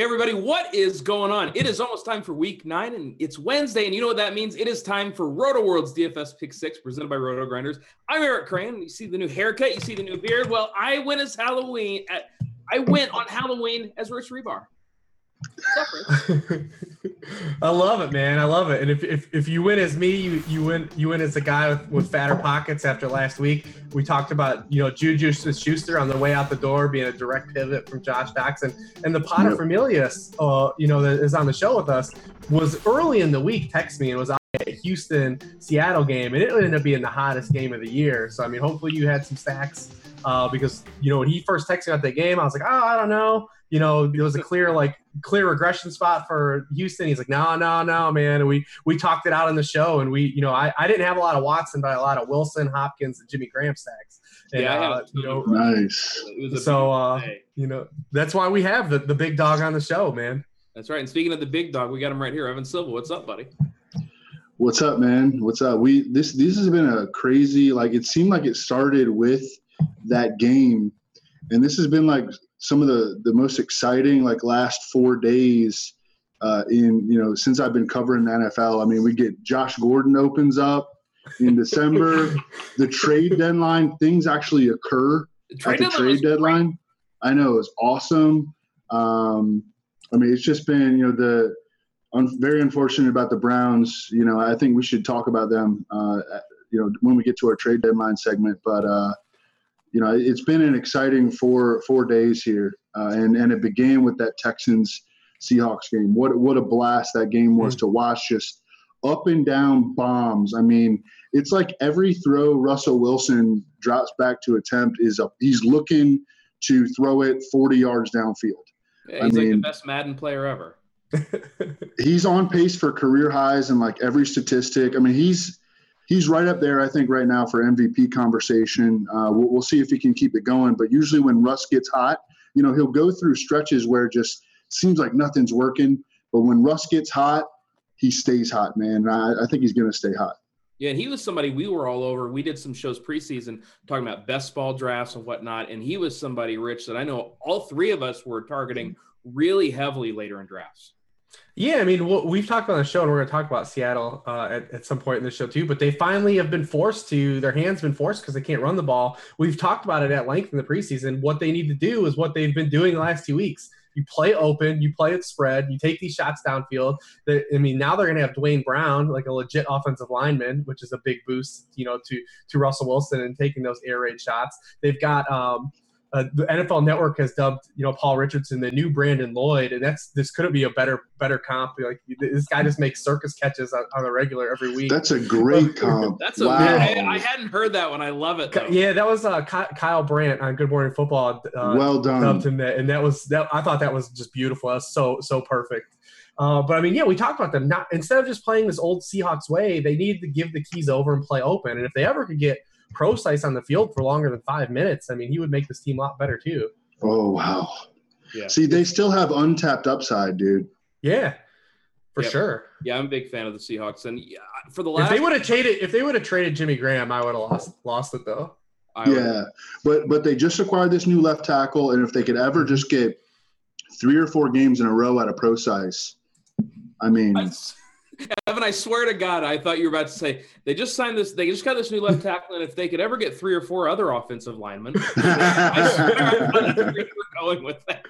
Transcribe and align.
Hey, 0.00 0.04
everybody, 0.04 0.32
what 0.32 0.74
is 0.74 1.02
going 1.02 1.30
on? 1.30 1.52
It 1.54 1.66
is 1.66 1.78
almost 1.78 2.06
time 2.06 2.22
for 2.22 2.32
week 2.32 2.64
nine, 2.64 2.94
and 2.94 3.14
it's 3.18 3.38
Wednesday. 3.38 3.84
And 3.84 3.94
you 3.94 4.00
know 4.00 4.06
what 4.06 4.16
that 4.16 4.32
means? 4.32 4.56
It 4.56 4.66
is 4.66 4.82
time 4.82 5.12
for 5.12 5.26
Rotoworld's 5.26 5.92
DFS 5.92 6.38
Pick 6.38 6.54
Six, 6.54 6.78
presented 6.78 7.10
by 7.10 7.16
RotoGrinders. 7.16 7.80
I'm 8.08 8.22
Eric 8.22 8.46
Crain. 8.46 8.80
You 8.80 8.88
see 8.88 9.04
the 9.04 9.18
new 9.18 9.28
haircut, 9.28 9.74
you 9.74 9.80
see 9.82 9.94
the 9.94 10.02
new 10.02 10.16
beard. 10.16 10.48
Well, 10.48 10.72
I 10.74 11.00
went 11.00 11.20
as 11.20 11.34
Halloween. 11.34 12.06
At, 12.08 12.30
I 12.72 12.78
went 12.78 13.12
on 13.12 13.26
Halloween 13.26 13.92
as 13.98 14.10
Rich 14.10 14.30
Hribar. 14.30 14.64
I 17.62 17.70
love 17.70 18.00
it, 18.00 18.12
man. 18.12 18.38
I 18.38 18.44
love 18.44 18.70
it. 18.70 18.82
And 18.82 18.90
if, 18.90 19.04
if, 19.04 19.32
if 19.32 19.48
you 19.48 19.62
win 19.62 19.78
as 19.78 19.96
me, 19.96 20.10
you 20.10 20.42
you 20.48 20.64
win 20.64 20.88
you 20.96 21.10
win 21.10 21.20
as 21.20 21.36
a 21.36 21.40
guy 21.40 21.70
with, 21.70 21.88
with 21.88 22.10
fatter 22.10 22.36
pockets. 22.36 22.84
After 22.84 23.08
last 23.08 23.38
week, 23.38 23.66
we 23.92 24.02
talked 24.02 24.32
about 24.32 24.70
you 24.72 24.82
know 24.82 24.90
Juju 24.90 25.32
Schuster 25.32 25.98
on 25.98 26.08
the 26.08 26.16
way 26.16 26.34
out 26.34 26.50
the 26.50 26.56
door 26.56 26.88
being 26.88 27.06
a 27.06 27.12
direct 27.12 27.54
pivot 27.54 27.88
from 27.88 28.02
Josh 28.02 28.32
Doctson, 28.32 28.74
and 29.04 29.14
the 29.14 29.20
Potter 29.20 29.56
yep. 29.90 30.12
uh, 30.38 30.70
you 30.78 30.86
know, 30.86 31.00
that 31.02 31.22
is 31.22 31.34
on 31.34 31.46
the 31.46 31.52
show 31.52 31.76
with 31.76 31.88
us, 31.88 32.10
was 32.48 32.84
early 32.86 33.20
in 33.20 33.30
the 33.30 33.40
week. 33.40 33.72
Text 33.72 34.00
me 34.00 34.10
and 34.10 34.18
was 34.18 34.30
at 34.30 34.40
Houston 34.82 35.38
Seattle 35.60 36.04
game, 36.04 36.34
and 36.34 36.42
it 36.42 36.52
ended 36.52 36.74
up 36.74 36.82
being 36.82 37.02
the 37.02 37.08
hottest 37.08 37.52
game 37.52 37.72
of 37.72 37.80
the 37.80 37.90
year. 37.90 38.28
So 38.30 38.44
I 38.44 38.48
mean, 38.48 38.60
hopefully 38.60 38.92
you 38.94 39.06
had 39.06 39.24
some 39.24 39.36
stacks 39.36 39.94
uh, 40.24 40.48
because 40.48 40.84
you 41.00 41.10
know 41.10 41.18
when 41.18 41.28
he 41.28 41.42
first 41.42 41.68
texted 41.68 41.88
me 41.88 41.92
about 41.94 42.02
the 42.02 42.12
game, 42.12 42.40
I 42.40 42.44
was 42.44 42.54
like, 42.54 42.64
oh, 42.66 42.84
I 42.84 42.96
don't 42.96 43.08
know 43.08 43.48
you 43.70 43.78
know, 43.78 44.06
there 44.12 44.24
was 44.24 44.34
a 44.34 44.42
clear 44.42 44.72
like 44.72 44.96
clear 45.22 45.48
regression 45.48 45.90
spot 45.90 46.26
for 46.26 46.66
Houston. 46.74 47.08
He's 47.08 47.18
like, 47.18 47.28
no, 47.28 47.56
no, 47.56 47.82
no, 47.82 48.12
man. 48.12 48.40
And 48.40 48.48
we 48.48 48.66
we 48.84 48.96
talked 48.96 49.26
it 49.26 49.32
out 49.32 49.48
on 49.48 49.54
the 49.54 49.62
show, 49.62 50.00
and 50.00 50.10
we, 50.10 50.32
you 50.34 50.42
know, 50.42 50.52
I, 50.52 50.72
I 50.78 50.86
didn't 50.86 51.06
have 51.06 51.16
a 51.16 51.20
lot 51.20 51.36
of 51.36 51.42
Watson, 51.42 51.80
but 51.80 51.96
a 51.96 52.00
lot 52.00 52.18
of 52.18 52.28
Wilson, 52.28 52.66
Hopkins, 52.66 53.20
and 53.20 53.28
Jimmy 53.28 53.46
Graham 53.46 53.76
stacks. 53.76 54.20
And, 54.52 54.62
yeah, 54.62 54.80
uh, 54.80 55.06
you 55.14 55.22
know, 55.22 55.42
nice. 55.46 56.22
So 56.62 56.90
uh, 56.90 57.22
you 57.54 57.66
know, 57.66 57.86
that's 58.12 58.34
why 58.34 58.48
we 58.48 58.62
have 58.62 58.90
the, 58.90 58.98
the 58.98 59.14
big 59.14 59.36
dog 59.36 59.60
on 59.60 59.72
the 59.72 59.80
show, 59.80 60.12
man. 60.12 60.44
That's 60.74 60.90
right. 60.90 61.00
And 61.00 61.08
speaking 61.08 61.32
of 61.32 61.40
the 61.40 61.46
big 61.46 61.72
dog, 61.72 61.90
we 61.90 62.00
got 62.00 62.12
him 62.12 62.20
right 62.20 62.32
here, 62.32 62.46
Evan 62.46 62.64
Silva. 62.64 62.90
What's 62.90 63.10
up, 63.10 63.26
buddy? 63.26 63.46
What's 64.56 64.82
up, 64.82 64.98
man? 64.98 65.40
What's 65.40 65.62
up? 65.62 65.78
We 65.80 66.02
this 66.12 66.32
this 66.32 66.56
has 66.56 66.68
been 66.68 66.88
a 66.88 67.06
crazy 67.08 67.72
like 67.72 67.94
it 67.94 68.04
seemed 68.04 68.28
like 68.28 68.44
it 68.44 68.56
started 68.56 69.08
with 69.08 69.42
that 70.04 70.38
game, 70.38 70.92
and 71.50 71.64
this 71.64 71.76
has 71.76 71.86
been 71.86 72.06
like 72.06 72.26
some 72.60 72.82
of 72.82 72.88
the 72.88 73.20
the 73.24 73.32
most 73.32 73.58
exciting 73.58 74.22
like 74.22 74.44
last 74.44 74.90
four 74.92 75.16
days 75.16 75.94
uh, 76.42 76.62
in 76.70 77.10
you 77.10 77.20
know 77.20 77.34
since 77.34 77.58
I've 77.58 77.72
been 77.72 77.88
covering 77.88 78.24
the 78.24 78.30
NFL. 78.30 78.82
I 78.82 78.86
mean, 78.86 79.02
we 79.02 79.12
get 79.12 79.42
Josh 79.42 79.76
Gordon 79.76 80.16
opens 80.16 80.58
up 80.58 80.90
in 81.40 81.56
December. 81.56 82.34
the 82.78 82.86
trade 82.86 83.38
deadline 83.38 83.96
things 83.96 84.26
actually 84.26 84.68
occur 84.68 85.26
trade 85.58 85.80
at 85.80 85.90
the 85.90 85.96
trade 85.96 86.22
deadline. 86.22 86.66
Great. 86.66 86.76
I 87.22 87.34
know 87.34 87.58
it's 87.58 87.72
awesome. 87.80 88.54
Um, 88.90 89.64
I 90.12 90.16
mean, 90.16 90.32
it's 90.32 90.42
just 90.42 90.66
been 90.66 90.98
you 90.98 91.06
know 91.06 91.12
the 91.12 91.54
un- 92.12 92.40
very 92.40 92.60
unfortunate 92.60 93.08
about 93.08 93.30
the 93.30 93.36
Browns. 93.36 94.08
You 94.10 94.26
know, 94.26 94.38
I 94.38 94.54
think 94.54 94.76
we 94.76 94.82
should 94.82 95.04
talk 95.04 95.28
about 95.28 95.48
them. 95.48 95.84
Uh, 95.90 96.20
you 96.70 96.78
know, 96.78 96.92
when 97.00 97.16
we 97.16 97.24
get 97.24 97.38
to 97.38 97.48
our 97.48 97.56
trade 97.56 97.80
deadline 97.80 98.18
segment, 98.18 98.60
but. 98.64 98.84
Uh, 98.84 99.14
you 99.92 100.00
know, 100.00 100.14
it's 100.14 100.44
been 100.44 100.62
an 100.62 100.74
exciting 100.74 101.30
four 101.30 101.82
four 101.86 102.04
days 102.04 102.42
here, 102.42 102.72
uh, 102.96 103.08
and 103.08 103.36
and 103.36 103.52
it 103.52 103.60
began 103.60 104.04
with 104.04 104.16
that 104.18 104.34
Texans 104.38 105.02
Seahawks 105.42 105.90
game. 105.90 106.14
What 106.14 106.36
what 106.36 106.56
a 106.56 106.62
blast 106.62 107.12
that 107.14 107.30
game 107.30 107.56
was 107.56 107.74
mm-hmm. 107.74 107.86
to 107.86 107.92
watch! 107.92 108.28
Just 108.28 108.62
up 109.04 109.26
and 109.26 109.44
down 109.44 109.94
bombs. 109.94 110.54
I 110.54 110.62
mean, 110.62 111.02
it's 111.32 111.52
like 111.52 111.74
every 111.80 112.14
throw 112.14 112.54
Russell 112.54 113.00
Wilson 113.00 113.64
drops 113.80 114.12
back 114.18 114.40
to 114.42 114.56
attempt 114.56 114.98
is 115.00 115.18
a 115.18 115.28
he's 115.40 115.64
looking 115.64 116.24
to 116.64 116.86
throw 116.88 117.22
it 117.22 117.42
40 117.50 117.78
yards 117.78 118.10
downfield. 118.14 118.64
Yeah, 119.08 119.24
he's 119.24 119.36
I 119.36 119.40
mean, 119.40 119.50
like 119.50 119.50
the 119.50 119.68
best 119.68 119.86
Madden 119.86 120.14
player 120.14 120.46
ever. 120.46 120.76
he's 121.98 122.24
on 122.24 122.48
pace 122.48 122.76
for 122.76 122.92
career 122.92 123.30
highs 123.30 123.70
in 123.70 123.80
like 123.80 124.00
every 124.02 124.26
statistic. 124.26 124.94
I 124.94 124.98
mean, 125.00 125.14
he's 125.14 125.58
he's 126.10 126.28
right 126.28 126.46
up 126.46 126.60
there, 126.60 126.80
I 126.80 126.88
think, 126.88 127.08
right 127.08 127.26
now 127.26 127.46
for 127.46 127.62
MVP 127.62 128.12
conversation. 128.12 129.06
Uh, 129.10 129.30
we'll, 129.32 129.48
we'll, 129.48 129.62
see 129.62 129.80
if 129.80 129.88
he 129.88 129.98
can 129.98 130.12
keep 130.12 130.34
it 130.34 130.44
going. 130.44 130.74
But 130.74 130.92
usually 130.92 131.22
when 131.22 131.42
Russ 131.42 131.66
gets 131.70 131.88
hot, 131.88 132.18
you 132.54 132.62
know, 132.62 132.74
he'll 132.74 132.88
go 132.88 133.10
through 133.10 133.36
stretches 133.36 133.86
where 133.86 134.04
it 134.04 134.12
just 134.12 134.42
seems 134.68 134.98
like 134.98 135.14
nothing's 135.14 135.54
working. 135.54 136.04
But 136.32 136.40
when 136.40 136.62
Russ 136.62 136.86
gets 136.86 137.10
hot, 137.10 137.44
he 137.96 138.10
stays 138.10 138.50
hot, 138.50 138.76
man. 138.76 139.08
I, 139.08 139.34
I 139.42 139.46
think 139.48 139.62
he's 139.62 139.72
going 139.72 139.90
to 139.90 139.96
stay 139.96 140.12
hot. 140.12 140.36
Yeah, 140.78 140.90
and 140.90 140.98
he 140.98 141.08
was 141.08 141.22
somebody 141.22 141.50
we 141.50 141.68
were 141.68 141.86
all 141.86 142.02
over. 142.02 142.32
We 142.32 142.42
did 142.42 142.58
some 142.58 142.74
shows 142.74 142.98
preseason 142.98 143.62
talking 143.86 144.06
about 144.06 144.26
best 144.26 144.54
ball 144.54 144.72
drafts 144.72 145.14
and 145.14 145.24
whatnot. 145.24 145.70
And 145.70 145.82
he 145.82 145.96
was 145.96 146.18
somebody, 146.18 146.56
Rich, 146.56 146.86
that 146.86 146.96
I 146.96 147.04
know 147.04 147.34
all 147.40 147.60
three 147.60 147.90
of 147.90 148.02
us 148.02 148.26
were 148.26 148.42
targeting 148.42 148.96
really 149.24 149.70
heavily 149.70 150.10
later 150.10 150.40
in 150.40 150.46
drafts. 150.46 150.94
Yeah, 151.56 151.76
I 151.76 151.84
mean, 151.84 152.06
we've 152.26 152.46
talked 152.46 152.68
about 152.68 152.78
the 152.78 152.84
show, 152.84 153.02
and 153.02 153.10
we're 153.10 153.18
going 153.18 153.26
to 153.26 153.32
talk 153.32 153.46
about 153.50 153.68
Seattle 153.68 154.22
uh, 154.26 154.48
at, 154.50 154.70
at 154.70 154.86
some 154.86 154.98
point 154.98 155.18
in 155.18 155.24
the 155.24 155.30
show 155.30 155.46
too. 155.46 155.66
But 155.66 155.78
they 155.78 155.90
finally 155.90 156.36
have 156.36 156.50
been 156.50 156.64
forced 156.64 157.08
to 157.10 157.40
their 157.40 157.52
hands 157.52 157.82
been 157.82 157.92
forced 157.92 158.22
because 158.22 158.34
they 158.34 158.40
can't 158.40 158.62
run 158.62 158.76
the 158.76 158.82
ball. 158.82 159.18
We've 159.36 159.58
talked 159.58 159.84
about 159.84 160.02
it 160.02 160.10
at 160.10 160.26
length 160.26 160.52
in 160.52 160.58
the 160.58 160.64
preseason. 160.64 161.20
What 161.20 161.38
they 161.38 161.52
need 161.52 161.68
to 161.68 161.74
do 161.74 162.06
is 162.06 162.16
what 162.16 162.34
they've 162.34 162.54
been 162.54 162.70
doing 162.70 162.94
the 162.94 163.00
last 163.00 163.26
two 163.26 163.36
weeks. 163.36 163.68
You 163.94 164.04
play 164.08 164.34
open, 164.34 164.80
you 164.80 164.94
play 164.96 165.12
it 165.12 165.24
spread, 165.24 165.66
you 165.68 165.78
take 165.78 165.98
these 166.00 166.14
shots 166.14 166.42
downfield. 166.46 166.96
I 167.28 167.58
mean, 167.58 167.76
now 167.76 167.96
they're 167.96 168.06
going 168.06 168.16
to 168.16 168.22
have 168.22 168.34
Duane 168.34 168.62
Brown, 168.62 169.08
like 169.08 169.26
a 169.26 169.32
legit 169.32 169.66
offensive 169.68 170.08
lineman, 170.10 170.62
which 170.64 170.82
is 170.82 170.92
a 170.92 170.98
big 171.04 171.18
boost, 171.26 171.66
you 171.74 171.84
know, 171.84 171.98
to 172.06 172.22
to 172.50 172.58
Russell 172.58 172.88
Wilson 172.88 173.20
and 173.20 173.36
taking 173.36 173.62
those 173.62 173.80
air 173.84 174.00
raid 174.00 174.20
shots. 174.20 174.56
They've 174.82 175.00
got 175.00 175.30
um, 175.30 175.72
uh, 176.12 176.24
the 176.34 176.44
NFL 176.46 176.84
Network 176.84 177.18
has 177.18 177.34
dubbed 177.34 177.68
you 177.76 177.84
know 177.84 177.92
Paul 177.92 178.16
Richardson 178.16 178.60
the 178.60 178.70
new 178.70 178.90
Brandon 178.90 179.32
Lloyd, 179.32 179.72
and 179.72 179.82
that's 179.82 180.08
this 180.08 180.30
couldn't 180.30 180.52
be 180.52 180.64
a 180.64 180.70
better 180.70 181.02
better 181.18 181.38
comp. 181.38 181.72
Like 181.78 182.00
this 182.18 182.46
guy 182.46 182.62
just 182.62 182.80
makes 182.80 183.04
circus 183.04 183.34
catches 183.34 183.72
on, 183.72 183.84
on 183.96 184.04
a 184.04 184.10
regular 184.10 184.50
every 184.50 184.74
week. 184.74 184.90
That's 184.90 185.12
a 185.12 185.20
great 185.20 185.76
comp. 185.80 186.18
That's 186.18 186.40
a 186.40 186.48
wow. 186.48 186.56
I, 186.56 187.06
I, 187.06 187.18
hadn't 187.18 187.48
heard 187.48 187.72
that 187.74 187.90
one. 187.90 188.02
I 188.02 188.10
love 188.10 188.40
it. 188.40 188.50
Though. 188.50 188.66
Yeah, 188.66 188.92
that 188.92 189.06
was 189.06 189.24
uh, 189.24 189.44
Kyle 189.44 190.02
Brandt 190.02 190.40
on 190.40 190.56
Good 190.56 190.70
Morning 190.70 190.92
Football. 190.92 191.44
Uh, 191.56 191.74
well 191.76 192.00
done. 192.00 192.22
Dubbed 192.22 192.46
him 192.46 192.56
that, 192.56 192.76
and 192.76 192.88
that 192.88 193.02
was 193.02 193.24
that. 193.26 193.48
I 193.52 193.62
thought 193.62 193.78
that 193.80 193.92
was 193.92 194.08
just 194.08 194.32
beautiful. 194.32 194.68
That 194.68 194.76
was 194.76 194.92
so 194.92 195.18
so 195.20 195.40
perfect. 195.40 195.96
Uh, 196.38 196.62
but 196.62 196.76
I 196.78 196.80
mean, 196.80 196.94
yeah, 196.94 197.04
we 197.04 197.14
talked 197.14 197.38
about 197.38 197.52
them. 197.52 197.68
Not 197.68 197.86
instead 197.92 198.18
of 198.18 198.26
just 198.26 198.44
playing 198.44 198.66
this 198.66 198.78
old 198.78 199.02
Seahawks 199.02 199.48
way, 199.48 199.78
they 199.78 199.94
need 199.94 200.20
to 200.22 200.26
give 200.28 200.52
the 200.52 200.64
keys 200.64 200.88
over 200.88 201.14
and 201.14 201.22
play 201.22 201.40
open. 201.42 201.72
And 201.72 201.84
if 201.84 201.92
they 201.94 202.04
ever 202.04 202.24
could 202.24 202.38
get 202.38 202.58
Prosise 202.94 203.44
on 203.44 203.54
the 203.54 203.62
field 203.62 203.94
for 203.94 204.02
longer 204.02 204.30
than 204.30 204.40
five 204.42 204.70
minutes, 204.70 205.10
I 205.10 205.14
mean, 205.14 205.30
he 205.30 205.38
would 205.38 205.50
make 205.50 205.68
this 205.68 205.80
team 205.80 205.98
a 205.98 206.02
lot 206.02 206.18
better 206.18 206.36
too. 206.38 206.70
Oh 207.02 207.30
wow! 207.30 207.68
Yeah. 208.34 208.48
See, 208.48 208.66
they 208.66 208.84
still 208.84 209.10
have 209.10 209.30
untapped 209.30 209.86
upside, 209.86 210.36
dude. 210.36 210.68
Yeah, 211.02 211.34
for 212.14 212.22
yep. 212.22 212.32
sure. 212.32 212.64
Yeah, 212.84 212.98
I'm 212.98 213.06
a 213.06 213.08
big 213.08 213.30
fan 213.30 213.46
of 213.46 213.52
the 213.52 213.58
Seahawks, 213.58 214.04
and 214.04 214.18
yeah, 214.18 214.38
for 214.70 214.82
the 214.82 214.90
last, 214.90 215.04
if 215.04 215.16
they 215.16 215.20
would 215.20 215.32
have 215.32 215.42
traded, 215.42 215.78
if 215.80 215.92
they 215.92 216.02
would 216.02 216.14
have 216.14 216.24
traded 216.24 216.56
Jimmy 216.56 216.76
Graham, 216.76 217.12
I 217.12 217.24
would 217.24 217.34
have 217.34 217.50
lost 217.50 217.74
lost 217.84 218.14
it 218.14 218.24
though. 218.24 218.56
I 218.96 219.10
yeah, 219.10 219.44
but 219.84 220.08
but 220.08 220.24
they 220.24 220.34
just 220.34 220.58
acquired 220.58 220.90
this 220.90 221.06
new 221.06 221.20
left 221.20 221.44
tackle, 221.44 221.92
and 221.92 222.06
if 222.06 222.12
they 222.12 222.22
could 222.22 222.36
ever 222.36 222.64
just 222.64 222.90
get 222.90 223.20
three 224.00 224.16
or 224.16 224.26
four 224.26 224.50
games 224.50 224.80
in 224.80 224.86
a 224.86 224.92
row 224.92 225.18
out 225.18 225.28
of 225.28 225.36
Prosise, 225.36 226.16
I 227.00 227.08
mean, 227.08 227.36
I, 227.36 227.50
Evan, 228.46 228.62
I 228.62 228.70
swear 228.70 229.06
to 229.06 229.14
God, 229.14 229.44
I 229.44 229.58
thought 229.58 229.78
you 229.78 229.90
were 229.90 229.96
about 229.96 230.08
to 230.08 230.12
say 230.12 230.44
they 230.64 230.74
just 230.74 230.94
signed 230.94 231.16
this. 231.16 231.32
They 231.32 231.46
just 231.46 231.64
got 231.64 231.74
this 231.74 231.90
new 231.90 232.00
left 232.00 232.22
tackle, 232.22 232.56
and 232.56 232.64
if 232.64 232.74
they 232.74 232.88
could 232.88 233.00
ever 233.00 233.16
get 233.16 233.38
three 233.38 233.54
or 233.54 233.60
four 233.60 233.88
other 233.88 234.10
offensive 234.10 234.56
linemen, 234.56 234.94
I 235.16 235.88
swear 235.94 236.22
I 236.22 237.04
going 237.40 237.64
with 237.64 237.84
that. 237.86 238.04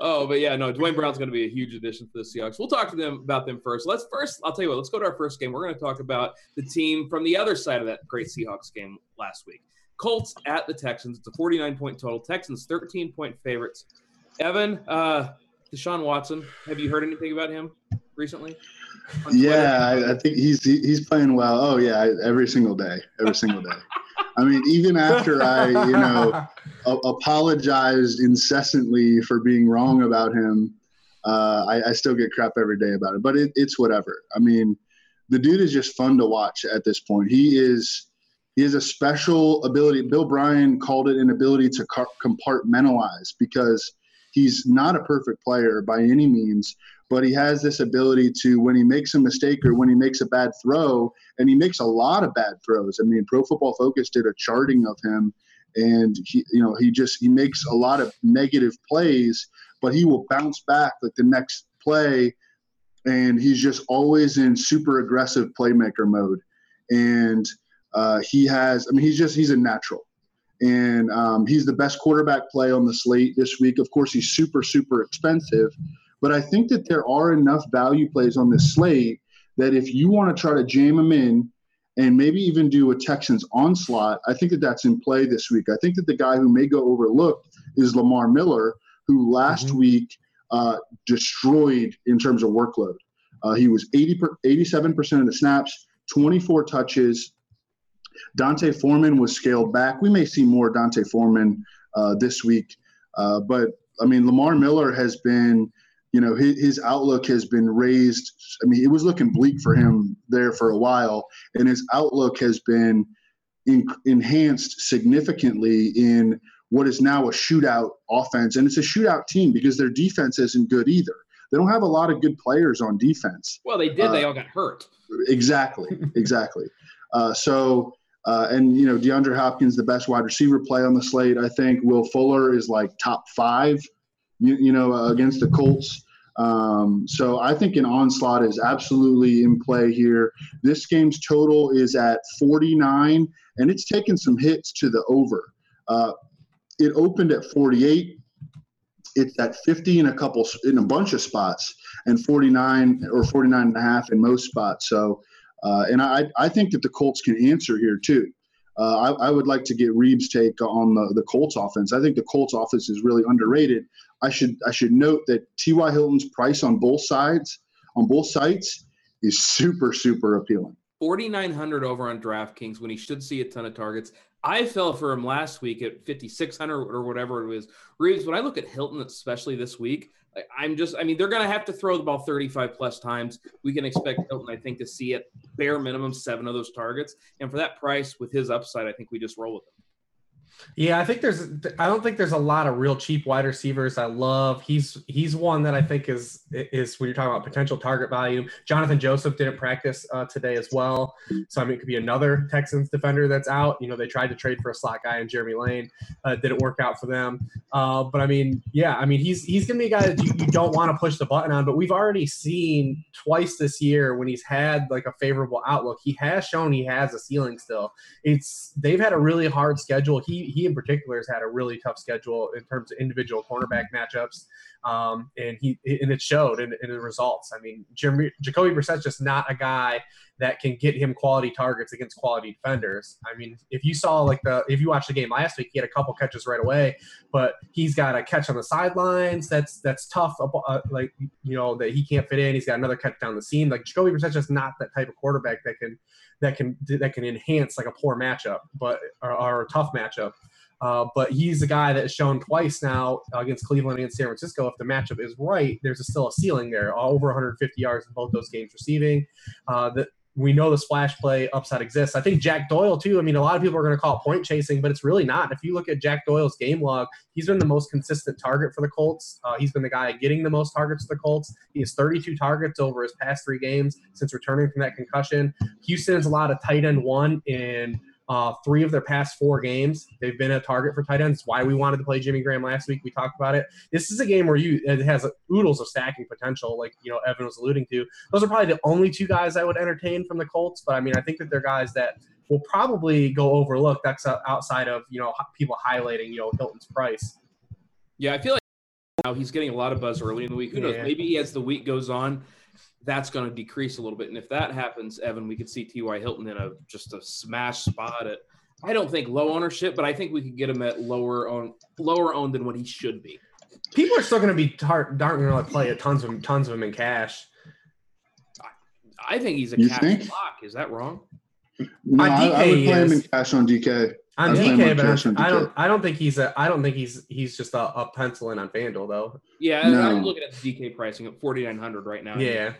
oh, 0.00 0.26
but 0.26 0.40
yeah, 0.40 0.56
no, 0.56 0.72
Duane 0.72 0.94
Brown's 0.94 1.18
going 1.18 1.28
to 1.28 1.32
be 1.32 1.44
a 1.44 1.50
huge 1.50 1.74
addition 1.74 2.08
for 2.12 2.18
the 2.18 2.24
Seahawks. 2.24 2.58
We'll 2.58 2.68
talk 2.68 2.90
to 2.90 2.96
them 2.96 3.20
about 3.24 3.46
them 3.46 3.60
first. 3.62 3.86
Let's 3.86 4.06
first, 4.10 4.40
I'll 4.44 4.52
tell 4.52 4.62
you 4.62 4.68
what. 4.70 4.76
Let's 4.76 4.90
go 4.90 4.98
to 4.98 5.04
our 5.04 5.16
first 5.16 5.40
game. 5.40 5.52
We're 5.52 5.62
going 5.62 5.74
to 5.74 5.80
talk 5.80 6.00
about 6.00 6.34
the 6.56 6.62
team 6.62 7.08
from 7.08 7.24
the 7.24 7.36
other 7.36 7.56
side 7.56 7.80
of 7.80 7.86
that 7.86 8.06
great 8.06 8.28
Seahawks 8.28 8.72
game 8.72 8.98
last 9.18 9.46
week. 9.46 9.62
Colts 9.98 10.34
at 10.46 10.66
the 10.66 10.74
Texans. 10.74 11.18
It's 11.18 11.26
a 11.26 11.32
49 11.32 11.76
point 11.76 11.98
total. 11.98 12.20
Texans 12.20 12.66
13 12.66 13.12
point 13.12 13.36
favorites. 13.42 13.86
Evan, 14.38 14.78
uh, 14.86 15.30
Deshaun 15.74 16.04
Watson. 16.04 16.46
Have 16.66 16.78
you 16.78 16.88
heard 16.88 17.02
anything 17.02 17.32
about 17.32 17.50
him 17.50 17.72
recently? 18.18 18.56
Yeah, 19.32 19.86
I, 19.86 20.12
I, 20.12 20.18
think 20.18 20.36
he's 20.36 20.62
he, 20.62 20.80
he's 20.80 21.06
playing 21.08 21.34
well. 21.34 21.64
Oh 21.64 21.78
yeah, 21.78 22.12
every 22.22 22.46
single 22.46 22.74
day, 22.74 22.98
every 23.20 23.34
single 23.34 23.62
day. 23.62 23.78
I 24.36 24.44
mean, 24.44 24.62
even 24.68 24.96
after 24.96 25.42
I, 25.42 25.68
you 25.68 25.92
know, 25.92 26.46
a- 26.86 27.08
apologized 27.08 28.20
incessantly 28.20 29.22
for 29.22 29.40
being 29.40 29.68
wrong 29.68 30.02
about 30.02 30.32
him, 30.32 30.74
uh, 31.24 31.64
I, 31.68 31.90
I, 31.90 31.92
still 31.92 32.14
get 32.14 32.30
crap 32.32 32.52
every 32.58 32.78
day 32.78 32.92
about 32.94 33.14
it. 33.14 33.22
But 33.22 33.36
it, 33.36 33.52
it's 33.54 33.78
whatever. 33.78 34.22
I 34.36 34.38
mean, 34.38 34.76
the 35.28 35.38
dude 35.38 35.60
is 35.60 35.72
just 35.72 35.96
fun 35.96 36.18
to 36.18 36.26
watch 36.26 36.64
at 36.64 36.84
this 36.84 37.00
point. 37.00 37.30
He 37.30 37.58
is 37.58 38.06
he 38.56 38.62
has 38.62 38.74
a 38.74 38.80
special 38.80 39.64
ability. 39.64 40.02
Bill 40.02 40.22
O'Brien 40.22 40.78
called 40.80 41.08
it 41.08 41.16
an 41.16 41.30
ability 41.30 41.68
to 41.70 41.86
compartmentalize 42.24 43.34
because 43.38 43.92
he's 44.32 44.66
not 44.66 44.96
a 44.96 45.04
perfect 45.04 45.42
player 45.42 45.80
by 45.80 46.02
any 46.02 46.26
means, 46.26 46.76
but 47.10 47.24
he 47.24 47.32
has 47.32 47.62
this 47.62 47.80
ability 47.80 48.32
to 48.42 48.60
when 48.60 48.76
he 48.76 48.84
makes 48.84 49.14
a 49.14 49.20
mistake 49.20 49.64
or 49.64 49.74
when 49.74 49.88
he 49.88 49.94
makes 49.94 50.20
a 50.20 50.26
bad 50.26 50.50
throw, 50.62 51.12
and 51.38 51.48
he 51.48 51.54
makes 51.54 51.80
a 51.80 51.84
lot 51.84 52.24
of 52.24 52.34
bad 52.34 52.54
throws. 52.64 52.98
I 53.00 53.04
mean, 53.04 53.24
Pro 53.26 53.42
Football 53.44 53.74
Focus 53.74 54.10
did 54.10 54.26
a 54.26 54.34
charting 54.36 54.86
of 54.86 54.98
him, 55.02 55.32
and 55.76 56.16
he, 56.24 56.44
you 56.52 56.62
know, 56.62 56.74
he 56.74 56.90
just 56.90 57.18
he 57.20 57.28
makes 57.28 57.64
a 57.66 57.74
lot 57.74 58.00
of 58.00 58.12
negative 58.22 58.74
plays, 58.88 59.48
but 59.80 59.94
he 59.94 60.04
will 60.04 60.26
bounce 60.28 60.62
back 60.66 60.94
like 61.02 61.14
the 61.16 61.22
next 61.22 61.66
play, 61.82 62.34
and 63.06 63.40
he's 63.40 63.60
just 63.60 63.84
always 63.88 64.38
in 64.38 64.54
super 64.56 65.00
aggressive 65.00 65.50
playmaker 65.58 66.06
mode, 66.06 66.40
and 66.90 67.46
uh, 67.94 68.20
he 68.20 68.44
has. 68.46 68.86
I 68.88 68.92
mean, 68.92 69.04
he's 69.04 69.18
just 69.18 69.34
he's 69.34 69.50
a 69.50 69.56
natural 69.56 70.04
and 70.60 71.10
um, 71.10 71.46
he's 71.46 71.64
the 71.64 71.72
best 71.72 71.98
quarterback 72.00 72.50
play 72.50 72.72
on 72.72 72.84
the 72.84 72.94
slate 72.94 73.34
this 73.36 73.60
week. 73.60 73.78
Of 73.78 73.90
course, 73.90 74.12
he's 74.12 74.30
super, 74.30 74.62
super 74.62 75.02
expensive, 75.02 75.70
but 76.20 76.32
I 76.32 76.40
think 76.40 76.68
that 76.68 76.88
there 76.88 77.06
are 77.08 77.32
enough 77.32 77.64
value 77.70 78.10
plays 78.10 78.36
on 78.36 78.50
this 78.50 78.74
slate 78.74 79.20
that 79.56 79.74
if 79.74 79.92
you 79.92 80.08
want 80.08 80.34
to 80.34 80.40
try 80.40 80.54
to 80.54 80.64
jam 80.64 80.96
them 80.96 81.12
in 81.12 81.50
and 81.96 82.16
maybe 82.16 82.40
even 82.40 82.68
do 82.68 82.90
a 82.90 82.96
Texans 82.96 83.44
onslaught, 83.52 84.20
I 84.26 84.34
think 84.34 84.52
that 84.52 84.60
that's 84.60 84.84
in 84.84 85.00
play 85.00 85.26
this 85.26 85.50
week. 85.50 85.68
I 85.68 85.76
think 85.80 85.96
that 85.96 86.06
the 86.06 86.16
guy 86.16 86.36
who 86.36 86.48
may 86.48 86.66
go 86.66 86.90
overlooked 86.90 87.48
is 87.76 87.96
Lamar 87.96 88.28
Miller, 88.28 88.74
who 89.06 89.32
last 89.32 89.68
mm-hmm. 89.68 89.78
week 89.78 90.16
uh, 90.50 90.76
destroyed 91.06 91.96
in 92.06 92.18
terms 92.18 92.42
of 92.42 92.50
workload. 92.50 92.94
Uh, 93.42 93.54
he 93.54 93.68
was 93.68 93.88
80 93.94 94.14
per, 94.16 94.36
87% 94.44 95.20
of 95.20 95.26
the 95.26 95.32
snaps, 95.32 95.86
24 96.12 96.64
touches, 96.64 97.32
D'Onta 98.36 98.72
Foreman 98.72 99.18
was 99.18 99.32
scaled 99.32 99.72
back. 99.72 100.00
We 100.02 100.10
may 100.10 100.24
see 100.24 100.44
more 100.44 100.70
D'Onta 100.70 101.04
Foreman 101.08 101.64
uh, 101.94 102.14
this 102.18 102.44
week, 102.44 102.76
uh, 103.16 103.40
but 103.40 103.70
I 104.00 104.06
mean 104.06 104.26
Lamar 104.26 104.54
Miller 104.54 104.92
has 104.92 105.16
been, 105.18 105.72
you 106.12 106.20
know, 106.20 106.34
his, 106.34 106.58
his 106.58 106.80
outlook 106.84 107.26
has 107.26 107.44
been 107.44 107.68
raised. 107.68 108.32
I 108.62 108.66
mean, 108.66 108.82
it 108.82 108.88
was 108.88 109.04
looking 109.04 109.32
bleak 109.32 109.60
for 109.62 109.74
him 109.74 110.16
there 110.28 110.52
for 110.52 110.70
a 110.70 110.78
while, 110.78 111.26
and 111.54 111.68
his 111.68 111.86
outlook 111.92 112.38
has 112.38 112.60
been 112.60 113.06
in, 113.66 113.86
enhanced 114.06 114.88
significantly 114.88 115.88
in 115.96 116.40
what 116.70 116.86
is 116.86 117.00
now 117.00 117.28
a 117.28 117.32
shootout 117.32 117.90
offense, 118.10 118.56
and 118.56 118.66
it's 118.66 118.78
a 118.78 118.82
shootout 118.82 119.26
team 119.26 119.52
because 119.52 119.76
their 119.76 119.90
defense 119.90 120.38
isn't 120.38 120.70
good 120.70 120.88
either. 120.88 121.14
They 121.50 121.56
don't 121.56 121.70
have 121.70 121.82
a 121.82 121.86
lot 121.86 122.10
of 122.10 122.20
good 122.20 122.36
players 122.38 122.80
on 122.80 122.98
defense. 122.98 123.60
Well, 123.64 123.78
they 123.78 123.88
did. 123.88 124.00
Uh, 124.00 124.12
they 124.12 124.24
all 124.24 124.34
got 124.34 124.46
hurt. 124.46 124.86
Exactly. 125.28 125.88
Exactly. 126.14 126.66
Uh, 127.14 127.32
so 127.32 127.92
uh, 128.26 128.48
and 128.50 128.76
you 128.76 128.84
know, 128.84 128.98
DeAndre 128.98 129.34
Hopkins, 129.34 129.74
the 129.74 129.82
best 129.82 130.06
wide 130.06 130.24
receiver 130.24 130.58
play 130.58 130.82
on 130.82 130.92
the 130.92 131.02
slate. 131.02 131.38
I 131.38 131.48
think 131.48 131.80
Will 131.82 132.04
Fuller 132.04 132.54
is 132.54 132.68
like 132.68 132.90
top 133.02 133.24
five, 133.34 133.78
you, 134.38 134.56
you 134.56 134.72
know, 134.72 134.92
uh, 134.92 135.10
against 135.10 135.40
the 135.40 135.48
Colts. 135.48 136.04
Um, 136.36 137.06
so 137.08 137.40
I 137.40 137.54
think 137.54 137.76
an 137.76 137.84
onslaught 137.84 138.44
is 138.44 138.60
absolutely 138.60 139.42
in 139.42 139.58
play 139.58 139.92
here. 139.92 140.32
This 140.62 140.86
game's 140.86 141.20
total 141.20 141.70
is 141.70 141.96
at 141.96 142.20
49, 142.38 143.26
and 143.56 143.70
it's 143.70 143.86
taken 143.86 144.16
some 144.16 144.38
hits 144.38 144.72
to 144.74 144.88
the 144.88 145.04
over. 145.08 145.52
Uh, 145.88 146.12
it 146.78 146.92
opened 146.94 147.32
at 147.32 147.44
48. 147.46 148.18
It's 149.16 149.38
at 149.40 149.56
50 149.64 149.98
in 149.98 150.06
a 150.06 150.12
couple 150.12 150.46
in 150.64 150.78
a 150.78 150.82
bunch 150.82 151.12
of 151.12 151.20
spots, 151.20 151.74
and 152.06 152.24
49 152.24 153.02
or 153.12 153.24
49 153.24 153.60
and 153.60 153.76
a 153.76 153.82
half 153.82 154.12
in 154.12 154.20
most 154.20 154.44
spots. 154.44 154.88
So 154.88 155.20
uh, 155.62 155.86
and 155.90 156.00
I, 156.00 156.24
I 156.36 156.48
think 156.48 156.70
that 156.72 156.82
the 156.82 156.88
Colts 156.88 157.20
can 157.20 157.36
answer 157.44 157.78
here 157.78 157.98
too. 157.98 158.32
Uh, 158.78 159.12
I, 159.20 159.26
I, 159.26 159.30
would 159.30 159.48
like 159.48 159.64
to 159.64 159.74
get 159.74 159.90
Reeb's 159.96 160.28
take 160.28 160.60
on 160.60 160.94
the, 160.94 161.12
the 161.14 161.22
Colts 161.22 161.56
offense. 161.56 161.92
I 161.92 162.00
think 162.00 162.14
the 162.14 162.22
Colts 162.22 162.54
offense 162.54 162.88
is 162.88 163.02
really 163.02 163.24
underrated. 163.26 163.84
I 164.22 164.30
should 164.30 164.56
I 164.66 164.70
should 164.70 164.92
note 164.92 165.22
that 165.26 165.44
T.Y. 165.56 165.90
Hilton's 165.90 166.26
price 166.26 166.62
on 166.62 166.78
both 166.78 167.04
sides 167.04 167.58
on 167.96 168.06
both 168.06 168.28
sites 168.28 168.86
is 169.22 169.42
super 169.42 169.92
super 169.92 170.36
appealing. 170.36 170.76
4900 171.00 171.84
over 171.84 172.08
on 172.08 172.20
DraftKings 172.20 172.80
when 172.80 172.90
he 172.90 172.96
should 172.96 173.22
see 173.22 173.40
a 173.40 173.44
ton 173.44 173.66
of 173.66 173.74
targets. 173.74 174.12
I 174.44 174.64
fell 174.64 174.92
for 174.92 175.12
him 175.12 175.24
last 175.24 175.62
week 175.62 175.82
at 175.82 176.06
5600 176.06 176.74
or 176.74 177.02
whatever 177.02 177.42
it 177.42 177.48
was. 177.48 177.66
Reebs, 178.00 178.26
when 178.26 178.36
I 178.36 178.40
look 178.40 178.58
at 178.58 178.68
Hilton, 178.68 179.00
especially 179.00 179.56
this 179.56 179.80
week, 179.80 180.12
I'm 180.56 180.76
just, 180.76 180.94
I 180.96 181.02
mean, 181.04 181.16
they're 181.16 181.28
going 181.28 181.42
to 181.42 181.48
have 181.48 181.64
to 181.66 181.72
throw 181.72 181.96
the 181.96 182.04
ball 182.04 182.18
35 182.18 182.74
plus 182.74 183.00
times. 183.00 183.40
We 183.64 183.72
can 183.72 183.84
expect 183.84 184.20
Hilton, 184.30 184.54
I 184.54 184.56
think, 184.56 184.78
to 184.78 184.86
see 184.86 185.14
at 185.14 185.24
bare 185.56 185.78
minimum 185.78 186.14
seven 186.14 186.46
of 186.46 186.54
those 186.54 186.70
targets. 186.72 187.16
And 187.40 187.50
for 187.50 187.56
that 187.56 187.78
price 187.78 188.20
with 188.20 188.30
his 188.32 188.50
upside, 188.50 188.86
I 188.86 188.92
think 188.92 189.10
we 189.10 189.18
just 189.18 189.38
roll 189.38 189.54
with 189.54 189.64
him. 189.64 189.77
Yeah, 190.76 190.98
I 190.98 191.04
think 191.04 191.20
there's 191.20 191.48
I 191.78 191.86
don't 191.86 192.02
think 192.02 192.16
there's 192.16 192.32
a 192.32 192.38
lot 192.38 192.66
of 192.66 192.78
real 192.78 192.96
cheap 192.96 193.26
wide 193.26 193.44
receivers 193.44 193.98
I 193.98 194.06
love. 194.06 194.62
He's 194.62 194.96
he's 195.06 195.34
one 195.34 195.62
that 195.64 195.74
I 195.74 195.82
think 195.82 196.08
is 196.08 196.44
is 196.50 196.98
when 196.98 197.08
you're 197.08 197.14
talking 197.14 197.30
about 197.30 197.44
potential 197.44 197.76
target 197.76 198.10
value. 198.10 198.48
Jonathan 198.66 198.98
Joseph 198.98 199.36
didn't 199.36 199.56
practice 199.56 200.06
uh, 200.12 200.24
today 200.26 200.56
as 200.56 200.68
well. 200.72 201.14
So 201.48 201.60
I 201.60 201.64
mean 201.64 201.74
it 201.74 201.78
could 201.78 201.88
be 201.88 201.96
another 201.96 202.46
Texans 202.50 202.88
defender 202.90 203.28
that's 203.28 203.48
out. 203.48 203.76
You 203.80 203.88
know, 203.88 203.96
they 203.96 204.06
tried 204.06 204.28
to 204.28 204.36
trade 204.36 204.58
for 204.62 204.70
a 204.70 204.74
slot 204.74 205.00
guy 205.04 205.18
in 205.18 205.28
Jeremy 205.28 205.54
Lane. 205.54 205.90
Uh, 206.24 206.36
didn't 206.36 206.60
work 206.60 206.78
out 206.80 207.00
for 207.00 207.06
them. 207.06 207.48
Uh, 207.72 208.04
but 208.04 208.20
I 208.20 208.26
mean, 208.26 208.62
yeah, 208.72 208.96
I 208.96 209.04
mean 209.04 209.20
he's 209.20 209.44
he's 209.44 209.66
gonna 209.66 209.78
be 209.78 209.86
a 209.86 209.90
guy 209.90 210.06
that 210.06 210.22
you, 210.22 210.32
you 210.38 210.46
don't 210.46 210.74
want 210.74 210.90
to 210.90 210.98
push 210.98 211.18
the 211.18 211.26
button 211.26 211.52
on, 211.52 211.64
but 211.64 211.76
we've 211.76 211.92
already 211.92 212.26
seen 212.26 213.04
twice 213.12 213.56
this 213.56 213.80
year 213.80 214.16
when 214.16 214.28
he's 214.28 214.42
had 214.42 214.86
like 214.90 215.06
a 215.06 215.12
favorable 215.20 215.62
outlook, 215.66 215.98
he 216.02 216.16
has 216.18 216.46
shown 216.46 216.72
he 216.72 216.84
has 216.84 217.14
a 217.14 217.18
ceiling 217.18 217.58
still. 217.58 217.92
It's 218.24 218.72
they've 218.76 219.00
had 219.00 219.12
a 219.12 219.18
really 219.18 219.46
hard 219.46 219.78
schedule. 219.78 220.20
He 220.24 220.44
he 220.48 220.66
in 220.66 220.74
particular 220.74 221.16
has 221.16 221.28
had 221.28 221.42
a 221.42 221.46
really 221.46 221.78
tough 221.78 221.98
schedule 221.98 222.50
in 222.56 222.64
terms 222.64 222.92
of 222.92 222.98
individual 222.98 223.44
cornerback 223.48 223.84
matchups, 223.94 224.46
um, 224.84 225.30
and 225.36 225.58
he 225.60 225.78
and 225.84 226.10
it 226.10 226.22
showed 226.22 226.60
in, 226.60 226.74
in 226.82 226.90
the 226.90 227.00
results. 227.00 227.52
I 227.56 227.60
mean, 227.60 227.84
Jacoby 227.94 228.70
Brissett's 228.70 229.02
just 229.02 229.20
not 229.20 229.50
a 229.50 229.54
guy 229.54 230.02
that 230.40 230.60
can 230.60 230.76
get 230.76 230.96
him 230.96 231.14
quality 231.14 231.50
targets 231.50 231.92
against 231.92 232.16
quality 232.16 232.52
defenders. 232.52 233.18
I 233.26 233.36
mean, 233.36 233.56
if 233.70 233.84
you 233.84 233.92
saw 233.92 234.22
like 234.22 234.40
the 234.42 234.64
if 234.68 234.80
you 234.80 234.88
watched 234.88 235.08
the 235.08 235.14
game 235.14 235.30
last 235.30 235.58
week, 235.58 235.70
he 235.72 235.78
had 235.78 235.88
a 235.88 235.92
couple 235.92 236.14
catches 236.14 236.46
right 236.46 236.60
away, 236.60 236.96
but 237.32 237.54
he's 237.72 237.94
got 237.94 238.16
a 238.16 238.22
catch 238.22 238.48
on 238.48 238.56
the 238.56 238.62
sidelines 238.62 239.48
that's 239.48 239.80
that's 239.80 240.06
tough. 240.08 240.34
Uh, 240.40 240.80
like 240.90 241.12
you 241.42 241.56
know 241.56 241.74
that 241.74 241.92
he 241.92 242.04
can't 242.04 242.28
fit 242.28 242.38
in. 242.38 242.54
He's 242.54 242.66
got 242.66 242.78
another 242.78 242.96
catch 242.96 243.18
down 243.20 243.34
the 243.34 243.42
seam. 243.42 243.68
Like 243.68 243.84
Jacoby 243.84 244.12
Brissett's 244.12 244.34
just 244.34 244.50
not 244.50 244.74
that 244.80 244.90
type 244.96 245.08
of 245.08 245.16
quarterback 245.16 245.64
that 245.64 245.78
can 245.78 245.98
that 246.40 246.56
can 246.56 246.76
that 246.86 247.12
can 247.12 247.24
enhance 247.24 247.76
like 247.78 247.86
a 247.86 247.92
poor 247.92 248.16
matchup, 248.16 248.60
but 248.78 249.00
or, 249.22 249.32
or 249.32 249.62
a 249.62 249.68
tough 249.68 249.90
matchup. 249.94 250.32
Uh, 250.80 251.06
but 251.14 251.32
he's 251.32 251.60
a 251.62 251.66
guy 251.66 251.92
that 251.92 252.02
has 252.02 252.14
shown 252.14 252.38
twice 252.38 252.82
now 252.82 253.20
against 253.34 253.64
Cleveland 253.64 253.98
and 253.98 254.12
San 254.12 254.26
Francisco. 254.26 254.68
If 254.68 254.74
the 254.78 254.84
matchup 254.84 255.18
is 255.18 255.34
right, 255.36 255.78
there's 255.82 255.98
a, 255.98 256.04
still 256.04 256.28
a 256.28 256.32
ceiling 256.32 256.70
there. 256.70 256.96
Over 256.96 257.28
150 257.28 257.80
yards 257.80 258.06
in 258.06 258.12
both 258.12 258.30
those 258.30 258.48
games 258.48 258.70
receiving. 258.72 259.26
Uh, 259.66 259.90
we 260.38 260.52
know 260.52 260.70
the 260.70 260.78
splash 260.78 261.18
play 261.18 261.50
upside 261.50 261.82
exists. 261.82 262.14
I 262.14 262.20
think 262.20 262.40
Jack 262.40 262.68
Doyle 262.68 262.96
too. 262.96 263.18
I 263.18 263.22
mean, 263.22 263.34
a 263.34 263.42
lot 263.42 263.56
of 263.56 263.62
people 263.62 263.76
are 263.76 263.82
going 263.82 263.94
to 263.94 264.00
call 264.00 264.18
it 264.18 264.22
point 264.22 264.44
chasing, 264.44 264.80
but 264.80 264.92
it's 264.92 265.02
really 265.02 265.24
not. 265.24 265.50
If 265.50 265.58
you 265.64 265.74
look 265.74 265.88
at 265.88 266.00
Jack 266.00 266.24
Doyle's 266.26 266.56
game 266.56 266.80
log, 266.80 267.08
he's 267.34 267.46
been 267.46 267.58
the 267.58 267.66
most 267.66 267.90
consistent 267.90 268.38
target 268.38 268.72
for 268.72 268.80
the 268.80 268.88
Colts. 268.88 269.40
Uh, 269.42 269.56
he's 269.58 269.72
been 269.72 269.82
the 269.82 269.90
guy 269.90 270.12
getting 270.12 270.44
the 270.44 270.50
most 270.50 270.72
targets 270.72 271.04
for 271.04 271.16
the 271.16 271.18
Colts. 271.18 271.52
He 271.74 271.80
has 271.80 271.92
32 271.94 272.36
targets 272.36 272.78
over 272.78 273.02
his 273.02 273.12
past 273.20 273.44
three 273.44 273.58
games 273.58 273.96
since 274.12 274.32
returning 274.32 274.70
from 274.70 274.80
that 274.82 274.94
concussion. 274.94 275.52
Houston's 275.82 276.26
a 276.26 276.30
lot 276.30 276.52
of 276.52 276.58
tight 276.64 276.84
end 276.84 277.02
one 277.02 277.42
in 277.46 278.00
uh, 278.28 278.52
three 278.64 278.82
of 278.82 278.90
their 278.90 279.00
past 279.00 279.38
four 279.38 279.60
games, 279.60 280.06
they've 280.20 280.38
been 280.38 280.50
a 280.50 280.60
target 280.60 280.94
for 280.94 281.02
tight 281.02 281.20
ends. 281.20 281.42
Why 281.46 281.62
we 281.62 281.74
wanted 281.74 281.96
to 281.98 282.04
play 282.04 282.20
Jimmy 282.20 282.42
Graham 282.42 282.62
last 282.62 282.88
week. 282.88 283.00
We 283.02 283.10
talked 283.10 283.36
about 283.40 283.54
it. 283.54 283.66
This 283.90 284.10
is 284.10 284.20
a 284.20 284.26
game 284.26 284.46
where 284.46 284.56
you 284.56 284.80
it 284.84 285.00
has 285.00 285.26
oodles 285.52 285.80
of 285.80 285.88
stacking 285.88 286.26
potential, 286.28 286.78
like 286.78 286.94
you 287.02 287.10
know 287.10 287.18
Evan 287.26 287.46
was 287.46 287.56
alluding 287.56 287.86
to. 287.90 288.04
Those 288.32 288.42
are 288.42 288.48
probably 288.48 288.72
the 288.72 288.80
only 288.84 289.10
two 289.10 289.26
guys 289.26 289.56
I 289.56 289.64
would 289.64 289.76
entertain 289.76 290.26
from 290.26 290.38
the 290.38 290.46
Colts. 290.46 290.82
But 290.86 290.94
I 290.94 291.00
mean, 291.00 291.16
I 291.16 291.20
think 291.22 291.38
that 291.38 291.50
they're 291.50 291.60
guys 291.60 291.92
that 291.94 292.18
will 292.50 292.60
probably 292.60 293.32
go 293.32 293.52
overlooked. 293.52 294.02
That's 294.04 294.26
outside 294.26 294.88
of 294.88 295.02
you 295.08 295.20
know 295.20 295.32
people 295.56 295.76
highlighting 295.86 296.28
you 296.28 296.36
know 296.38 296.52
Hilton's 296.58 296.86
price. 296.86 297.38
Yeah, 298.18 298.34
I 298.34 298.38
feel 298.38 298.54
like 298.54 298.62
now 299.24 299.32
he's 299.34 299.50
getting 299.50 299.70
a 299.70 299.74
lot 299.74 299.92
of 299.92 300.00
buzz 300.00 300.20
early 300.20 300.44
in 300.44 300.50
the 300.50 300.56
week. 300.56 300.72
Who 300.72 300.80
knows? 300.80 300.94
Yeah. 300.94 301.02
Maybe 301.02 301.38
as 301.38 301.52
the 301.52 301.60
week 301.60 301.86
goes 301.86 302.10
on, 302.10 302.42
that's 303.08 303.30
going 303.30 303.48
to 303.48 303.54
decrease 303.54 303.96
a 303.96 304.02
little 304.02 304.18
bit. 304.18 304.28
And 304.28 304.36
if 304.36 304.50
that 304.50 304.70
happens, 304.70 305.18
Evan, 305.18 305.48
we 305.48 305.56
could 305.56 305.68
see 305.68 305.82
T.Y. 305.82 306.18
Hilton 306.18 306.46
in 306.46 306.58
a 306.58 306.72
just 306.86 307.14
a 307.14 307.22
smash 307.22 307.84
spot 307.84 308.26
at 308.26 308.40
I 308.84 308.92
don't 308.92 309.10
think 309.10 309.28
low 309.28 309.54
ownership, 309.54 309.96
but 309.96 310.04
I 310.04 310.12
think 310.12 310.30
we 310.30 310.42
could 310.42 310.56
get 310.56 310.68
him 310.68 310.82
at 310.82 311.00
lower 311.00 311.48
own 311.48 311.72
lower 311.98 312.34
owned 312.34 312.54
than 312.54 312.66
what 312.66 312.76
he 312.76 312.84
should 312.84 313.22
be. 313.22 313.40
People 313.94 314.18
are 314.18 314.22
still 314.22 314.38
going 314.38 314.50
to 314.50 314.54
be 314.54 314.68
tar- 314.68 315.12
darn 315.12 315.40
going 315.40 315.64
to 315.64 315.70
play 315.70 315.88
a 315.88 315.96
tons 315.96 316.22
of 316.22 316.42
tons 316.42 316.68
of 316.68 316.74
him 316.74 316.82
in 316.82 316.92
cash. 316.92 317.46
I, 318.60 319.36
I 319.36 319.38
think 319.38 319.56
he's 319.56 319.72
a 319.72 319.80
you 319.80 319.88
cash 319.88 320.00
think? 320.00 320.28
lock. 320.28 320.58
Is 320.62 320.74
that 320.74 320.90
wrong? 320.90 321.20
No, 322.04 322.24
I, 322.24 322.28
I, 322.28 322.66
would 322.66 322.84
play 322.84 322.84
him 322.84 323.12
in 323.12 323.22
cash 323.22 323.54
on 323.54 323.66
DK. 323.66 324.14
On 324.36 324.54
DK, 324.54 324.96
but 324.96 325.26
on 325.26 325.36
I 325.38 325.48
don't. 325.48 325.72
I 325.76 325.88
don't 325.88 326.02
think 326.02 326.18
he's 326.18 326.38
a. 326.38 326.52
I 326.60 326.68
don't 326.68 326.82
think 326.82 326.94
he's 326.94 327.24
he's 327.28 327.56
just 327.56 327.72
a, 327.74 327.92
a 327.98 328.10
pencil 328.14 328.50
in 328.50 328.58
on 328.58 328.68
FanDuel 328.68 329.08
though. 329.08 329.40
Yeah, 329.58 329.88
no. 329.88 330.02
I'm 330.02 330.22
looking 330.22 330.42
at 330.42 330.52
the 330.52 330.72
DK 330.72 330.94
pricing 330.94 331.26
at 331.26 331.40
4,900 331.40 332.06
right 332.06 332.22
now. 332.22 332.38
Yeah, 332.38 332.74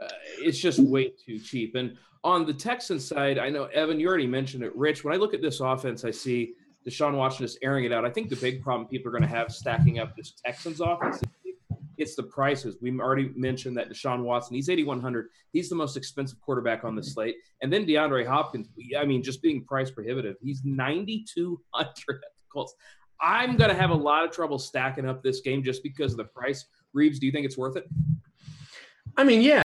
uh, 0.00 0.08
it's 0.38 0.58
just 0.58 0.78
way 0.78 1.12
too 1.24 1.38
cheap. 1.38 1.74
And 1.74 1.96
on 2.22 2.46
the 2.46 2.54
Texan 2.54 2.98
side, 2.98 3.38
I 3.38 3.50
know 3.50 3.64
Evan, 3.66 4.00
you 4.00 4.08
already 4.08 4.26
mentioned 4.26 4.64
it. 4.64 4.74
Rich, 4.74 5.04
when 5.04 5.14
I 5.14 5.16
look 5.18 5.34
at 5.34 5.42
this 5.42 5.60
offense, 5.60 6.04
I 6.04 6.10
see 6.10 6.54
Deshaun 6.86 7.16
Watson 7.16 7.44
is 7.44 7.58
airing 7.62 7.84
it 7.84 7.92
out. 7.92 8.04
I 8.04 8.10
think 8.10 8.28
the 8.28 8.36
big 8.36 8.62
problem 8.62 8.88
people 8.88 9.08
are 9.08 9.18
going 9.18 9.28
to 9.28 9.36
have 9.36 9.52
stacking 9.52 9.98
up 9.98 10.16
this 10.16 10.32
Texans 10.44 10.80
offense. 10.80 11.22
It's 11.96 12.16
the 12.16 12.24
prices. 12.24 12.76
We 12.80 12.90
already 12.98 13.30
mentioned 13.36 13.76
that 13.76 13.88
Deshaun 13.88 14.22
Watson, 14.22 14.56
he's 14.56 14.68
8,100. 14.68 15.28
He's 15.52 15.68
the 15.68 15.76
most 15.76 15.96
expensive 15.96 16.40
quarterback 16.40 16.84
on 16.84 16.96
the 16.96 17.02
slate. 17.02 17.36
And 17.62 17.72
then 17.72 17.86
DeAndre 17.86 18.26
Hopkins, 18.26 18.68
I 18.98 19.04
mean, 19.04 19.22
just 19.22 19.40
being 19.42 19.64
price 19.64 19.90
prohibitive, 19.90 20.36
he's 20.42 20.62
9,200 20.64 21.86
at 21.86 21.96
the 22.04 22.20
Colts. 22.52 22.74
I'm 23.20 23.56
going 23.56 23.70
to 23.70 23.76
have 23.76 23.90
a 23.90 23.94
lot 23.94 24.24
of 24.24 24.32
trouble 24.32 24.58
stacking 24.58 25.08
up 25.08 25.22
this 25.22 25.40
game 25.40 25.62
just 25.62 25.82
because 25.82 26.12
of 26.12 26.18
the 26.18 26.24
price. 26.24 26.66
Reebs, 26.96 27.18
do 27.18 27.26
you 27.26 27.32
think 27.32 27.46
it's 27.46 27.56
worth 27.56 27.76
it? 27.76 27.86
I 29.16 29.24
mean, 29.24 29.40
yeah, 29.40 29.62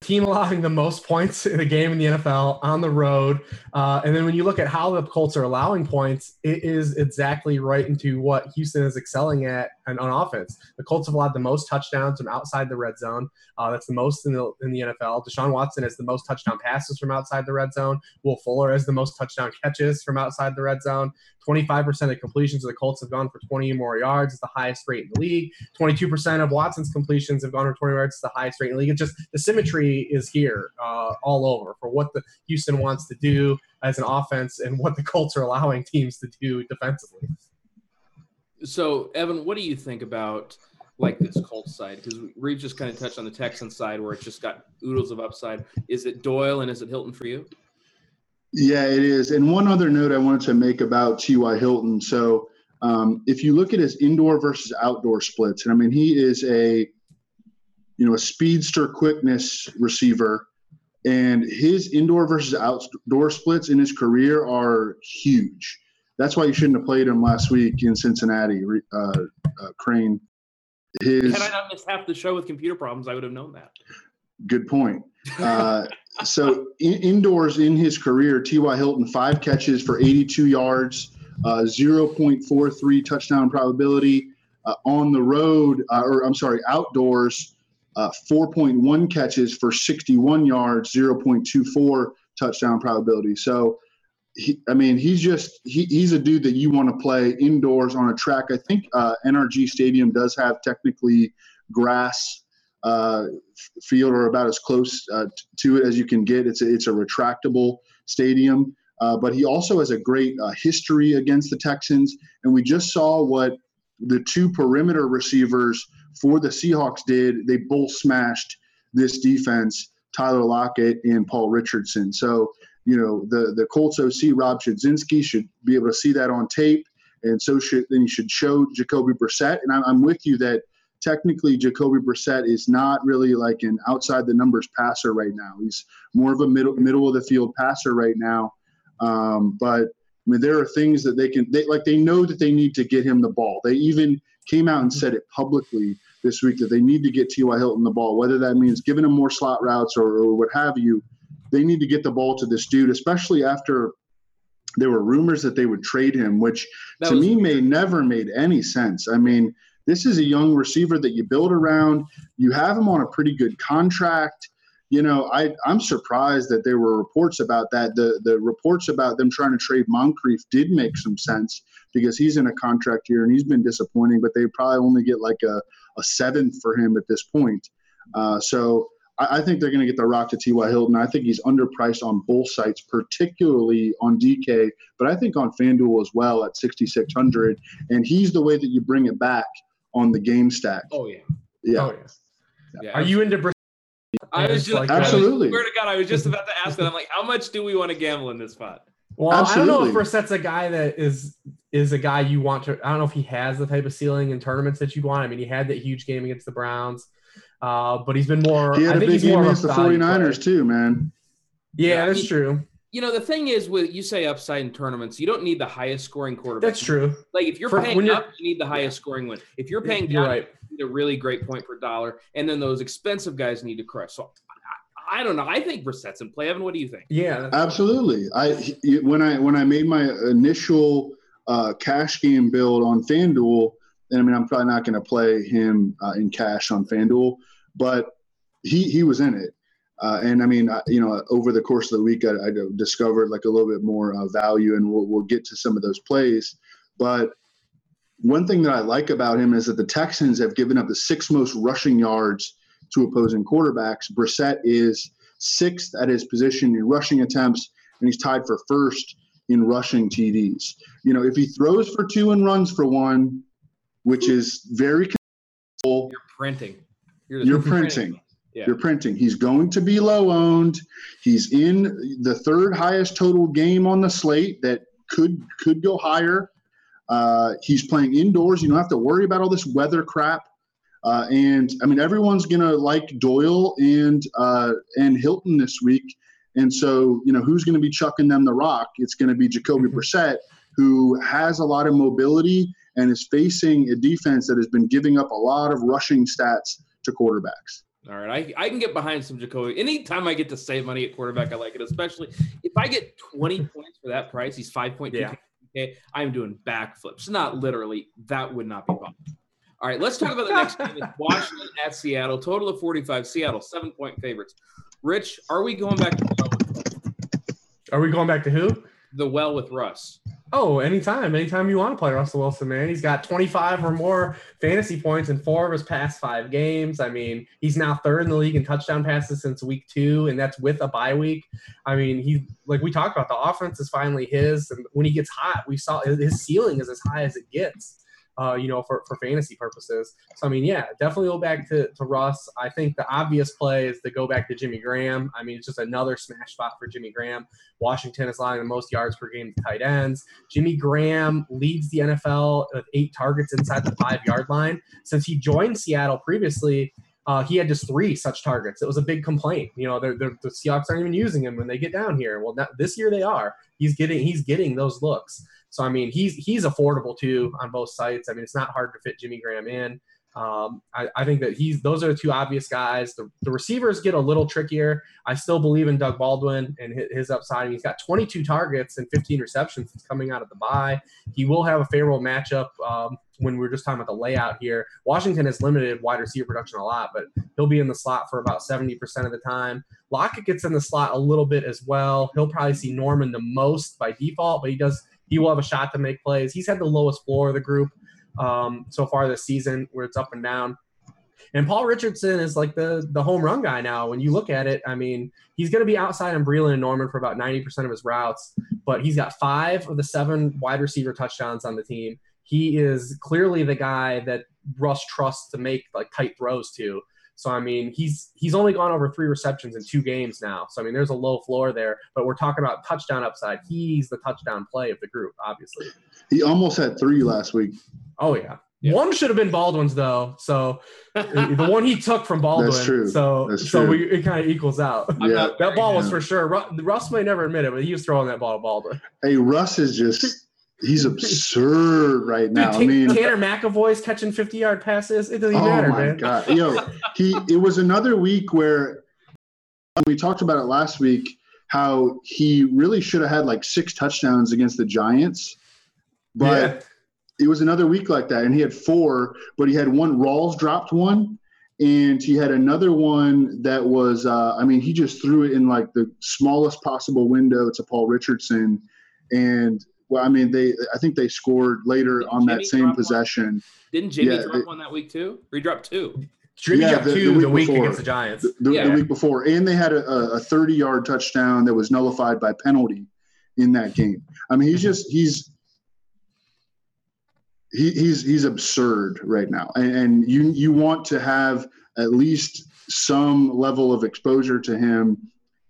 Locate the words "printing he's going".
268.78-269.70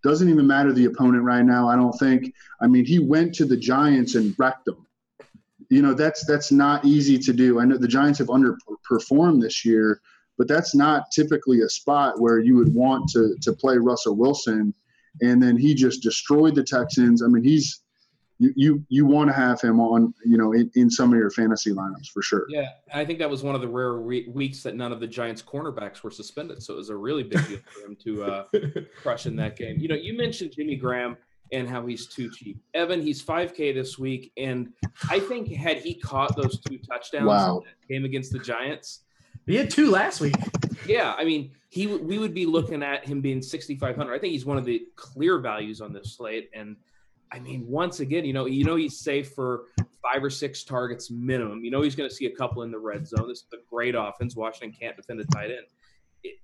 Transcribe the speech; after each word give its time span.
Doesn't 0.03 0.31
even 0.31 0.47
matter 0.47 0.73
the 0.73 0.87
opponent 0.87 1.25
right 1.25 1.45
now. 1.45 1.69
I 1.69 1.77
don't 1.77 1.93
think. 1.93 2.35
I 2.63 2.67
mean, 2.67 2.87
he 2.87 2.99
went 2.99 3.35
to 3.35 3.45
the 3.45 3.57
Giants 3.57 4.15
and 4.15 4.35
wrecked 4.39 4.65
them. 4.65 4.87
You 5.69 5.83
know, 5.83 5.93
that's 5.93 6.25
that's 6.25 6.51
not 6.51 6.85
easy 6.85 7.19
to 7.19 7.33
do. 7.33 7.61
I 7.61 7.65
know 7.67 7.77
the 7.77 7.87
Giants 7.87 8.19
have 8.19 8.29
underperformed 8.29 9.43
this 9.43 9.65
year, 9.65 10.01
but 10.39 10.49
that's 10.49 10.75
not 10.75 11.11
typically 11.13 11.61
a 11.61 11.69
spot 11.69 12.19
where 12.19 12.39
you 12.39 12.57
would 12.57 12.75
want 12.75 13.11
to 13.11 13.37
to 13.43 13.53
play 13.53 13.77
Russell 13.77 14.17
Wilson. 14.17 14.73
And 15.21 15.43
then 15.43 15.59
he 15.59 15.75
just 15.75 16.03
destroyed 16.03 16.55
the 16.55 16.63
Texans. 16.63 17.23
I 17.23 17.27
mean, 17.27 17.45
he's 17.45 17.83
you 18.41 18.53
you, 18.57 18.85
you 18.89 19.07
want 19.07 19.29
to 19.29 19.35
have 19.35 19.61
him 19.61 19.79
on, 19.81 20.13
you 20.25 20.37
know, 20.39 20.53
in, 20.53 20.71
in 20.75 20.91
some 20.91 21.13
of 21.13 21.19
your 21.19 21.31
fantasy 21.31 21.71
lineups 21.73 22.09
for 22.09 22.23
sure. 22.23 22.47
Yeah, 22.49 22.69
I 22.93 23.05
think 23.05 23.19
that 23.21 23.29
was 23.31 23.43
one 23.43 23.55
of 23.55 23.61
the 23.61 23.69
rare 23.69 23.93
re- 23.93 24.27
weeks 24.33 24.63
that 24.65 24.75
none 24.75 24.91
of 24.93 24.99
the 24.99 25.07
Giants' 25.07 25.43
cornerbacks 25.43 26.03
were 26.03 26.11
suspended, 26.11 26.63
so 26.63 26.75
it 26.75 26.79
was 26.79 26.89
a 26.91 26.97
really 26.97 27.23
big 27.23 27.47
deal 27.47 27.59
for 27.71 27.87
him 27.87 27.97
to 28.05 28.25
uh, 28.25 28.45
crush 29.03 29.27
in 29.27 29.37
that 29.37 29.57
game. 29.57 29.79
You 29.79 29.89
know, 29.89 29.95
you 29.95 30.17
mentioned 30.17 30.53
Jimmy 30.57 30.75
Graham 30.77 31.17
and 31.53 31.69
how 31.69 31.85
he's 31.85 32.07
too 32.07 32.31
cheap. 32.31 32.59
Evan, 32.75 33.03
he's 33.03 33.23
5K 33.23 33.75
this 33.75 33.99
week, 33.99 34.33
and 34.37 34.73
I 35.11 35.21
think 35.21 35.53
had 35.53 35.79
he 35.79 35.95
caught 35.95 36.35
those 36.37 36.61
two 36.61 36.79
touchdowns 36.79 37.27
Wow. 37.27 37.59
in 37.59 37.65
that 37.65 37.89
game 37.93 38.05
against 38.05 38.33
the 38.33 38.39
Giants, 38.39 39.01
He 39.47 39.57
had 39.57 39.69
two 39.69 39.91
last 39.91 40.21
week. 40.21 40.35
yeah, 40.87 41.15
I 41.19 41.25
mean, 41.25 41.51
he 41.69 41.87
we 41.89 42.19
would 42.19 42.35
be 42.35 42.47
looking 42.47 42.83
at 42.83 43.05
him 43.05 43.21
being 43.21 43.43
6,500. 43.43 44.15
I 44.15 44.19
think 44.19 44.33
he's 44.33 44.47
one 44.47 44.57
of 44.59 44.65
the 44.65 44.87
clear 44.97 45.39
values 45.41 45.81
on 45.81 45.93
this 45.93 46.17
slate, 46.17 46.49
and 46.55 46.77
I 47.33 47.39
mean, 47.39 47.67
once 47.67 48.01
again, 48.01 48.25
you 48.25 48.33
know, 48.33 48.47
you 48.47 48.65
know 48.65 48.77
he's 48.77 48.99
safe 48.99 49.33
for 49.33 49.65
five 50.03 50.23
or 50.23 50.31
six 50.31 50.65
targets 50.65 51.11
minimum. 51.11 51.65
You 51.65 51.71
know 51.71 51.83
he's 51.83 51.95
going 51.95 52.09
to 52.09 52.15
see 52.15 52.27
a 52.27 52.35
couple 52.35 52.63
in 52.63 52.71
the 52.71 52.79
red 52.79 53.07
zone. 53.07 53.29
This 53.29 53.39
is 53.39 53.47
a 53.53 53.59
great 53.69 53.95
offense. 53.97 54.35
Washington 54.35 54.77
can't 54.79 54.97
defend 54.97 55.21
a 55.21 55.25
tight 55.27 55.51
end. 55.51 55.67
It, 56.25 56.37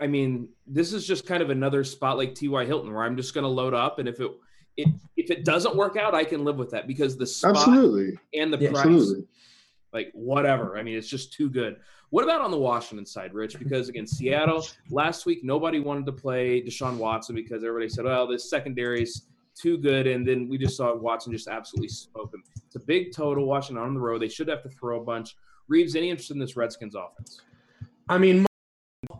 I 0.00 0.06
mean, 0.06 0.48
this 0.66 0.92
is 0.92 1.06
just 1.06 1.26
kind 1.26 1.42
of 1.42 1.50
another 1.50 1.84
spot 1.84 2.16
like 2.16 2.34
T.Y. 2.34 2.64
Hilton 2.64 2.92
where 2.92 3.04
I'm 3.04 3.16
just 3.16 3.34
going 3.34 3.44
to 3.44 3.48
load 3.48 3.74
up, 3.74 3.98
and 3.98 4.08
if 4.08 4.20
it, 4.20 4.30
it 4.76 4.88
if 5.16 5.30
it 5.30 5.44
doesn't 5.44 5.76
work 5.76 5.96
out, 5.96 6.14
I 6.14 6.24
can 6.24 6.44
live 6.44 6.56
with 6.56 6.70
that 6.70 6.86
because 6.86 7.16
the 7.16 7.26
spot 7.26 7.56
Absolutely. 7.56 8.18
and 8.34 8.52
the 8.52 8.58
Yeah, 8.58 8.70
price 8.70 8.86
Absolutely. 8.86 9.26
like 9.92 10.10
whatever. 10.14 10.76
I 10.76 10.82
mean, 10.82 10.96
it's 10.96 11.08
just 11.08 11.32
too 11.32 11.48
good. 11.50 11.76
What 12.10 12.24
about 12.24 12.40
on 12.40 12.50
the 12.50 12.58
Washington 12.58 13.06
side, 13.06 13.32
Rich? 13.32 13.58
Because 13.60 13.88
again, 13.88 14.06
Seattle 14.06 14.66
last 14.90 15.26
week 15.26 15.44
nobody 15.44 15.78
wanted 15.78 16.06
to 16.06 16.12
play 16.12 16.60
Deshaun 16.60 16.96
Watson 16.96 17.36
because 17.36 17.62
everybody 17.62 17.88
said, 17.88 18.04
"Well, 18.04 18.26
this 18.26 18.50
secondary's 18.50 19.26
too 19.60 19.78
good," 19.78 20.06
and 20.06 20.26
then 20.26 20.48
we 20.48 20.58
just 20.58 20.76
saw 20.76 20.94
Watson 20.94 21.32
just 21.32 21.48
absolutely 21.48 21.88
smoke 21.88 22.32
him. 22.32 22.42
It's 22.66 22.76
a 22.76 22.80
big 22.80 23.12
total. 23.12 23.46
Washington 23.46 23.84
on 23.84 23.94
the 23.94 24.00
road. 24.00 24.22
They 24.22 24.28
should 24.28 24.48
have 24.48 24.62
to 24.62 24.68
throw 24.70 25.00
a 25.00 25.04
bunch. 25.04 25.36
Reebs, 25.70 25.94
any 25.96 26.10
interest 26.10 26.30
in 26.30 26.38
this 26.38 26.56
Redskins 26.56 26.94
offense? 26.94 27.40
I 28.08 28.18
mean, 28.18 28.44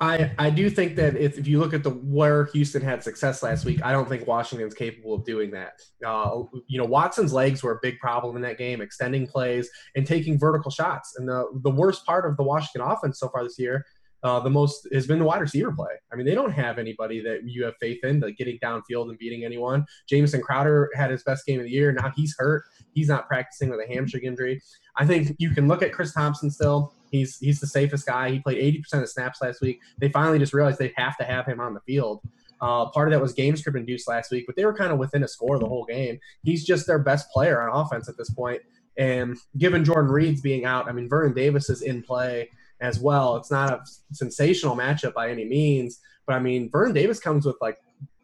I 0.01 0.33
I 0.39 0.51
do 0.51 0.69
think 0.69 0.97
that 0.97 1.17
if, 1.17 1.39
if 1.39 1.47
you 1.47 1.59
look 1.59 1.73
at 1.73 1.83
the 1.83 1.91
where 1.91 2.47
Houston 2.47 2.83
had 2.83 3.03
success 3.03 3.43
last 3.43 3.65
week, 3.65 3.81
I 3.85 3.93
don't 3.93 4.09
think 4.09 4.27
Washington's 4.27 4.75
capable 4.75 5.15
of 5.15 5.25
doing 5.25 5.51
that. 5.53 5.81
Uh, 6.05 6.43
you 6.67 6.79
know, 6.79 6.85
Watson's 6.85 7.33
legs 7.33 7.63
were 7.63 7.73
a 7.73 7.79
big 7.83 7.99
problem 7.99 8.37
in 8.37 8.43
that 8.43 8.59
game, 8.59 8.81
extending 8.81 9.27
plays 9.27 9.71
and 9.97 10.07
taking 10.07 10.39
vertical 10.39 10.71
shots. 10.71 11.17
And 11.17 11.29
the 11.29 11.47
the 11.63 11.71
worst 11.71 12.05
part 12.05 12.29
of 12.29 12.37
the 12.37 12.43
Washington 12.43 12.83
offense 12.91 13.21
so 13.21 13.29
far 13.29 13.43
this 13.43 13.59
year, 13.59 13.87
uh, 14.23 14.41
the 14.41 14.51
most 14.51 14.87
has 14.93 15.07
been 15.07 15.19
the 15.19 15.25
wide 15.25 15.41
receiver 15.41 15.73
play. 15.73 15.93
I 16.13 16.17
mean, 16.17 16.27
they 16.27 16.35
don't 16.35 16.53
have 16.53 16.79
anybody 16.79 17.21
that 17.23 17.49
you 17.49 17.65
have 17.65 17.75
faith 17.81 18.05
in, 18.05 18.21
like 18.21 18.37
getting 18.37 18.59
downfield 18.59 19.09
and 19.09 19.19
beating 19.19 19.45
anyone. 19.45 19.87
Jamison 20.09 20.43
Crowder 20.43 20.91
had 20.95 21.11
his 21.11 21.23
best 21.23 21.47
game 21.47 21.59
of 21.59 21.65
the 21.65 21.71
year. 21.71 21.93
Now 21.93 22.13
he's 22.15 22.35
hurt. 22.39 22.65
He's 22.93 23.09
not 23.09 23.29
practicing 23.29 23.71
with 23.71 23.81
a 23.81 23.93
hamstring 23.93 24.25
injury. 24.25 24.61
I 24.97 25.07
think 25.07 25.37
you 25.39 25.51
can 25.51 25.69
look 25.69 25.83
at 25.83 25.93
Chris 25.93 26.13
Thompson 26.13 26.51
still. 26.51 26.95
He's 27.11 27.39
he's 27.39 27.61
the 27.61 27.67
safest 27.67 28.07
guy. 28.07 28.31
He 28.31 28.41
played 28.41 28.59
80% 28.93 29.03
of 29.03 29.09
snaps 29.09 29.41
last 29.41 29.61
week. 29.61 29.81
They 29.99 30.11
finally 30.11 30.39
just 30.39 30.53
realized 30.53 30.79
they 30.79 30.93
have 30.97 31.17
to 31.17 31.25
have 31.25 31.47
him 31.47 31.61
on 31.61 31.75
the 31.75 31.81
field. 31.81 32.21
Uh, 32.61 32.91
part 32.91 33.09
of 33.09 33.13
that 33.13 33.23
was 33.23 33.33
game 33.33 33.57
script 33.57 33.79
induced 33.79 34.07
last 34.07 34.31
week, 34.31 34.45
but 34.47 34.55
they 34.55 34.67
were 34.67 34.75
kind 34.75 34.93
of 34.93 34.99
within 34.99 35.23
a 35.23 35.29
score 35.29 35.59
the 35.59 35.67
whole 35.67 35.87
game. 35.87 36.19
He's 36.43 36.65
just 36.65 36.87
their 36.87 36.99
best 36.99 37.31
player 37.31 37.63
on 37.63 37.75
offense 37.75 38.07
at 38.09 38.19
this 38.19 38.29
point. 38.31 38.61
And 38.99 39.39
given 39.57 39.83
Jordan 39.83 40.11
Reed's 40.11 40.43
being 40.43 40.67
out, 40.67 40.87
I 40.89 40.93
mean 40.93 41.09
Vernon 41.09 41.33
Davis 41.33 41.71
is 41.71 41.83
in 41.83 42.03
play 42.03 42.51
as 42.81 43.01
well. 43.01 43.37
It's 43.37 43.51
not 43.51 43.73
a 43.73 43.81
sensational 44.13 44.77
matchup 44.77 45.15
by 45.15 45.31
any 45.31 45.45
means, 45.45 46.01
but 46.27 46.35
I 46.35 46.41
mean 46.41 46.71
Vernon 46.71 46.95
Davis 46.95 47.21
comes 47.21 47.47
with 47.47 47.57
like 47.61 47.79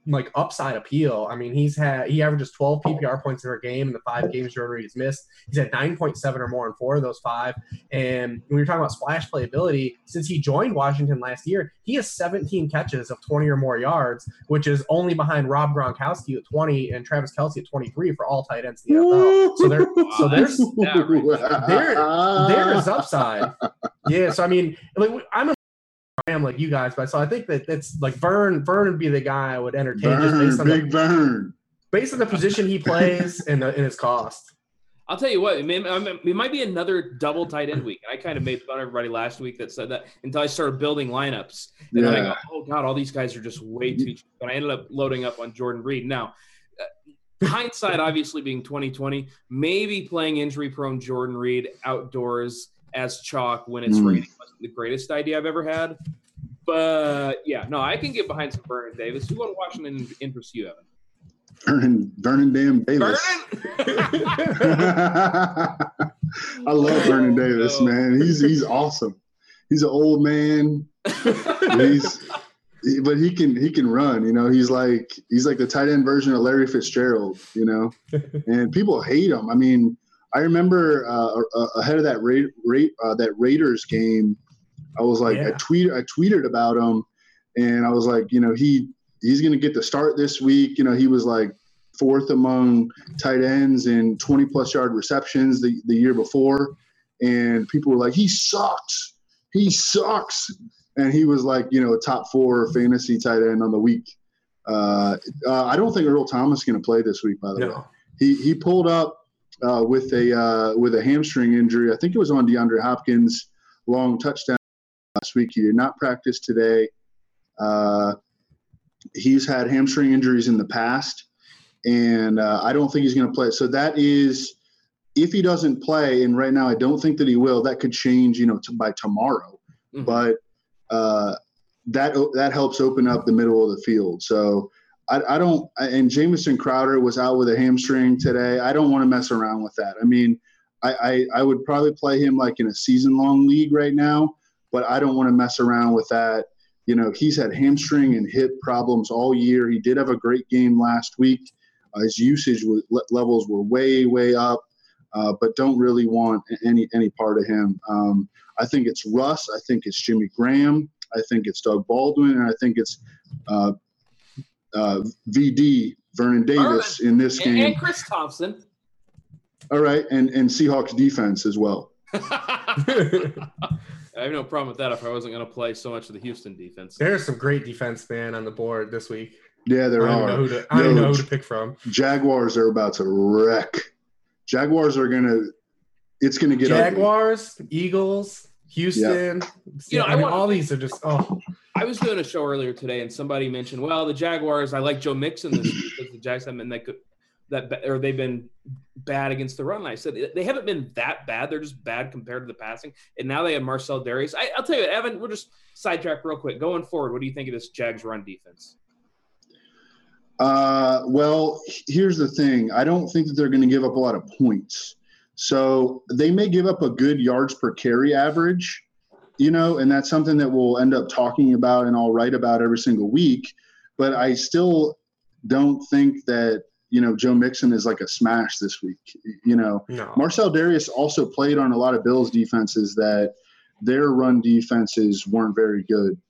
like 0.06 0.30
upside 0.34 0.76
appeal. 0.76 1.28
I 1.30 1.36
mean, 1.36 1.52
he's 1.52 1.76
had 1.76 2.08
he 2.08 2.22
averages 2.22 2.52
12 2.52 2.82
PPR 2.82 3.22
points 3.22 3.44
in 3.44 3.50
a 3.50 3.58
game 3.58 3.88
in 3.88 3.92
the 3.92 4.00
five 4.00 4.32
games 4.32 4.54
Jordan 4.54 4.74
Reed 4.76 4.84
has 4.84 4.96
missed. 4.96 5.26
He's 5.48 5.58
had 5.58 5.72
9.7 5.72 6.38
or 6.38 6.48
more 6.48 6.66
in 6.66 6.74
four 6.74 6.96
of 6.96 7.02
those 7.02 7.18
five. 7.20 7.54
And 7.90 8.42
when 8.48 8.58
you're 8.58 8.66
talking 8.66 8.80
about 8.80 8.92
splash 8.92 9.30
playability, 9.30 9.94
since 10.04 10.26
he 10.26 10.40
joined 10.40 10.74
Washington 10.74 11.20
last 11.20 11.46
year, 11.46 11.72
he 11.82 11.94
has 11.94 12.10
17 12.10 12.70
catches 12.70 13.10
of 13.10 13.18
20 13.26 13.48
or 13.48 13.56
more 13.56 13.78
yards, 13.78 14.30
which 14.48 14.66
is 14.66 14.84
only 14.88 15.14
behind 15.14 15.48
Rob 15.48 15.74
Gronkowski 15.74 16.36
at 16.36 16.44
20 16.50 16.90
and 16.90 17.04
Travis 17.04 17.32
Kelce 17.36 17.58
at 17.58 17.68
23 17.68 18.14
for 18.14 18.26
all 18.26 18.44
tight 18.44 18.64
ends 18.64 18.84
in 18.86 18.94
the 18.94 19.00
NFL. 19.00 19.56
So 19.56 19.68
there, 19.68 19.86
so 20.18 20.28
there's 20.28 20.58
there 21.66 21.94
there 22.48 22.74
is 22.74 22.88
upside. 22.88 23.52
Yeah, 24.08 24.30
so 24.30 24.44
I 24.44 24.46
mean, 24.46 24.76
like 24.96 25.10
I'm 25.32 25.50
a 25.50 25.55
am 26.32 26.42
like 26.42 26.58
you 26.58 26.68
guys, 26.68 26.94
but 26.94 27.08
so 27.08 27.18
I 27.18 27.26
think 27.26 27.46
that 27.46 27.68
it's 27.68 28.00
like 28.00 28.14
Vern. 28.14 28.64
Vern 28.64 28.90
would 28.90 28.98
be 28.98 29.08
the 29.08 29.20
guy 29.20 29.54
I 29.54 29.58
would 29.58 29.74
entertain 29.74 30.20
just 30.20 30.38
based 30.38 30.60
on 30.60 30.66
big 30.66 30.90
the, 30.90 30.98
burn. 30.98 31.54
based 31.92 32.12
on 32.12 32.18
the 32.18 32.26
position 32.26 32.66
he 32.66 32.78
plays 32.78 33.40
and, 33.46 33.62
the, 33.62 33.68
and 33.68 33.84
his 33.84 33.94
cost. 33.96 34.52
I'll 35.08 35.16
tell 35.16 35.30
you 35.30 35.40
what, 35.40 35.56
it, 35.56 35.64
may, 35.64 35.76
it 35.76 36.34
might 36.34 36.50
be 36.50 36.62
another 36.62 37.12
double 37.12 37.46
tight 37.46 37.70
end 37.70 37.84
week. 37.84 38.00
I 38.10 38.16
kind 38.16 38.36
of 38.36 38.42
made 38.42 38.60
fun 38.62 38.78
of 38.78 38.82
everybody 38.82 39.08
last 39.08 39.38
week 39.38 39.56
that 39.58 39.70
said 39.70 39.88
that 39.90 40.06
until 40.24 40.40
I 40.40 40.46
started 40.46 40.80
building 40.80 41.10
lineups. 41.10 41.68
And 41.92 42.04
then 42.04 42.12
I 42.12 42.20
go, 42.22 42.34
oh 42.50 42.64
God, 42.64 42.84
all 42.84 42.92
these 42.92 43.12
guys 43.12 43.36
are 43.36 43.40
just 43.40 43.62
way 43.62 43.94
too 43.94 44.14
cheap. 44.14 44.26
But 44.40 44.50
I 44.50 44.54
ended 44.54 44.72
up 44.72 44.88
loading 44.90 45.24
up 45.24 45.38
on 45.38 45.52
Jordan 45.52 45.84
Reed. 45.84 46.06
Now, 46.06 46.34
uh, 46.80 47.46
hindsight 47.46 48.00
obviously 48.00 48.42
being 48.42 48.64
2020, 48.64 49.28
maybe 49.48 50.08
playing 50.08 50.38
injury 50.38 50.70
prone 50.70 50.98
Jordan 50.98 51.36
Reed 51.36 51.68
outdoors 51.84 52.70
as 52.96 53.20
chalk 53.20 53.68
when 53.68 53.84
it's 53.84 53.98
Mm. 53.98 54.06
raining 54.06 54.28
wasn't 54.40 54.60
the 54.60 54.68
greatest 54.68 55.10
idea 55.12 55.38
I've 55.38 55.46
ever 55.46 55.62
had. 55.62 55.96
But 56.66 57.42
yeah, 57.46 57.66
no, 57.68 57.80
I 57.80 57.96
can 57.96 58.10
get 58.10 58.26
behind 58.26 58.52
some 58.52 58.62
Vernon 58.66 58.96
Davis. 58.96 59.28
Who 59.28 59.36
won 59.36 59.54
Washington 59.56 59.98
in, 59.98 60.08
in 60.20 60.32
pursue, 60.32 60.66
Evan? 60.66 60.84
Vernon, 61.64 62.12
Vernon 62.18 62.52
Damn 62.52 62.82
Davis. 62.82 63.20
Vernon? 63.78 63.96
I 66.66 66.72
love 66.72 67.02
Vernon 67.04 67.34
Davis, 67.36 67.80
no. 67.80 67.86
man. 67.92 68.20
He's 68.20 68.40
he's 68.40 68.64
awesome. 68.64 69.14
He's 69.68 69.82
an 69.82 69.88
old 69.88 70.22
man. 70.22 70.86
He's 71.76 72.20
but 73.02 73.16
he 73.16 73.34
can 73.34 73.56
he 73.56 73.70
can 73.70 73.86
run. 73.88 74.24
You 74.24 74.32
know, 74.32 74.48
he's 74.48 74.70
like 74.70 75.12
he's 75.28 75.46
like 75.46 75.58
the 75.58 75.66
tight 75.66 75.88
end 75.88 76.04
version 76.04 76.32
of 76.34 76.40
Larry 76.40 76.66
Fitzgerald. 76.66 77.38
You 77.54 77.64
know, 77.64 77.90
and 78.46 78.70
people 78.72 79.00
hate 79.02 79.30
him. 79.30 79.50
I 79.50 79.54
mean, 79.54 79.96
I 80.36 80.40
remember 80.40 81.06
uh, 81.08 81.40
ahead 81.76 81.96
of 81.96 82.02
that 82.04 82.20
Ra- 82.20 82.50
Ra- 82.66 83.10
uh, 83.10 83.14
that 83.14 83.32
Raiders 83.38 83.86
game, 83.86 84.36
I 84.98 85.02
was 85.02 85.18
like, 85.18 85.38
I 85.38 85.52
tweet 85.52 85.90
I 85.90 86.02
tweeted 86.02 86.44
about 86.44 86.76
him, 86.76 87.02
and 87.56 87.86
I 87.86 87.88
was 87.88 88.06
like, 88.06 88.30
you 88.30 88.40
know, 88.40 88.52
he 88.52 88.90
he's 89.22 89.40
going 89.40 89.52
to 89.52 89.58
get 89.58 89.72
the 89.72 89.82
start 89.82 90.18
this 90.18 90.38
week. 90.38 90.76
You 90.76 90.84
know, 90.84 90.92
he 90.92 91.06
was 91.06 91.24
like 91.24 91.52
fourth 91.98 92.28
among 92.28 92.90
tight 93.18 93.42
ends 93.42 93.86
in 93.86 94.18
20 94.18 94.44
plus 94.44 94.74
yard 94.74 94.92
receptions 94.92 95.62
the, 95.62 95.80
the 95.86 95.96
year 95.96 96.12
before, 96.12 96.76
and 97.22 97.66
people 97.68 97.92
were 97.92 97.98
like, 97.98 98.12
he 98.12 98.28
sucks, 98.28 99.14
he 99.54 99.70
sucks, 99.70 100.50
and 100.98 101.14
he 101.14 101.24
was 101.24 101.44
like, 101.44 101.66
you 101.70 101.82
know, 101.82 101.94
a 101.94 101.98
top 102.00 102.30
four 102.30 102.70
fantasy 102.74 103.18
tight 103.18 103.40
end 103.40 103.62
on 103.62 103.70
the 103.70 103.78
week. 103.78 104.04
Uh, 104.68 105.16
uh, 105.46 105.64
I 105.64 105.76
don't 105.76 105.94
think 105.94 106.06
Earl 106.06 106.26
Thomas 106.26 106.58
is 106.58 106.64
going 106.66 106.78
to 106.78 106.84
play 106.84 107.00
this 107.00 107.22
week, 107.22 107.40
by 107.40 107.54
the 107.54 107.68
way 107.68 107.82
he 108.18 108.34
he 108.36 108.54
pulled 108.54 108.86
up 108.86 109.15
uh, 109.62 109.82
with 109.82 110.12
a 110.12 110.38
uh, 110.38 110.76
with 110.76 110.94
a 110.94 111.02
hamstring 111.02 111.54
injury. 111.54 111.92
I 111.92 111.96
think 111.96 112.14
it 112.14 112.18
was 112.18 112.30
on 112.30 112.46
DeAndre 112.46 112.80
Hopkins' 112.80 113.50
long 113.86 114.18
touchdown 114.18 114.56
last 115.14 115.34
week. 115.34 115.50
He 115.52 115.62
did 115.62 115.74
not 115.74 115.96
practice 115.96 116.40
today. 116.40 116.88
Uh, 117.58 118.14
he's 119.14 119.46
had 119.46 119.70
hamstring 119.70 120.12
injuries 120.12 120.48
in 120.48 120.58
the 120.58 120.66
past, 120.66 121.24
and 121.84 122.38
uh, 122.38 122.60
I 122.62 122.72
don't 122.72 122.90
think 122.92 123.04
he's 123.04 123.14
going 123.14 123.26
to 123.26 123.32
play. 123.32 123.50
So 123.50 123.66
that 123.68 123.98
is 123.98 124.54
if 125.14 125.32
he 125.32 125.42
doesn't 125.42 125.82
play, 125.82 126.22
and 126.24 126.36
right 126.36 126.52
now 126.52 126.68
I 126.68 126.74
don't 126.74 127.00
think 127.00 127.16
that 127.18 127.28
he 127.28 127.36
will. 127.36 127.62
That 127.62 127.80
could 127.80 127.92
change, 127.92 128.38
you 128.38 128.46
know, 128.46 128.58
to, 128.64 128.72
by 128.72 128.92
tomorrow. 128.92 129.58
Mhm. 129.94 130.04
But 130.04 130.36
uh, 130.90 131.36
that 131.86 132.14
that 132.34 132.52
helps 132.52 132.80
open 132.80 133.08
up 133.08 133.24
the 133.24 133.32
middle 133.32 133.64
of 133.64 133.76
the 133.76 133.82
field. 133.82 134.22
So 134.22 134.70
I, 135.08 135.36
I 135.36 135.38
don't. 135.38 135.70
And 135.78 136.10
Jamison 136.10 136.56
Crowder 136.56 137.00
was 137.00 137.18
out 137.18 137.38
with 137.38 137.48
a 137.48 137.56
hamstring 137.56 138.18
today. 138.18 138.58
I 138.58 138.72
don't 138.72 138.90
want 138.90 139.02
to 139.02 139.06
mess 139.06 139.30
around 139.30 139.62
with 139.62 139.74
that. 139.76 139.94
I 140.00 140.04
mean, 140.04 140.38
I, 140.82 140.94
I 140.94 141.26
I 141.40 141.42
would 141.42 141.64
probably 141.64 141.92
play 141.92 142.20
him 142.20 142.36
like 142.36 142.58
in 142.58 142.66
a 142.66 142.74
season 142.74 143.16
long 143.16 143.46
league 143.46 143.72
right 143.72 143.94
now, 143.94 144.34
but 144.72 144.84
I 144.84 144.98
don't 145.00 145.16
want 145.16 145.28
to 145.28 145.32
mess 145.32 145.60
around 145.60 145.92
with 145.92 146.08
that. 146.08 146.46
You 146.86 146.94
know, 146.94 147.12
he's 147.12 147.36
had 147.36 147.52
hamstring 147.54 148.14
and 148.14 148.30
hip 148.30 148.50
problems 148.62 149.10
all 149.10 149.34
year. 149.34 149.68
He 149.70 149.80
did 149.80 149.96
have 149.96 150.08
a 150.08 150.16
great 150.16 150.48
game 150.48 150.80
last 150.80 151.14
week. 151.18 151.40
Uh, 151.94 152.00
his 152.00 152.18
usage 152.18 152.62
was, 152.64 152.84
le- 152.90 153.02
levels 153.10 153.48
were 153.48 153.62
way 153.62 154.06
way 154.06 154.34
up, 154.34 154.60
uh, 155.14 155.32
but 155.40 155.56
don't 155.56 155.78
really 155.78 156.06
want 156.06 156.42
any 156.64 156.88
any 156.94 157.10
part 157.10 157.38
of 157.38 157.46
him. 157.46 157.80
Um, 157.88 158.28
I 158.58 158.66
think 158.66 158.86
it's 158.86 159.06
Russ. 159.06 159.48
I 159.54 159.58
think 159.66 159.86
it's 159.86 160.00
Jimmy 160.00 160.28
Graham. 160.36 160.88
I 161.14 161.20
think 161.28 161.46
it's 161.46 161.60
Doug 161.60 161.86
Baldwin, 161.86 162.32
and 162.32 162.42
I 162.42 162.54
think 162.60 162.76
it's 162.76 162.98
uh, 163.48 163.72
uh, 164.76 165.00
VD 165.30 165.96
Vernon 166.14 166.44
Davis 166.44 167.00
in 167.00 167.18
this 167.18 167.38
game. 167.38 167.64
and 167.64 167.78
Chris 167.78 168.04
Thompson. 168.06 168.62
All 169.70 169.80
right, 169.80 170.04
and 170.10 170.30
and 170.30 170.48
Seahawks 170.48 170.96
defense 170.96 171.46
as 171.46 171.58
well. 171.58 171.92
I 174.16 174.22
have 174.22 174.32
no 174.32 174.44
problem 174.44 174.68
with 174.68 174.78
that 174.78 174.92
if 174.92 175.04
I 175.04 175.10
wasn't 175.10 175.34
going 175.34 175.46
to 175.46 175.52
play 175.52 175.74
so 175.74 175.90
much 175.90 176.08
of 176.08 176.14
the 176.14 176.20
Houston 176.20 176.56
defense. 176.56 176.96
There's 176.96 177.26
some 177.26 177.36
great 177.36 177.66
defense, 177.66 178.08
man, 178.08 178.34
on 178.34 178.44
the 178.44 178.50
board 178.50 178.90
this 178.90 179.10
week. 179.10 179.36
Yeah, 179.66 179.86
I 179.86 179.88
there 179.88 180.00
don't 180.00 180.26
know 180.26 180.34
are. 180.34 180.36
who 180.36 180.48
to, 180.48 180.66
I 180.70 180.82
don't 180.82 180.94
know 180.94 181.08
who 181.08 181.16
to 181.16 181.24
pick 181.24 181.44
from. 181.44 181.76
Jaguars 181.90 182.56
are 182.56 182.70
about 182.70 182.94
to 182.94 183.04
wreck. 183.04 183.74
Jaguars 184.46 184.96
are 184.96 185.08
gonna. 185.08 185.40
It's 186.20 186.38
gonna 186.38 186.56
get 186.56 186.70
ugly. 186.70 186.90
Jaguars, 186.90 187.60
Eagles, 187.68 188.46
Houston. 188.70 189.42
You 189.88 189.98
know, 189.98 190.04
I, 190.04 190.12
I 190.12 190.14
mean, 190.14 190.22
want- 190.22 190.34
all 190.34 190.46
these 190.46 190.70
are 190.72 190.76
just 190.76 191.00
oh 191.02 191.40
I 191.76 191.84
was 191.84 191.98
doing 191.98 192.18
a 192.18 192.24
show 192.24 192.44
earlier 192.44 192.72
today, 192.72 193.02
and 193.02 193.12
somebody 193.12 193.48
mentioned, 193.48 193.82
well, 193.82 194.06
the 194.06 194.14
Jaguars. 194.14 194.72
I 194.72 194.78
like 194.78 195.00
Joe 195.00 195.14
Mixon 195.14 195.50
this 195.50 195.64
week 195.64 195.92
because 195.96 196.12
the 196.12 196.18
Jags 196.18 196.44
haven't 196.46 196.58
been 196.58 196.68
that 196.70 196.84
good, 196.86 196.96
that 197.50 197.84
or 197.84 197.98
they've 197.98 198.16
been 198.16 198.48
bad 198.96 199.30
against 199.30 199.58
the 199.58 199.64
run. 199.64 199.80
And 199.80 199.88
I 199.88 199.94
said 199.94 200.14
they 200.34 200.44
haven't 200.44 200.64
been 200.64 200.90
that 200.94 201.26
bad. 201.26 201.50
They're 201.50 201.60
just 201.60 201.82
bad 201.84 202.10
compared 202.12 202.42
to 202.42 202.46
the 202.46 202.58
passing. 202.58 202.92
And 203.18 203.28
now 203.28 203.42
they 203.42 203.52
have 203.52 203.62
Marcell 203.62 204.04
Dareus. 204.04 204.34
I, 204.36 204.50
I'll 204.56 204.64
tell 204.64 204.78
you, 204.78 204.84
Evan. 204.84 205.20
We'll 205.20 205.28
just 205.28 205.50
sidetrack 205.74 206.24
real 206.24 206.38
quick. 206.38 206.58
Going 206.58 206.84
forward, 206.84 207.12
what 207.12 207.20
do 207.20 207.26
you 207.26 207.34
think 207.34 207.48
of 207.48 207.54
this 207.54 207.68
Jags 207.68 208.04
run 208.04 208.24
defense? 208.24 208.76
Uh, 210.38 211.02
well, 211.06 211.62
here's 211.86 212.18
the 212.18 212.28
thing. 212.28 212.70
I 212.72 212.84
don't 212.84 213.08
think 213.08 213.26
that 213.26 213.34
they're 213.34 213.48
going 213.48 213.62
to 213.62 213.66
give 213.66 213.84
up 213.84 213.96
a 213.96 214.00
lot 214.00 214.14
of 214.14 214.26
points. 214.38 214.96
So 215.34 216.02
they 216.10 216.30
may 216.30 216.48
give 216.48 216.66
up 216.66 216.82
a 216.82 216.90
good 216.90 217.20
yards 217.20 217.54
per 217.54 217.72
carry 217.72 218.14
average, 218.14 218.82
you 219.38 219.50
know, 219.50 219.78
and 219.78 219.90
that's 219.90 220.10
something 220.10 220.36
that 220.38 220.48
we'll 220.48 220.78
end 220.78 220.94
up 220.94 221.08
talking 221.08 221.54
about 221.54 221.86
and 221.86 221.96
I'll 221.96 222.12
write 222.12 222.34
about 222.34 222.62
every 222.62 222.78
single 222.78 223.10
week. 223.10 223.54
But 223.98 224.14
I 224.14 224.34
still 224.34 224.98
don't 225.46 225.82
think 225.86 226.24
that, 226.26 226.64
you 226.90 227.00
know, 227.00 227.16
Joe 227.16 227.34
Mixon 227.34 227.72
is 227.72 227.86
like 227.86 228.00
a 228.00 228.08
smash 228.08 228.58
this 228.58 228.82
week. 228.82 228.98
You 229.44 229.56
know, 229.56 229.84
no. 229.88 230.12
Marcell 230.16 230.52
Dareus 230.52 230.88
also 230.88 231.26
played 231.26 231.58
on 231.58 231.72
a 231.72 231.76
lot 231.76 231.94
of 231.94 232.04
Bills 232.04 232.30
defenses 232.30 232.94
that 232.94 233.34
their 233.80 234.10
run 234.10 234.40
defenses 234.40 235.26
weren't 235.26 235.54
very 235.54 235.84
good. 235.84 236.20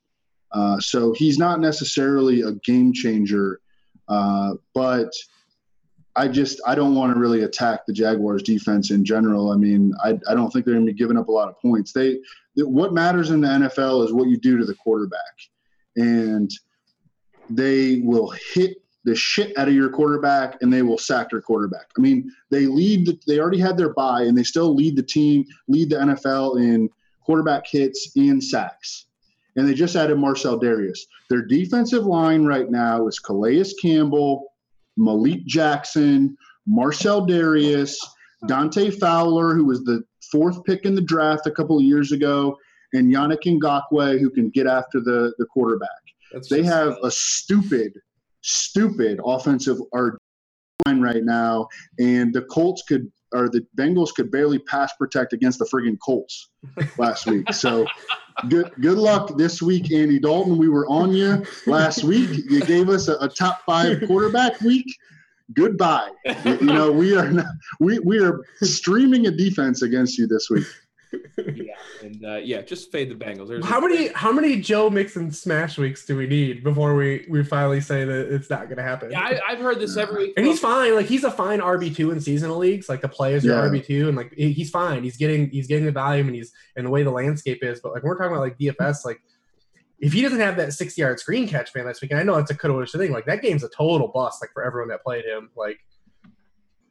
Uh, 0.51 0.79
so 0.79 1.13
he's 1.13 1.37
not 1.37 1.59
necessarily 1.59 2.41
a 2.41 2.53
game 2.63 2.93
changer, 2.93 3.59
uh, 4.07 4.53
but 4.73 5.11
I 6.17 6.27
just 6.27 6.59
I 6.65 6.73
don't 6.73 6.95
want 6.95 7.13
to 7.13 7.19
really 7.19 7.43
attack 7.43 7.85
the 7.85 7.93
Jaguars 7.93 8.41
defense 8.41 8.89
in 8.89 9.05
general. 9.05 9.51
I 9.51 9.55
mean, 9.55 9.93
I, 10.03 10.19
I 10.27 10.33
don't 10.33 10.51
think 10.51 10.65
they're 10.65 10.73
going 10.73 10.85
to 10.85 10.91
be 10.91 10.97
giving 10.97 11.17
up 11.17 11.27
a 11.27 11.31
lot 11.31 11.47
of 11.47 11.59
points. 11.61 11.93
They 11.93 12.19
what 12.55 12.91
matters 12.91 13.29
in 13.29 13.39
the 13.39 13.47
NFL 13.47 14.03
is 14.03 14.11
what 14.11 14.27
you 14.27 14.37
do 14.37 14.57
to 14.57 14.65
the 14.65 14.73
quarterback, 14.73 15.21
and 15.95 16.51
they 17.51 18.01
will 18.03 18.33
hit 18.53 18.81
the 19.05 19.15
shit 19.15 19.57
out 19.57 19.69
of 19.69 19.73
your 19.73 19.89
quarterback 19.89 20.57
and 20.61 20.73
they 20.73 20.81
will 20.81 20.97
sack 20.97 21.31
your 21.31 21.41
quarterback. 21.41 21.85
I 21.97 22.01
mean, 22.01 22.29
they 22.49 22.65
lead. 22.65 23.05
The, 23.05 23.17
they 23.25 23.39
already 23.39 23.59
had 23.59 23.77
their 23.77 23.93
bye 23.93 24.23
and 24.23 24.37
they 24.37 24.43
still 24.43 24.75
lead 24.75 24.97
the 24.97 25.03
team, 25.03 25.45
lead 25.69 25.91
the 25.91 25.95
NFL 25.95 26.61
in 26.61 26.89
quarterback 27.21 27.65
hits 27.67 28.11
and 28.17 28.43
sacks. 28.43 29.05
And 29.55 29.67
they 29.67 29.73
just 29.73 29.95
added 29.95 30.17
Marcell 30.17 30.59
Dareus. 30.59 30.99
Their 31.29 31.41
defensive 31.41 32.05
line 32.05 32.43
right 32.43 32.69
now 32.69 33.07
is 33.07 33.17
Calais 33.17 33.71
Campbell, 33.81 34.51
Malik 34.97 35.45
Jackson, 35.45 36.35
Marcell 36.65 37.25
Dareus, 37.25 37.95
Dante 38.47 38.89
Fowler, 38.91 39.55
who 39.55 39.65
was 39.65 39.83
the 39.83 40.03
fourth 40.31 40.63
pick 40.65 40.85
in 40.85 40.95
the 40.95 41.01
draft 41.01 41.47
a 41.47 41.51
couple 41.51 41.77
of 41.77 41.83
years 41.83 42.11
ago, 42.11 42.57
and 42.93 43.11
Yannick 43.11 43.43
Ngakoue, 43.45 44.19
who 44.19 44.29
can 44.29 44.49
get 44.49 44.67
after 44.67 44.99
the, 44.99 45.33
the 45.37 45.45
quarterback. 45.45 45.89
That's 46.31 46.49
They 46.49 46.63
have 46.63 46.97
a 47.03 47.11
stupid, 47.11 47.93
stupid 48.41 49.19
offensive 49.23 49.77
or 49.91 50.17
line 50.85 51.01
right 51.01 51.23
now, 51.23 51.67
and 51.99 52.33
the 52.33 52.43
Colts 52.43 52.83
could 52.83 53.11
or 53.33 53.49
the 53.49 53.65
Bengals 53.77 54.13
could 54.13 54.31
barely 54.31 54.57
pass 54.59 54.93
protect 54.93 55.33
against 55.33 55.59
the 55.59 55.65
friggin' 55.65 55.97
Colts 55.99 56.49
last 56.97 57.25
week. 57.25 57.51
So 57.53 57.85
good 58.49 58.71
good 58.79 58.97
luck 58.97 59.37
this 59.37 59.61
week, 59.61 59.91
Andy 59.91 60.19
Dalton. 60.19 60.57
We 60.57 60.69
were 60.69 60.87
on 60.87 61.13
you 61.13 61.45
last 61.65 62.03
week. 62.03 62.29
You 62.49 62.61
gave 62.61 62.89
us 62.89 63.07
a, 63.07 63.15
a 63.17 63.29
top 63.29 63.61
five 63.65 64.03
quarterback 64.07 64.59
week. 64.61 64.85
Goodbye. 65.53 66.09
You, 66.43 66.57
know 66.61 66.91
we 66.91 67.15
are 67.15 67.31
not, 67.31 67.45
we 67.79 67.99
we 67.99 68.19
are 68.19 68.43
streaming 68.61 69.27
a 69.27 69.31
defense 69.31 69.81
against 69.81 70.17
you 70.17 70.27
this 70.27 70.49
week. 70.49 70.65
Yeah, 71.37 71.73
and 72.01 72.25
uh, 72.25 72.35
yeah, 72.35 72.61
just 72.61 72.91
fade 72.91 73.09
the 73.09 73.15
Bengals. 73.15 73.47
There's 73.47 73.65
How 73.65 73.79
many 73.79 74.07
how 74.09 74.31
many 74.31 74.59
Joe 74.59 74.89
Mixon 74.89 75.31
smash 75.31 75.77
weeks 75.77 76.05
do 76.05 76.17
we 76.17 76.27
need 76.27 76.63
before 76.63 76.95
we 76.95 77.25
we 77.29 77.43
finally 77.43 77.81
say 77.81 78.03
that 78.05 78.33
it's 78.33 78.49
not 78.49 78.69
gonna 78.69 78.83
happen? 78.83 79.11
Yeah, 79.11 79.21
I, 79.21 79.39
I've 79.49 79.59
heard 79.59 79.79
this 79.79 79.95
every 79.97 80.25
week. 80.27 80.33
and 80.37 80.45
he's 80.45 80.59
fine. 80.59 80.95
Like 80.95 81.05
he's 81.05 81.23
a 81.23 81.31
fine 81.31 81.59
RB 81.59 81.95
two 81.95 82.11
in 82.11 82.19
seasonal 82.19 82.57
leagues. 82.57 82.89
Like 82.89 83.01
the 83.01 83.07
players 83.09 83.45
Yeah. 83.45 83.53
are 83.53 83.69
RB 83.69 83.85
two, 83.85 84.07
and 84.07 84.17
like 84.17 84.33
he's 84.33 84.69
fine. 84.69 85.03
He's 85.03 85.17
getting 85.17 85.49
he's 85.49 85.67
getting 85.67 85.85
the 85.85 85.91
volume, 85.91 86.27
and 86.27 86.35
he's 86.35 86.51
and 86.75 86.85
the 86.85 86.89
way 86.89 87.03
the 87.03 87.11
landscape 87.11 87.63
is. 87.63 87.79
But 87.79 87.93
like 87.93 88.03
we're 88.03 88.17
talking 88.17 88.31
about 88.33 88.41
like 88.41 88.57
DFS, 88.57 89.05
like 89.05 89.21
if 89.99 90.13
he 90.13 90.21
doesn't 90.21 90.39
have 90.39 90.57
that 90.57 90.73
sixty 90.73 91.01
yard 91.01 91.19
screen 91.19 91.47
catch 91.47 91.73
man 91.73 91.85
last 91.85 92.01
weekend, 92.01 92.19
I 92.19 92.23
know 92.23 92.35
it's 92.37 92.51
a 92.51 92.55
could 92.55 92.89
thing. 92.89 93.11
Like 93.11 93.25
that 93.25 93.41
game's 93.41 93.63
a 93.63 93.69
total 93.69 94.09
bust. 94.09 94.41
Like 94.41 94.51
for 94.53 94.63
everyone 94.63 94.89
that 94.89 95.03
played 95.03 95.25
him, 95.25 95.49
like 95.55 95.79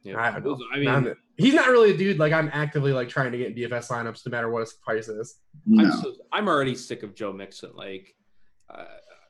Yeah, 0.07 0.19
I 0.35 0.39
don't 0.39 0.45
know. 0.59 0.65
I 0.73 0.79
mean, 0.79 0.87
I'm- 0.87 1.15
he's 1.37 1.53
not 1.53 1.67
really 1.69 1.91
a 1.91 1.97
dude. 1.97 2.17
Like 2.19 2.33
I'm 2.33 2.49
actively 2.53 2.93
like 2.93 3.09
trying 3.09 3.31
to 3.31 3.37
get 3.37 3.47
in 3.47 3.53
DFS 3.55 3.89
lineups 3.89 4.25
no 4.25 4.29
matter 4.31 4.49
what 4.49 4.61
his 4.61 4.73
price 4.73 5.07
is. 5.07 5.39
No. 5.65 5.85
I'm 5.85 5.91
so, 6.01 6.13
I'm 6.31 6.47
already 6.47 6.75
sick 6.75 7.03
of 7.03 7.13
Joe 7.15 7.31
Mixon. 7.33 7.71
Like, 7.75 8.15
uh, 8.73 8.85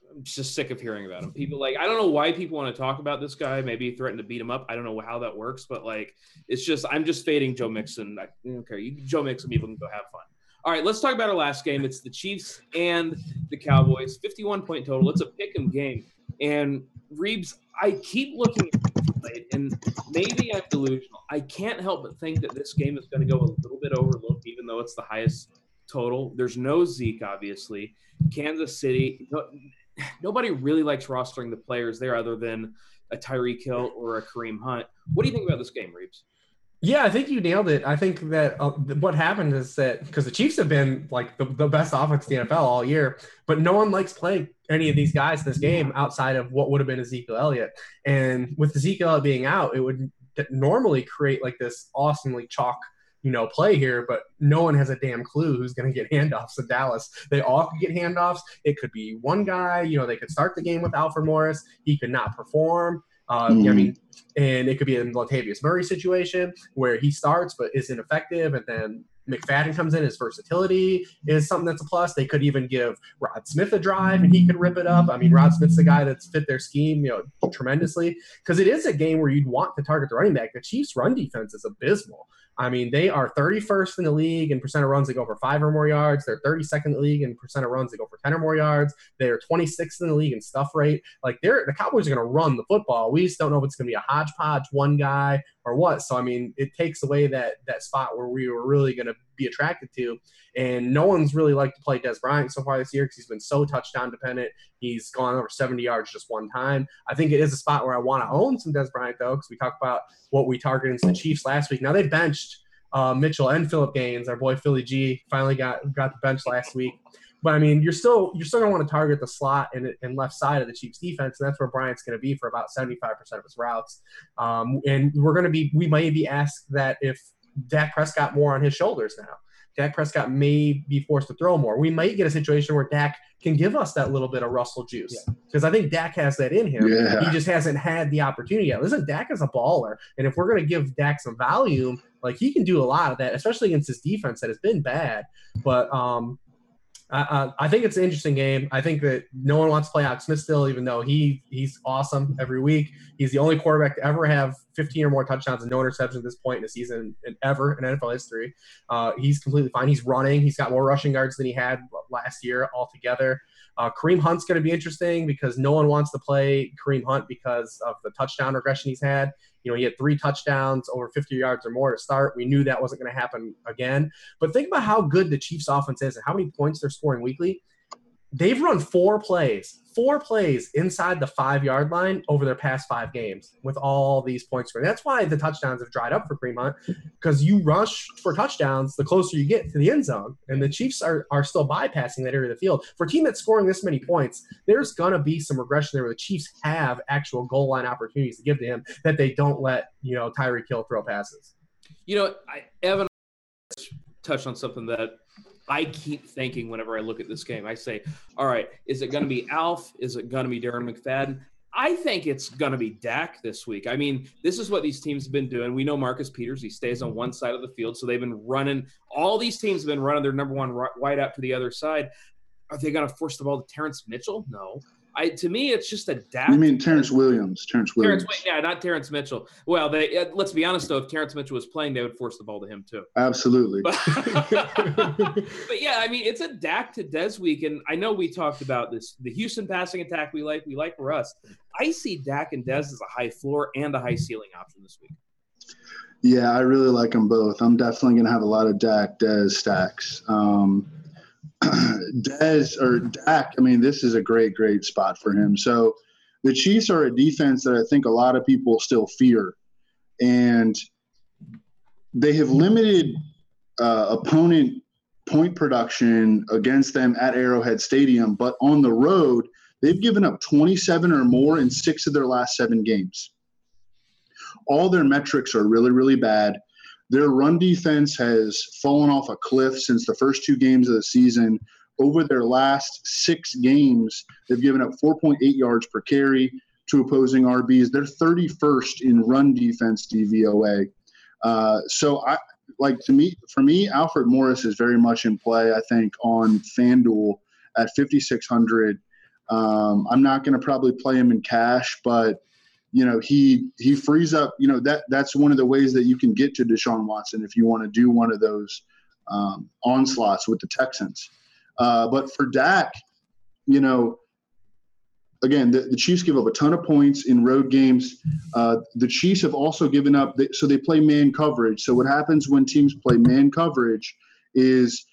I'm 0.09 0.23
just 0.23 0.55
sick 0.55 0.71
of 0.71 0.79
hearing 0.79 1.05
about 1.05 1.23
him. 1.23 1.31
People 1.31 1.59
like 1.59 1.75
I 1.77 1.85
don't 1.85 1.97
know 1.97 2.07
why 2.07 2.31
people 2.31 2.57
want 2.57 2.73
to 2.73 2.79
talk 2.79 2.99
about 2.99 3.19
this 3.19 3.35
guy. 3.35 3.61
Maybe 3.61 3.91
threaten 3.95 4.17
to 4.17 4.23
beat 4.23 4.39
him 4.41 4.49
up. 4.51 4.65
I 4.69 4.75
don't 4.75 4.83
know 4.85 4.99
how 4.99 5.19
that 5.19 5.35
works, 5.35 5.65
but 5.69 5.85
like 5.85 6.15
it's 6.47 6.65
just 6.65 6.85
I'm 6.89 7.03
just 7.05 7.25
fading 7.25 7.55
Joe 7.55 7.69
Mixon. 7.69 8.17
I 8.19 8.27
don't 8.45 8.67
care. 8.67 8.77
You, 8.77 8.99
Joe 9.05 9.21
Mixon, 9.23 9.49
people 9.49 9.67
can 9.67 9.75
go 9.77 9.87
have 9.91 10.03
fun. 10.11 10.21
All 10.63 10.71
right, 10.73 10.83
let's 10.83 10.99
talk 11.01 11.13
about 11.13 11.29
our 11.29 11.35
last 11.35 11.63
game. 11.63 11.85
It's 11.85 12.01
the 12.01 12.09
Chiefs 12.09 12.61
and 12.75 13.15
the 13.51 13.57
Cowboys. 13.57 14.17
51 14.21 14.63
point 14.63 14.85
total. 14.85 15.09
It's 15.09 15.21
a 15.21 15.27
pick 15.27 15.57
'em 15.57 15.69
game. 15.69 16.05
And 16.41 16.83
Reebs, 17.15 17.55
I 17.81 17.91
keep 18.03 18.35
looking 18.35 18.69
at 19.07 19.21
this 19.21 19.21
play, 19.21 19.45
and 19.53 19.73
maybe 20.11 20.53
I'm 20.53 20.61
delusional. 20.69 21.23
I 21.29 21.39
can't 21.41 21.79
help 21.79 22.03
but 22.03 22.19
think 22.19 22.41
that 22.41 22.53
this 22.53 22.73
game 22.73 22.97
is 22.97 23.07
going 23.07 23.27
to 23.27 23.31
go 23.31 23.39
a 23.39 23.49
little 23.61 23.79
bit 23.81 23.93
overlooked, 23.93 24.45
even 24.45 24.65
though 24.65 24.79
it's 24.79 24.95
the 24.95 25.03
highest 25.03 25.59
total. 25.91 26.33
There's 26.35 26.57
no 26.57 26.85
Zeke, 26.85 27.23
obviously. 27.23 27.95
Kansas 28.33 28.79
City, 28.79 29.27
no, 29.31 29.47
nobody 30.21 30.51
really 30.51 30.83
likes 30.83 31.07
rostering 31.07 31.49
the 31.49 31.57
players 31.57 31.99
there 31.99 32.15
other 32.15 32.35
than 32.35 32.73
a 33.11 33.17
Tyreek 33.17 33.63
Hill 33.63 33.91
or 33.95 34.17
a 34.17 34.21
Kareem 34.21 34.59
Hunt. 34.61 34.85
What 35.13 35.23
do 35.23 35.29
you 35.29 35.35
think 35.35 35.47
about 35.47 35.59
this 35.59 35.69
game, 35.69 35.89
Reebs? 35.89 36.21
Yeah, 36.81 37.03
I 37.03 37.09
think 37.09 37.29
you 37.29 37.41
nailed 37.41 37.69
it. 37.69 37.83
I 37.85 37.95
think 37.95 38.29
that 38.29 38.55
uh, 38.61 38.69
what 38.69 39.15
happened 39.15 39.53
is 39.53 39.73
that 39.75 40.05
because 40.05 40.25
the 40.25 40.31
Chiefs 40.31 40.57
have 40.57 40.69
been 40.69 41.07
like 41.09 41.35
the, 41.37 41.45
the 41.45 41.67
best 41.67 41.91
offense 41.95 42.27
in 42.27 42.37
the 42.37 42.45
NFL 42.45 42.61
all 42.61 42.85
year, 42.85 43.19
but 43.47 43.59
no 43.59 43.73
one 43.73 43.89
likes 43.89 44.13
playing 44.13 44.49
any 44.69 44.89
of 44.89 44.95
these 44.95 45.11
guys 45.11 45.39
in 45.39 45.45
this 45.45 45.57
game 45.57 45.91
outside 45.95 46.35
of 46.35 46.51
what 46.51 46.69
would 46.69 46.79
have 46.79 46.87
been 46.87 46.99
Ezekiel 46.99 47.35
Elliott. 47.35 47.71
And 48.05 48.53
with 48.57 48.75
Ezekiel 48.75 49.19
being 49.21 49.45
out, 49.45 49.75
it 49.75 49.79
would 49.79 50.11
normally 50.51 51.01
create 51.01 51.43
like 51.43 51.57
this 51.59 51.89
awesomely 51.95 52.45
chalk, 52.45 52.77
you 53.23 53.31
know, 53.31 53.47
play 53.47 53.75
here, 53.75 54.05
but 54.07 54.21
no 54.39 54.61
one 54.61 54.75
has 54.75 54.91
a 54.91 54.97
damn 54.97 55.23
clue 55.23 55.57
who's 55.57 55.73
going 55.73 55.91
to 55.91 55.99
get 55.99 56.11
handoffs 56.11 56.59
in 56.59 56.67
Dallas. 56.67 57.09
They 57.31 57.41
all 57.41 57.67
could 57.67 57.79
get 57.79 57.95
handoffs. 57.95 58.41
It 58.65 58.77
could 58.77 58.91
be 58.91 59.17
one 59.21 59.45
guy, 59.45 59.81
you 59.81 59.97
know, 59.97 60.05
they 60.05 60.17
could 60.17 60.29
start 60.29 60.53
the 60.55 60.61
game 60.61 60.83
with 60.83 60.93
Alfred 60.93 61.25
Morris. 61.25 61.63
He 61.85 61.97
could 61.97 62.11
not 62.11 62.37
perform. 62.37 63.01
Uh, 63.29 63.47
I 63.47 63.51
Mhm. 63.51 63.75
mean, 63.75 63.97
and 64.35 64.67
it 64.69 64.77
could 64.77 64.87
be 64.87 64.97
a 64.97 65.05
Latavius 65.05 65.63
Murray 65.63 65.83
situation 65.83 66.53
where 66.75 66.97
he 66.97 67.11
starts 67.11 67.55
but 67.57 67.71
is 67.73 67.89
ineffective, 67.89 68.53
and 68.53 68.63
then 68.67 69.05
McFadden 69.29 69.75
comes 69.75 69.93
in, 69.93 70.03
his 70.03 70.15
versatility 70.15 71.05
is 71.27 71.49
something 71.49 71.65
that's 71.65 71.81
a 71.81 71.85
plus. 71.85 72.13
They 72.13 72.25
could 72.25 72.43
even 72.43 72.65
give 72.65 72.97
Rod 73.19 73.45
Smith 73.45 73.73
a 73.73 73.79
drive 73.79 74.23
and 74.23 74.33
he 74.33 74.47
could 74.47 74.55
rip 74.55 74.77
it 74.77 74.87
up. 74.87 75.09
I 75.09 75.17
mean, 75.17 75.33
Rod 75.33 75.53
Smith's 75.53 75.75
the 75.75 75.83
guy 75.83 76.05
that's 76.05 76.29
fit 76.29 76.47
their 76.47 76.59
scheme, 76.59 77.03
you 77.03 77.09
know, 77.09 77.49
tremendously 77.49 78.15
because 78.41 78.57
it 78.59 78.67
is 78.67 78.85
a 78.85 78.93
game 78.93 79.19
where 79.19 79.29
you'd 79.29 79.45
want 79.45 79.71
to 79.75 79.83
target 79.83 80.09
the 80.09 80.15
running 80.15 80.33
back. 80.33 80.51
The 80.53 80.61
Chiefs' 80.61 80.95
run 80.95 81.13
defense 81.13 81.53
is 81.53 81.65
abysmal. 81.65 82.27
I 82.59 82.69
mean, 82.69 82.91
they 82.91 83.09
are 83.09 83.31
31st 83.37 83.99
in 83.99 84.03
the 84.05 84.11
league 84.11 84.51
in 84.51 84.59
percent 84.59 84.83
of 84.83 84.89
runs 84.89 85.07
that 85.07 85.13
go 85.13 85.25
for 85.25 85.35
five 85.37 85.61
or 85.61 85.71
more 85.71 85.87
yards. 85.87 86.25
They're 86.25 86.41
32nd 86.45 86.85
in 86.85 86.91
the 86.93 86.99
league 86.99 87.21
in 87.21 87.35
percent 87.35 87.65
of 87.65 87.71
runs 87.71 87.91
that 87.91 87.97
go 87.97 88.07
for 88.09 88.17
10 88.23 88.33
or 88.33 88.39
more 88.39 88.55
yards. 88.55 88.93
They're 89.19 89.39
26th 89.51 90.01
in 90.01 90.07
the 90.07 90.15
league 90.15 90.33
in 90.33 90.41
stuff 90.41 90.71
rate. 90.73 91.03
Like 91.23 91.37
they're 91.43 91.63
the 91.67 91.73
Cowboys 91.73 92.07
are 92.07 92.15
going 92.15 92.25
to 92.25 92.31
run 92.31 92.57
the 92.57 92.63
football. 92.67 93.11
We 93.11 93.25
just 93.27 93.37
don't 93.37 93.51
know 93.51 93.59
if 93.59 93.65
it's 93.65 93.75
going 93.75 93.87
to 93.87 93.91
be 93.91 93.95
a 93.95 94.03
hodgepodge 94.07 94.63
one 94.71 94.97
guy 94.97 95.43
or 95.67 95.75
what. 95.75 96.01
So 96.01 96.15
I 96.15 96.21
mean, 96.21 96.53
it 96.55 96.73
takes 96.73 97.03
away 97.03 97.27
that 97.27 97.55
that 97.67 97.83
spot 97.83 98.17
where 98.17 98.29
we 98.29 98.47
were 98.47 98.65
really 98.65 98.95
going 98.95 99.07
to 99.07 99.15
be 99.35 99.47
attracted 99.47 99.89
to. 99.97 100.17
And 100.55 100.93
no 100.93 101.05
one's 101.05 101.35
really 101.35 101.53
liked 101.53 101.75
to 101.75 101.83
play 101.83 101.99
Dez 101.99 102.21
Bryant 102.21 102.53
so 102.53 102.63
far 102.63 102.77
this 102.77 102.93
year 102.93 103.03
because 103.03 103.17
he's 103.17 103.27
been 103.27 103.41
so 103.41 103.65
touchdown 103.65 104.09
dependent. 104.09 104.49
He's 104.79 105.11
gone 105.11 105.35
over 105.35 105.49
70 105.51 105.83
yards 105.83 106.09
just 106.09 106.27
one 106.29 106.47
time. 106.49 106.87
I 107.09 107.15
think 107.15 107.33
it 107.33 107.41
is 107.41 107.51
a 107.51 107.57
spot 107.57 107.85
where 107.85 107.93
I 107.93 107.99
want 107.99 108.23
to 108.23 108.29
own 108.29 108.57
some 108.57 108.71
Dez 108.71 108.89
Bryant 108.91 109.17
though, 109.19 109.35
because 109.35 109.49
we 109.49 109.57
talked 109.57 109.77
about 109.81 110.01
what 110.29 110.47
we 110.47 110.57
targeted 110.57 110.93
into 110.93 111.07
the 111.07 111.13
Chiefs 111.13 111.45
last 111.45 111.69
week. 111.69 111.81
Now 111.81 111.91
they 111.91 112.07
benched 112.07 112.59
uh, 112.93 113.13
Mitchell 113.13 113.49
and 113.49 113.69
Philip 113.69 113.93
Gaines. 113.93 114.29
Our 114.29 114.37
boy 114.37 114.55
Philly 114.55 114.83
G 114.83 115.21
finally 115.29 115.55
got 115.55 115.93
got 115.93 116.13
the 116.13 116.19
bench 116.23 116.43
last 116.47 116.75
week. 116.75 116.93
But 117.43 117.53
I 117.53 117.59
mean, 117.59 117.81
you're 117.81 117.93
still 117.93 118.31
you're 118.35 118.45
still 118.45 118.59
gonna 118.59 118.71
want 118.71 118.87
to 118.87 118.91
target 118.91 119.19
the 119.19 119.27
slot 119.27 119.69
and, 119.73 119.93
and 120.01 120.15
left 120.15 120.33
side 120.33 120.61
of 120.61 120.67
the 120.67 120.73
Chiefs 120.73 120.97
defense, 120.97 121.39
and 121.39 121.47
that's 121.47 121.59
where 121.59 121.69
Bryant's 121.69 122.01
gonna 122.01 122.17
be 122.17 122.35
for 122.35 122.49
about 122.49 122.67
75% 122.77 122.93
of 123.33 123.43
his 123.43 123.55
routes. 123.57 124.01
Um, 124.37 124.81
and 124.87 125.11
we're 125.15 125.33
gonna 125.33 125.49
be 125.49 125.71
we 125.75 125.87
might 125.87 126.13
be 126.13 126.27
asked 126.27 126.65
that 126.71 126.97
if 127.01 127.19
Dak 127.67 127.93
Prescott 127.93 128.35
more 128.35 128.55
on 128.55 128.61
his 128.61 128.73
shoulders 128.73 129.15
now. 129.19 129.35
Dak 129.77 129.93
Prescott 129.93 130.31
may 130.31 130.83
be 130.87 131.01
forced 131.01 131.27
to 131.27 131.35
throw 131.35 131.55
more. 131.55 131.79
We 131.79 131.91
might 131.91 132.17
get 132.17 132.25
a 132.25 132.31
situation 132.31 132.75
where 132.75 132.87
Dak 132.89 133.15
can 133.43 133.55
give 133.55 133.75
us 133.75 133.93
that 133.93 134.11
little 134.11 134.27
bit 134.27 134.41
of 134.41 134.49
Russell 134.49 134.85
juice 134.85 135.23
because 135.45 135.61
yeah. 135.61 135.69
I 135.69 135.71
think 135.71 135.91
Dak 135.91 136.15
has 136.15 136.35
that 136.37 136.51
in 136.51 136.65
him. 136.65 136.87
Yeah. 136.87 137.23
He 137.23 137.29
just 137.29 137.45
hasn't 137.45 137.77
had 137.77 138.09
the 138.09 138.21
opportunity 138.21 138.69
yet. 138.69 138.81
Listen, 138.81 139.05
Dak 139.05 139.27
is 139.29 139.43
a 139.43 139.47
baller, 139.47 139.95
and 140.17 140.25
if 140.25 140.35
we're 140.35 140.47
going 140.47 140.61
to 140.61 140.65
give 140.65 140.95
Dak 140.95 141.21
some 141.21 141.37
volume, 141.37 142.01
like 142.23 142.37
he 142.37 142.51
can 142.51 142.63
do 142.63 142.81
a 142.81 142.85
lot 142.85 143.11
of 143.11 143.19
that, 143.19 143.35
especially 143.35 143.67
against 143.67 143.87
this 143.87 144.01
defense 144.01 144.41
that 144.41 144.49
has 144.49 144.57
been 144.63 144.81
bad. 144.81 145.25
But 145.63 145.93
um, 145.93 146.39
I, 147.09 147.51
I, 147.57 147.67
think 147.69 147.85
it's 147.85 147.95
an 147.95 148.03
interesting 148.03 148.35
game. 148.35 148.67
I 148.71 148.81
think 148.81 149.01
that 149.01 149.25
no 149.33 149.57
one 149.57 149.69
wants 149.69 149.87
to 149.87 149.91
play 149.93 150.03
Alex 150.03 150.25
Smith 150.25 150.39
still, 150.39 150.67
even 150.67 150.83
though 150.83 151.01
he 151.01 151.41
he's 151.49 151.79
awesome 151.85 152.35
every 152.37 152.59
week. 152.59 152.89
He's 153.17 153.31
the 153.31 153.37
only 153.37 153.57
quarterback 153.57 153.95
to 153.95 154.05
ever 154.05 154.25
have 154.25 154.55
15 154.75 155.05
or 155.05 155.09
more 155.09 155.23
touchdowns 155.23 155.61
and 155.61 155.71
no 155.71 155.77
interceptions 155.77 156.17
at 156.17 156.23
this 156.23 156.35
point 156.35 156.57
in 156.57 156.63
the 156.63 156.69
season 156.69 157.15
and 157.23 157.35
ever 157.43 157.73
in 157.73 157.85
NFL 157.85 158.11
history. 158.11 158.53
Uh, 158.89 159.13
he's 159.17 159.39
completely 159.39 159.69
fine. 159.69 159.87
He's 159.87 160.05
running. 160.05 160.41
He's 160.41 160.57
got 160.57 160.69
more 160.69 160.83
rushing 160.83 161.13
yards 161.13 161.37
than 161.37 161.45
he 161.45 161.53
had 161.53 161.79
last 162.11 162.43
year 162.43 162.69
altogether. 162.75 163.39
Uh, 163.77 163.89
Kareem 163.91 164.19
Hunt's 164.19 164.43
going 164.43 164.55
to 164.55 164.61
be 164.61 164.71
interesting 164.71 165.27
because 165.27 165.57
no 165.57 165.71
one 165.71 165.87
wants 165.87 166.11
to 166.11 166.19
play 166.19 166.73
Kareem 166.85 167.03
Hunt 167.05 167.25
because 167.29 167.79
of 167.85 167.95
the 168.03 168.11
touchdown 168.11 168.53
regression 168.53 168.89
he's 168.89 169.01
had. 169.01 169.31
You 169.67 169.73
know, 169.73 169.77
he 169.77 169.83
had 169.83 169.97
three 169.97 170.17
touchdowns, 170.17 170.87
over 170.87 171.09
50 171.09 171.35
yards 171.35 171.65
or 171.65 171.71
more 171.71 171.91
to 171.91 171.97
start. 171.97 172.35
We 172.37 172.45
knew 172.45 172.63
that 172.63 172.81
wasn't 172.81 173.01
going 173.01 173.13
to 173.13 173.19
happen 173.19 173.53
again. 173.65 174.09
But 174.39 174.53
think 174.53 174.67
about 174.67 174.83
how 174.83 175.01
good 175.01 175.29
the 175.29 175.37
Chiefs 175.37 175.67
offense 175.67 176.01
is 176.01 176.15
and 176.15 176.23
how 176.25 176.33
many 176.33 176.51
points 176.51 176.79
they're 176.79 176.89
scoring 176.89 177.21
weekly. 177.21 177.61
They've 178.31 178.61
run 178.61 178.79
four 178.79 179.19
plays 179.19 179.79
four 179.97 180.19
plays 180.19 180.69
inside 180.75 181.19
the 181.19 181.25
five 181.25 181.63
yard 181.63 181.89
line 181.89 182.21
over 182.29 182.45
their 182.45 182.53
past 182.53 182.87
five 182.87 183.11
games 183.11 183.53
with 183.63 183.75
all 183.77 184.21
these 184.21 184.43
points. 184.43 184.71
That's 184.75 185.03
why 185.03 185.25
the 185.25 185.37
touchdowns 185.37 185.81
have 185.81 185.89
dried 185.89 186.13
up 186.13 186.27
for 186.27 186.37
Fremont 186.37 186.75
because 187.19 187.43
you 187.43 187.63
rush 187.63 188.05
for 188.21 188.35
touchdowns 188.35 188.95
the 188.95 189.03
closer 189.03 189.37
you 189.37 189.45
get 189.45 189.71
to 189.71 189.79
the 189.79 189.89
end 189.89 190.05
zone. 190.05 190.37
And 190.49 190.61
the 190.61 190.69
Chiefs 190.69 191.01
are, 191.01 191.25
are 191.31 191.43
still 191.43 191.67
bypassing 191.67 192.23
that 192.25 192.35
area 192.35 192.51
of 192.51 192.55
the 192.55 192.59
field. 192.59 192.85
For 192.95 193.07
a 193.07 193.09
team 193.09 193.23
that's 193.23 193.39
scoring 193.39 193.65
this 193.65 193.83
many 193.83 193.99
points, 193.99 194.45
there's 194.67 194.91
going 194.91 195.13
to 195.13 195.19
be 195.19 195.39
some 195.39 195.59
regression 195.59 195.89
there 195.93 196.03
where 196.03 196.11
the 196.11 196.15
Chiefs 196.15 196.47
have 196.61 197.01
actual 197.09 197.45
goal 197.45 197.67
line 197.67 197.87
opportunities 197.87 198.37
to 198.37 198.43
give 198.43 198.59
to 198.59 198.65
him 198.65 198.83
that 199.03 199.17
they 199.17 199.33
don't 199.33 199.59
let, 199.59 199.85
you 200.03 200.13
know, 200.13 200.31
Tyreek 200.37 200.65
Hill 200.69 200.83
throw 200.83 201.01
passes. 201.01 201.55
You 202.05 202.17
know, 202.17 202.35
I, 202.47 202.65
Evan 202.83 203.07
touched 204.21 204.45
on 204.45 204.55
something 204.55 204.85
that 204.85 205.09
I 205.67 205.85
keep 205.85 206.25
thinking 206.25 206.69
whenever 206.69 206.97
I 206.97 207.01
look 207.01 207.19
at 207.19 207.27
this 207.27 207.43
game, 207.43 207.65
I 207.65 207.73
say, 207.73 208.01
all 208.37 208.47
right, 208.47 208.69
is 208.85 209.01
it 209.01 209.11
going 209.11 209.23
to 209.23 209.29
be 209.29 209.47
Alf? 209.49 209.93
Is 209.99 210.15
it 210.15 210.29
going 210.29 210.45
to 210.45 210.49
be 210.49 210.61
Darren 210.61 210.89
McFadden? 210.89 211.39
I 211.73 211.93
think 211.93 212.25
it's 212.25 212.49
going 212.49 212.71
to 212.71 212.77
be 212.77 212.91
Dak 212.91 213.41
this 213.43 213.67
week. 213.67 213.85
I 213.85 213.95
mean, 213.95 214.27
this 214.43 214.57
is 214.57 214.71
what 214.71 214.81
these 214.81 214.99
teams 214.99 215.25
have 215.25 215.31
been 215.31 215.49
doing. 215.49 215.75
We 215.75 215.83
know 215.83 215.97
Marcus 215.97 216.29
Peters, 216.29 216.61
he 216.61 216.69
stays 216.69 217.01
on 217.01 217.13
one 217.13 217.31
side 217.31 217.53
of 217.53 217.61
the 217.61 217.67
field. 217.67 217.97
So 217.97 218.07
they've 218.07 218.19
been 218.19 218.43
running, 218.47 218.87
all 219.11 219.37
these 219.37 219.59
teams 219.59 219.83
have 219.83 219.87
been 219.87 219.99
running 219.99 220.23
their 220.23 220.31
number 220.31 220.55
one 220.55 220.75
wide 220.97 221.19
out 221.19 221.35
to 221.35 221.41
the 221.41 221.53
other 221.53 221.69
side. 221.69 222.09
Are 222.71 222.77
they 222.77 222.91
going 222.91 223.07
to 223.07 223.13
force 223.15 223.37
the 223.37 223.43
ball 223.43 223.61
to 223.61 223.73
Terrance 223.73 224.05
Mitchell? 224.07 224.45
No. 224.49 224.79
I 225.17 225.29
to 225.29 225.49
me, 225.49 225.71
it's 225.71 225.89
just 225.89 226.07
a 226.09 226.15
data. 226.15 226.51
You 226.51 226.59
mean 226.59 226.77
Terrance 226.77 227.11
Williams? 227.11 227.65
Terrance 227.65 227.95
Williams. 227.95 228.23
Terrence, 228.23 228.43
yeah, 228.45 228.59
not 228.59 228.81
Terrance 228.81 229.09
Mitchell. 229.09 229.49
Well, 229.65 229.89
they 229.89 230.15
uh, 230.15 230.25
let's 230.33 230.53
be 230.53 230.63
honest 230.63 230.87
though. 230.87 230.97
If 230.97 231.09
Terrance 231.09 231.33
Mitchell 231.33 231.55
was 231.55 231.65
playing, 231.65 231.95
they 231.95 232.03
would 232.03 232.15
force 232.17 232.37
the 232.37 232.43
ball 232.43 232.61
to 232.61 232.67
him 232.67 232.85
too. 232.89 233.03
Absolutely. 233.15 233.81
But, 233.81 233.99
but 234.51 235.81
yeah, 235.81 235.99
I 235.99 236.07
mean, 236.07 236.25
it's 236.25 236.41
a 236.41 236.53
Dak 236.53 236.93
to 236.93 237.03
Dez 237.03 237.39
week, 237.39 237.63
and 237.63 237.81
I 237.89 237.95
know 237.95 238.13
we 238.13 238.31
talked 238.31 238.61
about 238.61 238.91
this. 238.91 239.15
The 239.19 239.31
Houston 239.31 239.67
passing 239.67 240.01
attack 240.01 240.33
we 240.33 240.43
like. 240.43 240.65
We 240.67 240.75
like 240.75 240.95
Russ. 240.99 241.33
I 241.79 241.91
see 241.91 242.17
Dak 242.17 242.53
and 242.53 242.63
Dez 242.63 242.79
as 242.79 243.01
a 243.01 243.21
high 243.21 243.31
floor 243.31 243.71
and 243.75 243.95
a 243.95 243.99
high 243.99 244.15
ceiling 244.15 244.49
option 244.59 244.83
this 244.83 244.99
week. 245.01 245.11
Yeah, 246.21 246.51
I 246.51 246.59
really 246.59 246.89
like 246.89 247.11
them 247.11 247.27
both. 247.27 247.61
I'm 247.61 247.77
definitely 247.77 248.15
going 248.15 248.25
to 248.25 248.31
have 248.31 248.41
a 248.41 248.45
lot 248.45 248.67
of 248.67 248.79
Dak 248.79 249.19
Dez 249.19 249.51
stacks. 249.51 250.23
Um, 250.27 250.89
Dez 252.21 252.79
or 252.81 252.99
Dak, 252.99 253.53
I 253.57 253.61
mean, 253.61 253.81
this 253.81 254.03
is 254.03 254.15
a 254.15 254.21
great, 254.21 254.53
great 254.53 254.83
spot 254.83 255.17
for 255.19 255.31
him. 255.31 255.57
So 255.57 255.93
the 256.43 256.53
Chiefs 256.53 256.89
are 256.89 257.05
a 257.05 257.15
defense 257.15 257.63
that 257.63 257.75
I 257.75 257.83
think 257.89 258.05
a 258.05 258.09
lot 258.09 258.35
of 258.35 258.45
people 258.45 258.79
still 258.79 259.07
fear. 259.07 259.55
And 260.21 260.75
they 262.13 262.33
have 262.33 262.49
limited 262.49 263.15
uh, 263.79 264.17
opponent 264.19 264.81
point 265.27 265.55
production 265.55 266.45
against 266.51 266.93
them 266.93 267.15
at 267.19 267.35
Arrowhead 267.35 267.81
Stadium, 267.81 268.35
but 268.35 268.55
on 268.61 268.81
the 268.81 268.91
road, 268.91 269.47
they've 269.81 270.01
given 270.01 270.23
up 270.23 270.39
27 270.41 271.11
or 271.11 271.25
more 271.25 271.59
in 271.59 271.69
six 271.69 272.07
of 272.07 272.13
their 272.13 272.25
last 272.25 272.55
seven 272.55 272.83
games. 272.83 273.31
All 274.67 274.89
their 274.89 275.03
metrics 275.03 275.53
are 275.53 275.67
really, 275.67 275.91
really 275.91 276.15
bad. 276.15 276.57
Their 277.09 277.29
run 277.29 277.57
defense 277.57 278.17
has 278.17 278.61
fallen 278.81 279.09
off 279.09 279.29
a 279.29 279.37
cliff 279.37 279.79
since 279.79 280.05
the 280.05 280.15
first 280.15 280.43
two 280.43 280.57
games 280.57 280.89
of 280.89 280.95
the 280.95 281.03
season. 281.03 281.59
Over 281.99 282.23
their 282.23 282.43
last 282.43 283.01
six 283.05 283.55
games, 283.55 284.25
they've 284.47 284.61
given 284.61 284.81
up 284.81 284.91
4.8 285.03 285.37
yards 285.39 285.87
per 285.87 286.01
carry 286.01 286.51
to 286.89 287.01
opposing 287.01 287.43
RBs. 287.43 287.91
They're 287.91 288.03
31st 288.03 289.01
in 289.01 289.21
run 289.21 289.53
defense 289.53 290.07
DVOA. 290.07 290.89
Uh, 291.43 291.79
so 291.87 292.25
I 292.27 292.37
like 292.79 292.99
to 293.05 293.13
me 293.13 293.35
for 293.49 293.61
me, 293.61 293.89
Alfred 293.89 294.27
Morris 294.27 294.65
is 294.65 294.75
very 294.75 294.97
much 294.97 295.25
in 295.25 295.37
play. 295.37 295.71
I 295.73 295.81
think 295.89 296.13
on 296.23 296.59
FanDuel 296.77 297.35
at 297.77 297.89
5600. 297.95 298.99
Um, 299.49 300.07
I'm 300.09 300.21
not 300.21 300.43
going 300.43 300.59
to 300.59 300.63
probably 300.63 300.91
play 300.91 301.15
him 301.15 301.31
in 301.31 301.41
cash, 301.41 301.99
but 302.03 302.41
you 302.91 303.05
know 303.05 303.19
he 303.19 303.69
he 303.77 303.95
frees 303.95 304.33
up 304.33 304.55
you 304.59 304.67
know 304.67 304.79
that 304.79 305.03
that's 305.09 305.35
one 305.35 305.51
of 305.51 305.57
the 305.57 305.65
ways 305.65 305.93
that 305.93 306.03
you 306.03 306.17
can 306.17 306.33
get 306.33 306.55
to 306.55 306.63
Deshaun 306.63 307.05
Watson 307.05 307.43
if 307.43 307.55
you 307.55 307.65
want 307.65 307.83
to 307.83 307.89
do 307.89 308.09
one 308.09 308.31
of 308.31 308.39
those 308.39 308.83
um, 309.29 309.69
onslaughts 309.83 310.47
with 310.47 310.59
the 310.59 310.67
Texans. 310.67 311.29
Uh, 311.79 312.07
but 312.07 312.33
for 312.33 312.47
Dak, 312.47 312.93
you 313.65 313.81
know, 313.81 314.19
again, 315.43 315.69
the, 315.69 315.81
the, 315.81 315.95
Chiefs 315.95 316.23
give 316.23 316.37
up 316.37 316.47
a 316.47 316.51
ton 316.51 316.73
of 316.73 316.83
points 316.83 317.27
in 317.27 317.43
road 317.43 317.69
games. 317.69 318.21
Uh, 318.53 318.77
the 318.95 319.07
Chiefs 319.07 319.41
have 319.41 319.53
also 319.53 319.87
given 319.87 320.15
up, 320.15 320.35
so 320.53 320.65
they 320.65 320.77
play 320.77 320.99
man 320.99 321.31
coverage. 321.31 321.81
So 321.81 321.93
what 321.93 322.07
happens 322.07 322.49
when 322.49 322.65
teams 322.65 322.95
play 322.95 323.17
man 323.17 323.51
coverage 323.51 324.15
is, 324.55 325.05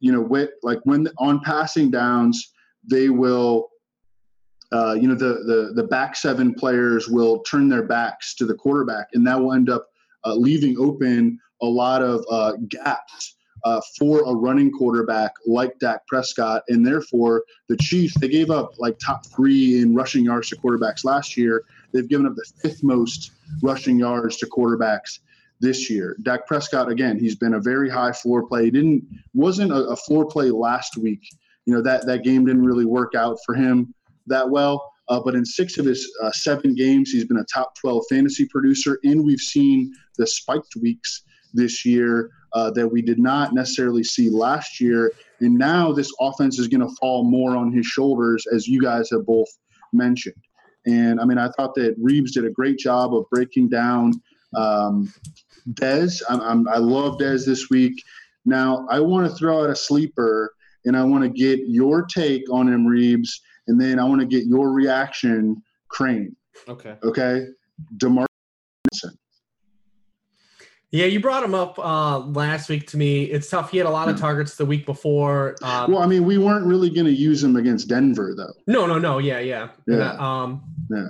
you 0.00 0.12
know, 0.12 0.48
like 0.62 0.80
when 0.84 1.08
on 1.18 1.40
passing 1.40 1.90
downs, 1.90 2.52
they 2.88 3.08
will 3.08 3.70
uh, 4.72 4.94
you 4.94 5.08
know, 5.08 5.14
the, 5.14 5.44
the, 5.44 5.72
the 5.74 5.86
back 5.86 6.16
seven 6.16 6.52
players 6.54 7.08
will 7.08 7.40
turn 7.40 7.68
their 7.68 7.84
backs 7.84 8.34
to 8.34 8.46
the 8.46 8.54
quarterback, 8.54 9.08
and 9.14 9.26
that 9.26 9.40
will 9.40 9.52
end 9.52 9.70
up 9.70 9.88
uh, 10.24 10.34
leaving 10.34 10.76
open 10.78 11.38
a 11.62 11.66
lot 11.66 12.02
of 12.02 12.24
uh, 12.30 12.52
gaps 12.68 13.36
uh, 13.64 13.80
for 13.98 14.20
a 14.24 14.34
running 14.34 14.70
quarterback 14.70 15.32
like 15.46 15.78
Dak 15.78 16.06
Prescott. 16.06 16.62
And 16.68 16.86
therefore, 16.86 17.44
the 17.68 17.76
Chiefs, 17.76 18.14
they 18.18 18.28
gave 18.28 18.50
up 18.50 18.78
like 18.78 18.98
top 18.98 19.24
three 19.26 19.80
in 19.80 19.94
rushing 19.94 20.24
yards 20.24 20.48
to 20.50 20.56
quarterbacks 20.56 21.04
last 21.04 21.36
year. 21.36 21.64
They've 21.92 22.08
given 22.08 22.26
up 22.26 22.34
the 22.34 22.44
fifth 22.60 22.82
most 22.82 23.32
rushing 23.62 23.98
yards 23.98 24.36
to 24.38 24.46
quarterbacks 24.46 25.20
this 25.60 25.88
year. 25.88 26.16
Dak 26.22 26.46
Prescott, 26.46 26.90
again, 26.90 27.18
he's 27.18 27.36
been 27.36 27.54
a 27.54 27.60
very 27.60 27.88
high 27.88 28.12
floor 28.12 28.46
play. 28.46 28.64
He 28.64 28.70
didn't 28.70 29.04
wasn't 29.32 29.72
a, 29.72 29.86
a 29.86 29.96
floor 29.96 30.26
play 30.26 30.50
last 30.50 30.96
week. 30.96 31.26
You 31.64 31.74
know 31.74 31.82
that 31.82 32.06
that 32.06 32.22
game 32.22 32.44
didn't 32.44 32.64
really 32.64 32.84
work 32.84 33.14
out 33.14 33.38
for 33.44 33.54
him 33.54 33.94
that 34.26 34.48
well. 34.48 34.92
Uh, 35.08 35.20
but 35.24 35.34
in 35.34 35.44
six 35.44 35.78
of 35.78 35.86
his 35.86 36.10
uh, 36.22 36.32
seven 36.32 36.74
games, 36.74 37.10
he's 37.10 37.24
been 37.24 37.38
a 37.38 37.44
top 37.44 37.74
12 37.76 38.04
fantasy 38.10 38.46
producer. 38.46 38.98
And 39.04 39.24
we've 39.24 39.40
seen 39.40 39.94
the 40.18 40.26
spiked 40.26 40.74
weeks 40.80 41.22
this 41.54 41.84
year 41.84 42.30
uh, 42.54 42.70
that 42.72 42.88
we 42.88 43.02
did 43.02 43.18
not 43.18 43.54
necessarily 43.54 44.02
see 44.02 44.30
last 44.30 44.80
year. 44.80 45.12
And 45.40 45.56
now 45.56 45.92
this 45.92 46.12
offense 46.20 46.58
is 46.58 46.68
going 46.68 46.80
to 46.80 46.94
fall 46.96 47.22
more 47.22 47.56
on 47.56 47.72
his 47.72 47.86
shoulders, 47.86 48.46
as 48.52 48.66
you 48.66 48.80
guys 48.80 49.10
have 49.10 49.26
both 49.26 49.48
mentioned. 49.92 50.34
And 50.86 51.20
I 51.20 51.24
mean, 51.24 51.38
I 51.38 51.50
thought 51.50 51.74
that 51.74 52.00
Reebs 52.02 52.32
did 52.32 52.44
a 52.44 52.50
great 52.50 52.78
job 52.78 53.14
of 53.14 53.28
breaking 53.30 53.68
down 53.68 54.12
um, 54.56 55.12
Dez. 55.72 56.22
I'm, 56.28 56.40
I'm, 56.40 56.68
I 56.68 56.78
love 56.78 57.18
Dez 57.18 57.44
this 57.44 57.68
week. 57.70 58.02
Now, 58.44 58.86
I 58.88 59.00
want 59.00 59.28
to 59.28 59.36
throw 59.36 59.64
out 59.64 59.70
a 59.70 59.76
sleeper, 59.76 60.54
and 60.84 60.96
I 60.96 61.02
want 61.02 61.24
to 61.24 61.28
get 61.28 61.66
your 61.66 62.04
take 62.04 62.50
on 62.52 62.68
him, 62.68 62.86
Reebs, 62.86 63.28
and 63.68 63.80
then 63.80 63.98
I 63.98 64.04
want 64.04 64.20
to 64.20 64.26
get 64.26 64.46
your 64.46 64.70
reaction, 64.72 65.62
Crain. 65.88 66.34
Okay. 66.68 66.96
Okay. 67.02 67.46
DeMar 67.96 68.26
Yeah, 70.90 71.06
you 71.06 71.20
brought 71.20 71.42
him 71.44 71.54
up 71.54 71.78
uh, 71.78 72.18
last 72.20 72.68
week 72.68 72.86
to 72.88 72.96
me. 72.96 73.24
It's 73.24 73.50
tough. 73.50 73.70
He 73.70 73.78
had 73.78 73.86
a 73.86 73.90
lot 73.90 74.08
of 74.08 74.18
targets 74.18 74.56
the 74.56 74.64
week 74.64 74.86
before. 74.86 75.56
Um, 75.62 75.92
well, 75.92 76.02
I 76.02 76.06
mean, 76.06 76.24
we 76.24 76.38
weren't 76.38 76.64
really 76.64 76.88
going 76.90 77.06
to 77.06 77.12
use 77.12 77.42
him 77.42 77.56
against 77.56 77.88
Denver, 77.88 78.34
though. 78.36 78.52
No, 78.66 78.86
no, 78.86 78.98
no. 78.98 79.18
Yeah, 79.18 79.40
yeah. 79.40 79.68
Yeah. 79.86 80.12
Um, 80.18 80.62
Yeah. 80.90 81.08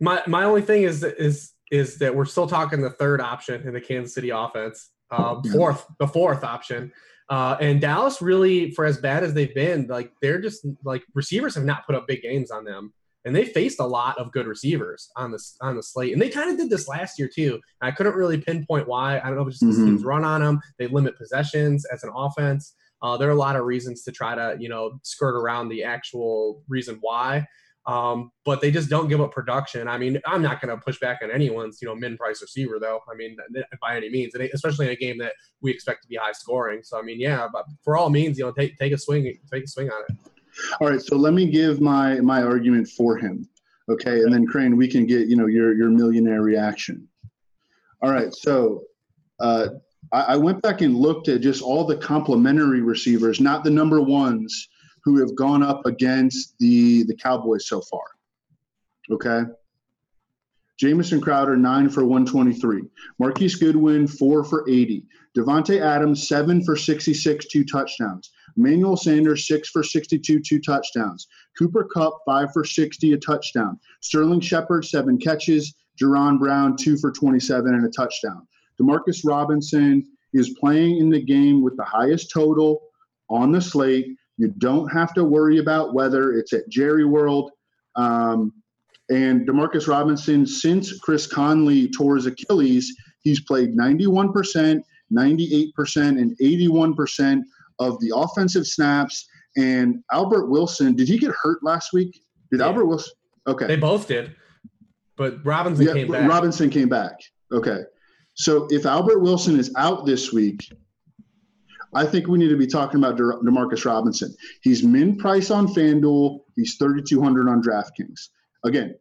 My 0.00 0.22
my 0.26 0.44
only 0.44 0.62
thing 0.62 0.82
is 0.84 1.04
is 1.04 1.52
is 1.70 1.98
that 1.98 2.14
we're 2.14 2.24
still 2.24 2.46
talking 2.46 2.80
the 2.82 2.90
third 2.90 3.20
option 3.20 3.66
in 3.66 3.72
the 3.72 3.80
Kansas 3.80 4.14
City 4.14 4.30
offense. 4.30 4.90
Uh, 5.10 5.40
Yeah. 5.44 5.52
fourth, 5.52 5.86
the 5.98 6.08
fourth 6.08 6.42
option. 6.42 6.92
Uh, 7.32 7.56
and 7.62 7.80
Dallas 7.80 8.20
really, 8.20 8.72
for 8.72 8.84
as 8.84 8.98
bad 8.98 9.24
as 9.24 9.32
they've 9.32 9.54
been, 9.54 9.86
like 9.86 10.12
they're 10.20 10.38
just 10.48 10.66
like 10.84 11.02
receivers 11.14 11.54
have 11.54 11.64
not 11.64 11.86
put 11.86 11.94
up 11.94 12.06
big 12.06 12.20
games 12.20 12.50
on 12.50 12.62
them, 12.62 12.92
and 13.24 13.34
they 13.34 13.46
faced 13.46 13.80
a 13.80 13.86
lot 13.86 14.18
of 14.18 14.30
good 14.32 14.46
receivers 14.46 15.08
on 15.16 15.32
this 15.32 15.56
on 15.62 15.74
the 15.74 15.82
slate, 15.82 16.12
and 16.12 16.20
they 16.20 16.28
kind 16.28 16.50
of 16.50 16.58
did 16.58 16.68
this 16.68 16.88
last 16.88 17.18
year 17.18 17.30
too. 17.34 17.58
I 17.80 17.90
couldn't 17.90 18.16
really 18.16 18.36
pinpoint 18.38 18.86
why. 18.86 19.18
I 19.18 19.22
don't 19.28 19.36
know 19.36 19.42
if 19.42 19.48
it's 19.48 19.60
just 19.60 19.78
the 19.78 19.82
Mhm. 19.84 19.86
teams 19.86 20.04
run 20.04 20.24
on 20.24 20.42
them. 20.42 20.60
They 20.78 20.88
limit 20.88 21.16
possessions 21.16 21.86
as 21.86 22.04
an 22.04 22.10
offense. 22.14 22.74
Uh, 23.00 23.16
there 23.16 23.28
are 23.30 23.32
a 23.32 23.44
lot 23.46 23.56
of 23.56 23.64
reasons 23.64 24.02
to 24.04 24.12
try 24.12 24.34
to 24.34 24.54
you 24.60 24.68
know 24.68 25.00
skirt 25.02 25.34
around 25.34 25.70
the 25.70 25.84
actual 25.84 26.62
reason 26.68 26.98
why. 27.00 27.46
Um, 27.86 28.30
but 28.44 28.60
they 28.60 28.70
just 28.70 28.88
don't 28.88 29.08
give 29.08 29.20
up 29.20 29.32
production. 29.32 29.88
I 29.88 29.98
mean, 29.98 30.20
I'm 30.24 30.40
not 30.40 30.60
going 30.60 30.76
to 30.76 30.80
push 30.80 31.00
back 31.00 31.18
on 31.22 31.32
anyone's, 31.32 31.82
you 31.82 31.88
know, 31.88 31.96
min 31.96 32.16
price 32.16 32.40
receiver 32.40 32.78
though. 32.78 33.00
I 33.12 33.16
mean, 33.16 33.36
by 33.80 33.96
any 33.96 34.08
means, 34.08 34.34
and 34.34 34.48
especially 34.54 34.86
in 34.86 34.92
a 34.92 34.96
game 34.96 35.18
that 35.18 35.32
we 35.62 35.72
expect 35.72 36.02
to 36.02 36.08
be 36.08 36.16
high 36.16 36.32
scoring. 36.32 36.82
So 36.84 36.98
I 36.98 37.02
mean, 37.02 37.18
yeah, 37.18 37.48
but 37.52 37.64
for 37.82 37.96
all 37.96 38.08
means, 38.08 38.38
you 38.38 38.44
know, 38.44 38.52
take 38.52 38.78
take 38.78 38.92
a 38.92 38.98
swing, 38.98 39.24
take 39.52 39.64
a 39.64 39.68
swing 39.68 39.90
on 39.90 40.02
it. 40.08 40.16
All 40.80 40.88
right, 40.88 41.00
so 41.00 41.16
let 41.16 41.32
me 41.32 41.50
give 41.50 41.80
my 41.80 42.20
my 42.20 42.42
argument 42.42 42.88
for 42.88 43.16
him. 43.16 43.48
Okay, 43.88 44.20
and 44.20 44.32
then 44.32 44.46
Crain, 44.46 44.76
we 44.76 44.86
can 44.86 45.04
get 45.04 45.26
you 45.26 45.36
know 45.36 45.46
your 45.46 45.74
your 45.74 45.90
millionaire 45.90 46.42
reaction. 46.42 47.08
All 48.00 48.12
right, 48.12 48.32
so 48.32 48.84
uh, 49.40 49.68
I, 50.12 50.20
I 50.20 50.36
went 50.36 50.62
back 50.62 50.82
and 50.82 50.96
looked 50.96 51.28
at 51.28 51.40
just 51.40 51.62
all 51.62 51.84
the 51.84 51.96
complementary 51.96 52.80
receivers, 52.80 53.40
not 53.40 53.64
the 53.64 53.70
number 53.70 54.00
ones 54.00 54.68
who 55.04 55.18
have 55.20 55.34
gone 55.34 55.62
up 55.62 55.84
against 55.86 56.58
the 56.58 57.04
the 57.04 57.16
Cowboys 57.16 57.68
so 57.68 57.80
far. 57.80 58.04
Okay. 59.10 59.42
Jamison 60.78 61.20
Crowder, 61.20 61.56
nine 61.56 61.88
for 61.88 62.04
123. 62.04 62.82
Marquise 63.20 63.54
Goodwin, 63.54 64.08
four 64.08 64.42
for 64.42 64.68
80. 64.68 65.04
Davante 65.36 65.80
Adams, 65.80 66.26
seven 66.26 66.64
for 66.64 66.76
66, 66.76 67.46
two 67.46 67.64
touchdowns. 67.64 68.32
Emmanuel 68.56 68.96
Sanders, 68.96 69.46
six 69.46 69.68
for 69.68 69.82
62, 69.82 70.40
two 70.40 70.58
touchdowns. 70.60 71.28
Cooper 71.56 71.84
Kupp, 71.84 72.18
five 72.26 72.52
for 72.52 72.64
60, 72.64 73.12
a 73.12 73.18
touchdown. 73.18 73.78
Sterling 74.00 74.40
Shepard, 74.40 74.84
seven 74.84 75.18
catches. 75.18 75.74
Jaron 76.00 76.38
Brown, 76.38 76.76
two 76.76 76.96
for 76.96 77.12
27 77.12 77.74
and 77.74 77.86
a 77.86 77.90
touchdown. 77.90 78.46
Demarcus 78.80 79.20
Robinson 79.24 80.04
is 80.32 80.56
playing 80.58 80.98
in 80.98 81.10
the 81.10 81.22
game 81.22 81.62
with 81.62 81.76
the 81.76 81.84
highest 81.84 82.30
total 82.32 82.82
on 83.28 83.52
the 83.52 83.60
slate. 83.60 84.16
You 84.38 84.48
don't 84.58 84.88
have 84.88 85.14
to 85.14 85.24
worry 85.24 85.58
about 85.58 85.94
whether 85.94 86.32
it's 86.32 86.52
at 86.52 86.68
Jerry 86.68 87.04
World. 87.04 87.50
Um, 87.96 88.52
and 89.10 89.46
Demarcus 89.46 89.88
Robinson, 89.88 90.46
since 90.46 90.98
Chris 91.00 91.26
Conley 91.26 91.88
tore 91.90 92.16
his 92.16 92.26
Achilles, 92.26 92.94
he's 93.20 93.40
played 93.40 93.76
91%, 93.76 94.80
98%, 95.12 95.96
and 95.96 96.38
81% 96.38 97.42
of 97.78 98.00
the 98.00 98.12
offensive 98.14 98.66
snaps. 98.66 99.26
And 99.56 100.02
Albert 100.12 100.48
Wilson, 100.48 100.94
did 100.96 101.08
he 101.08 101.18
get 101.18 101.32
hurt 101.32 101.62
last 101.62 101.92
week? 101.92 102.22
Did 102.50 102.60
Yeah. 102.60 102.66
Albert 102.66 102.86
Wilson? 102.86 103.12
Okay. 103.46 103.66
They 103.66 103.76
both 103.76 104.08
did, 104.08 104.34
but 105.16 105.44
Robinson 105.44 105.86
Yeah, 105.86 105.92
came 105.92 106.10
back. 106.10 106.28
Robinson 106.28 106.70
came 106.70 106.88
back. 106.88 107.18
Okay. 107.50 107.82
So 108.34 108.66
if 108.70 108.86
Albert 108.86 109.18
Wilson 109.18 109.58
is 109.58 109.70
out 109.76 110.06
this 110.06 110.32
week, 110.32 110.72
I 111.94 112.04
think 112.06 112.26
we 112.26 112.38
need 112.38 112.48
to 112.48 112.56
be 112.56 112.66
talking 112.66 112.98
about 112.98 113.16
De- 113.16 113.22
Demarcus 113.22 113.84
Robinson. 113.84 114.34
He's 114.62 114.82
min 114.82 115.16
price 115.16 115.50
on 115.50 115.68
FanDuel. 115.68 116.40
He's 116.56 116.76
3,200 116.76 117.48
on 117.48 117.62
DraftKings. 117.62 118.28
Again, 118.64 118.94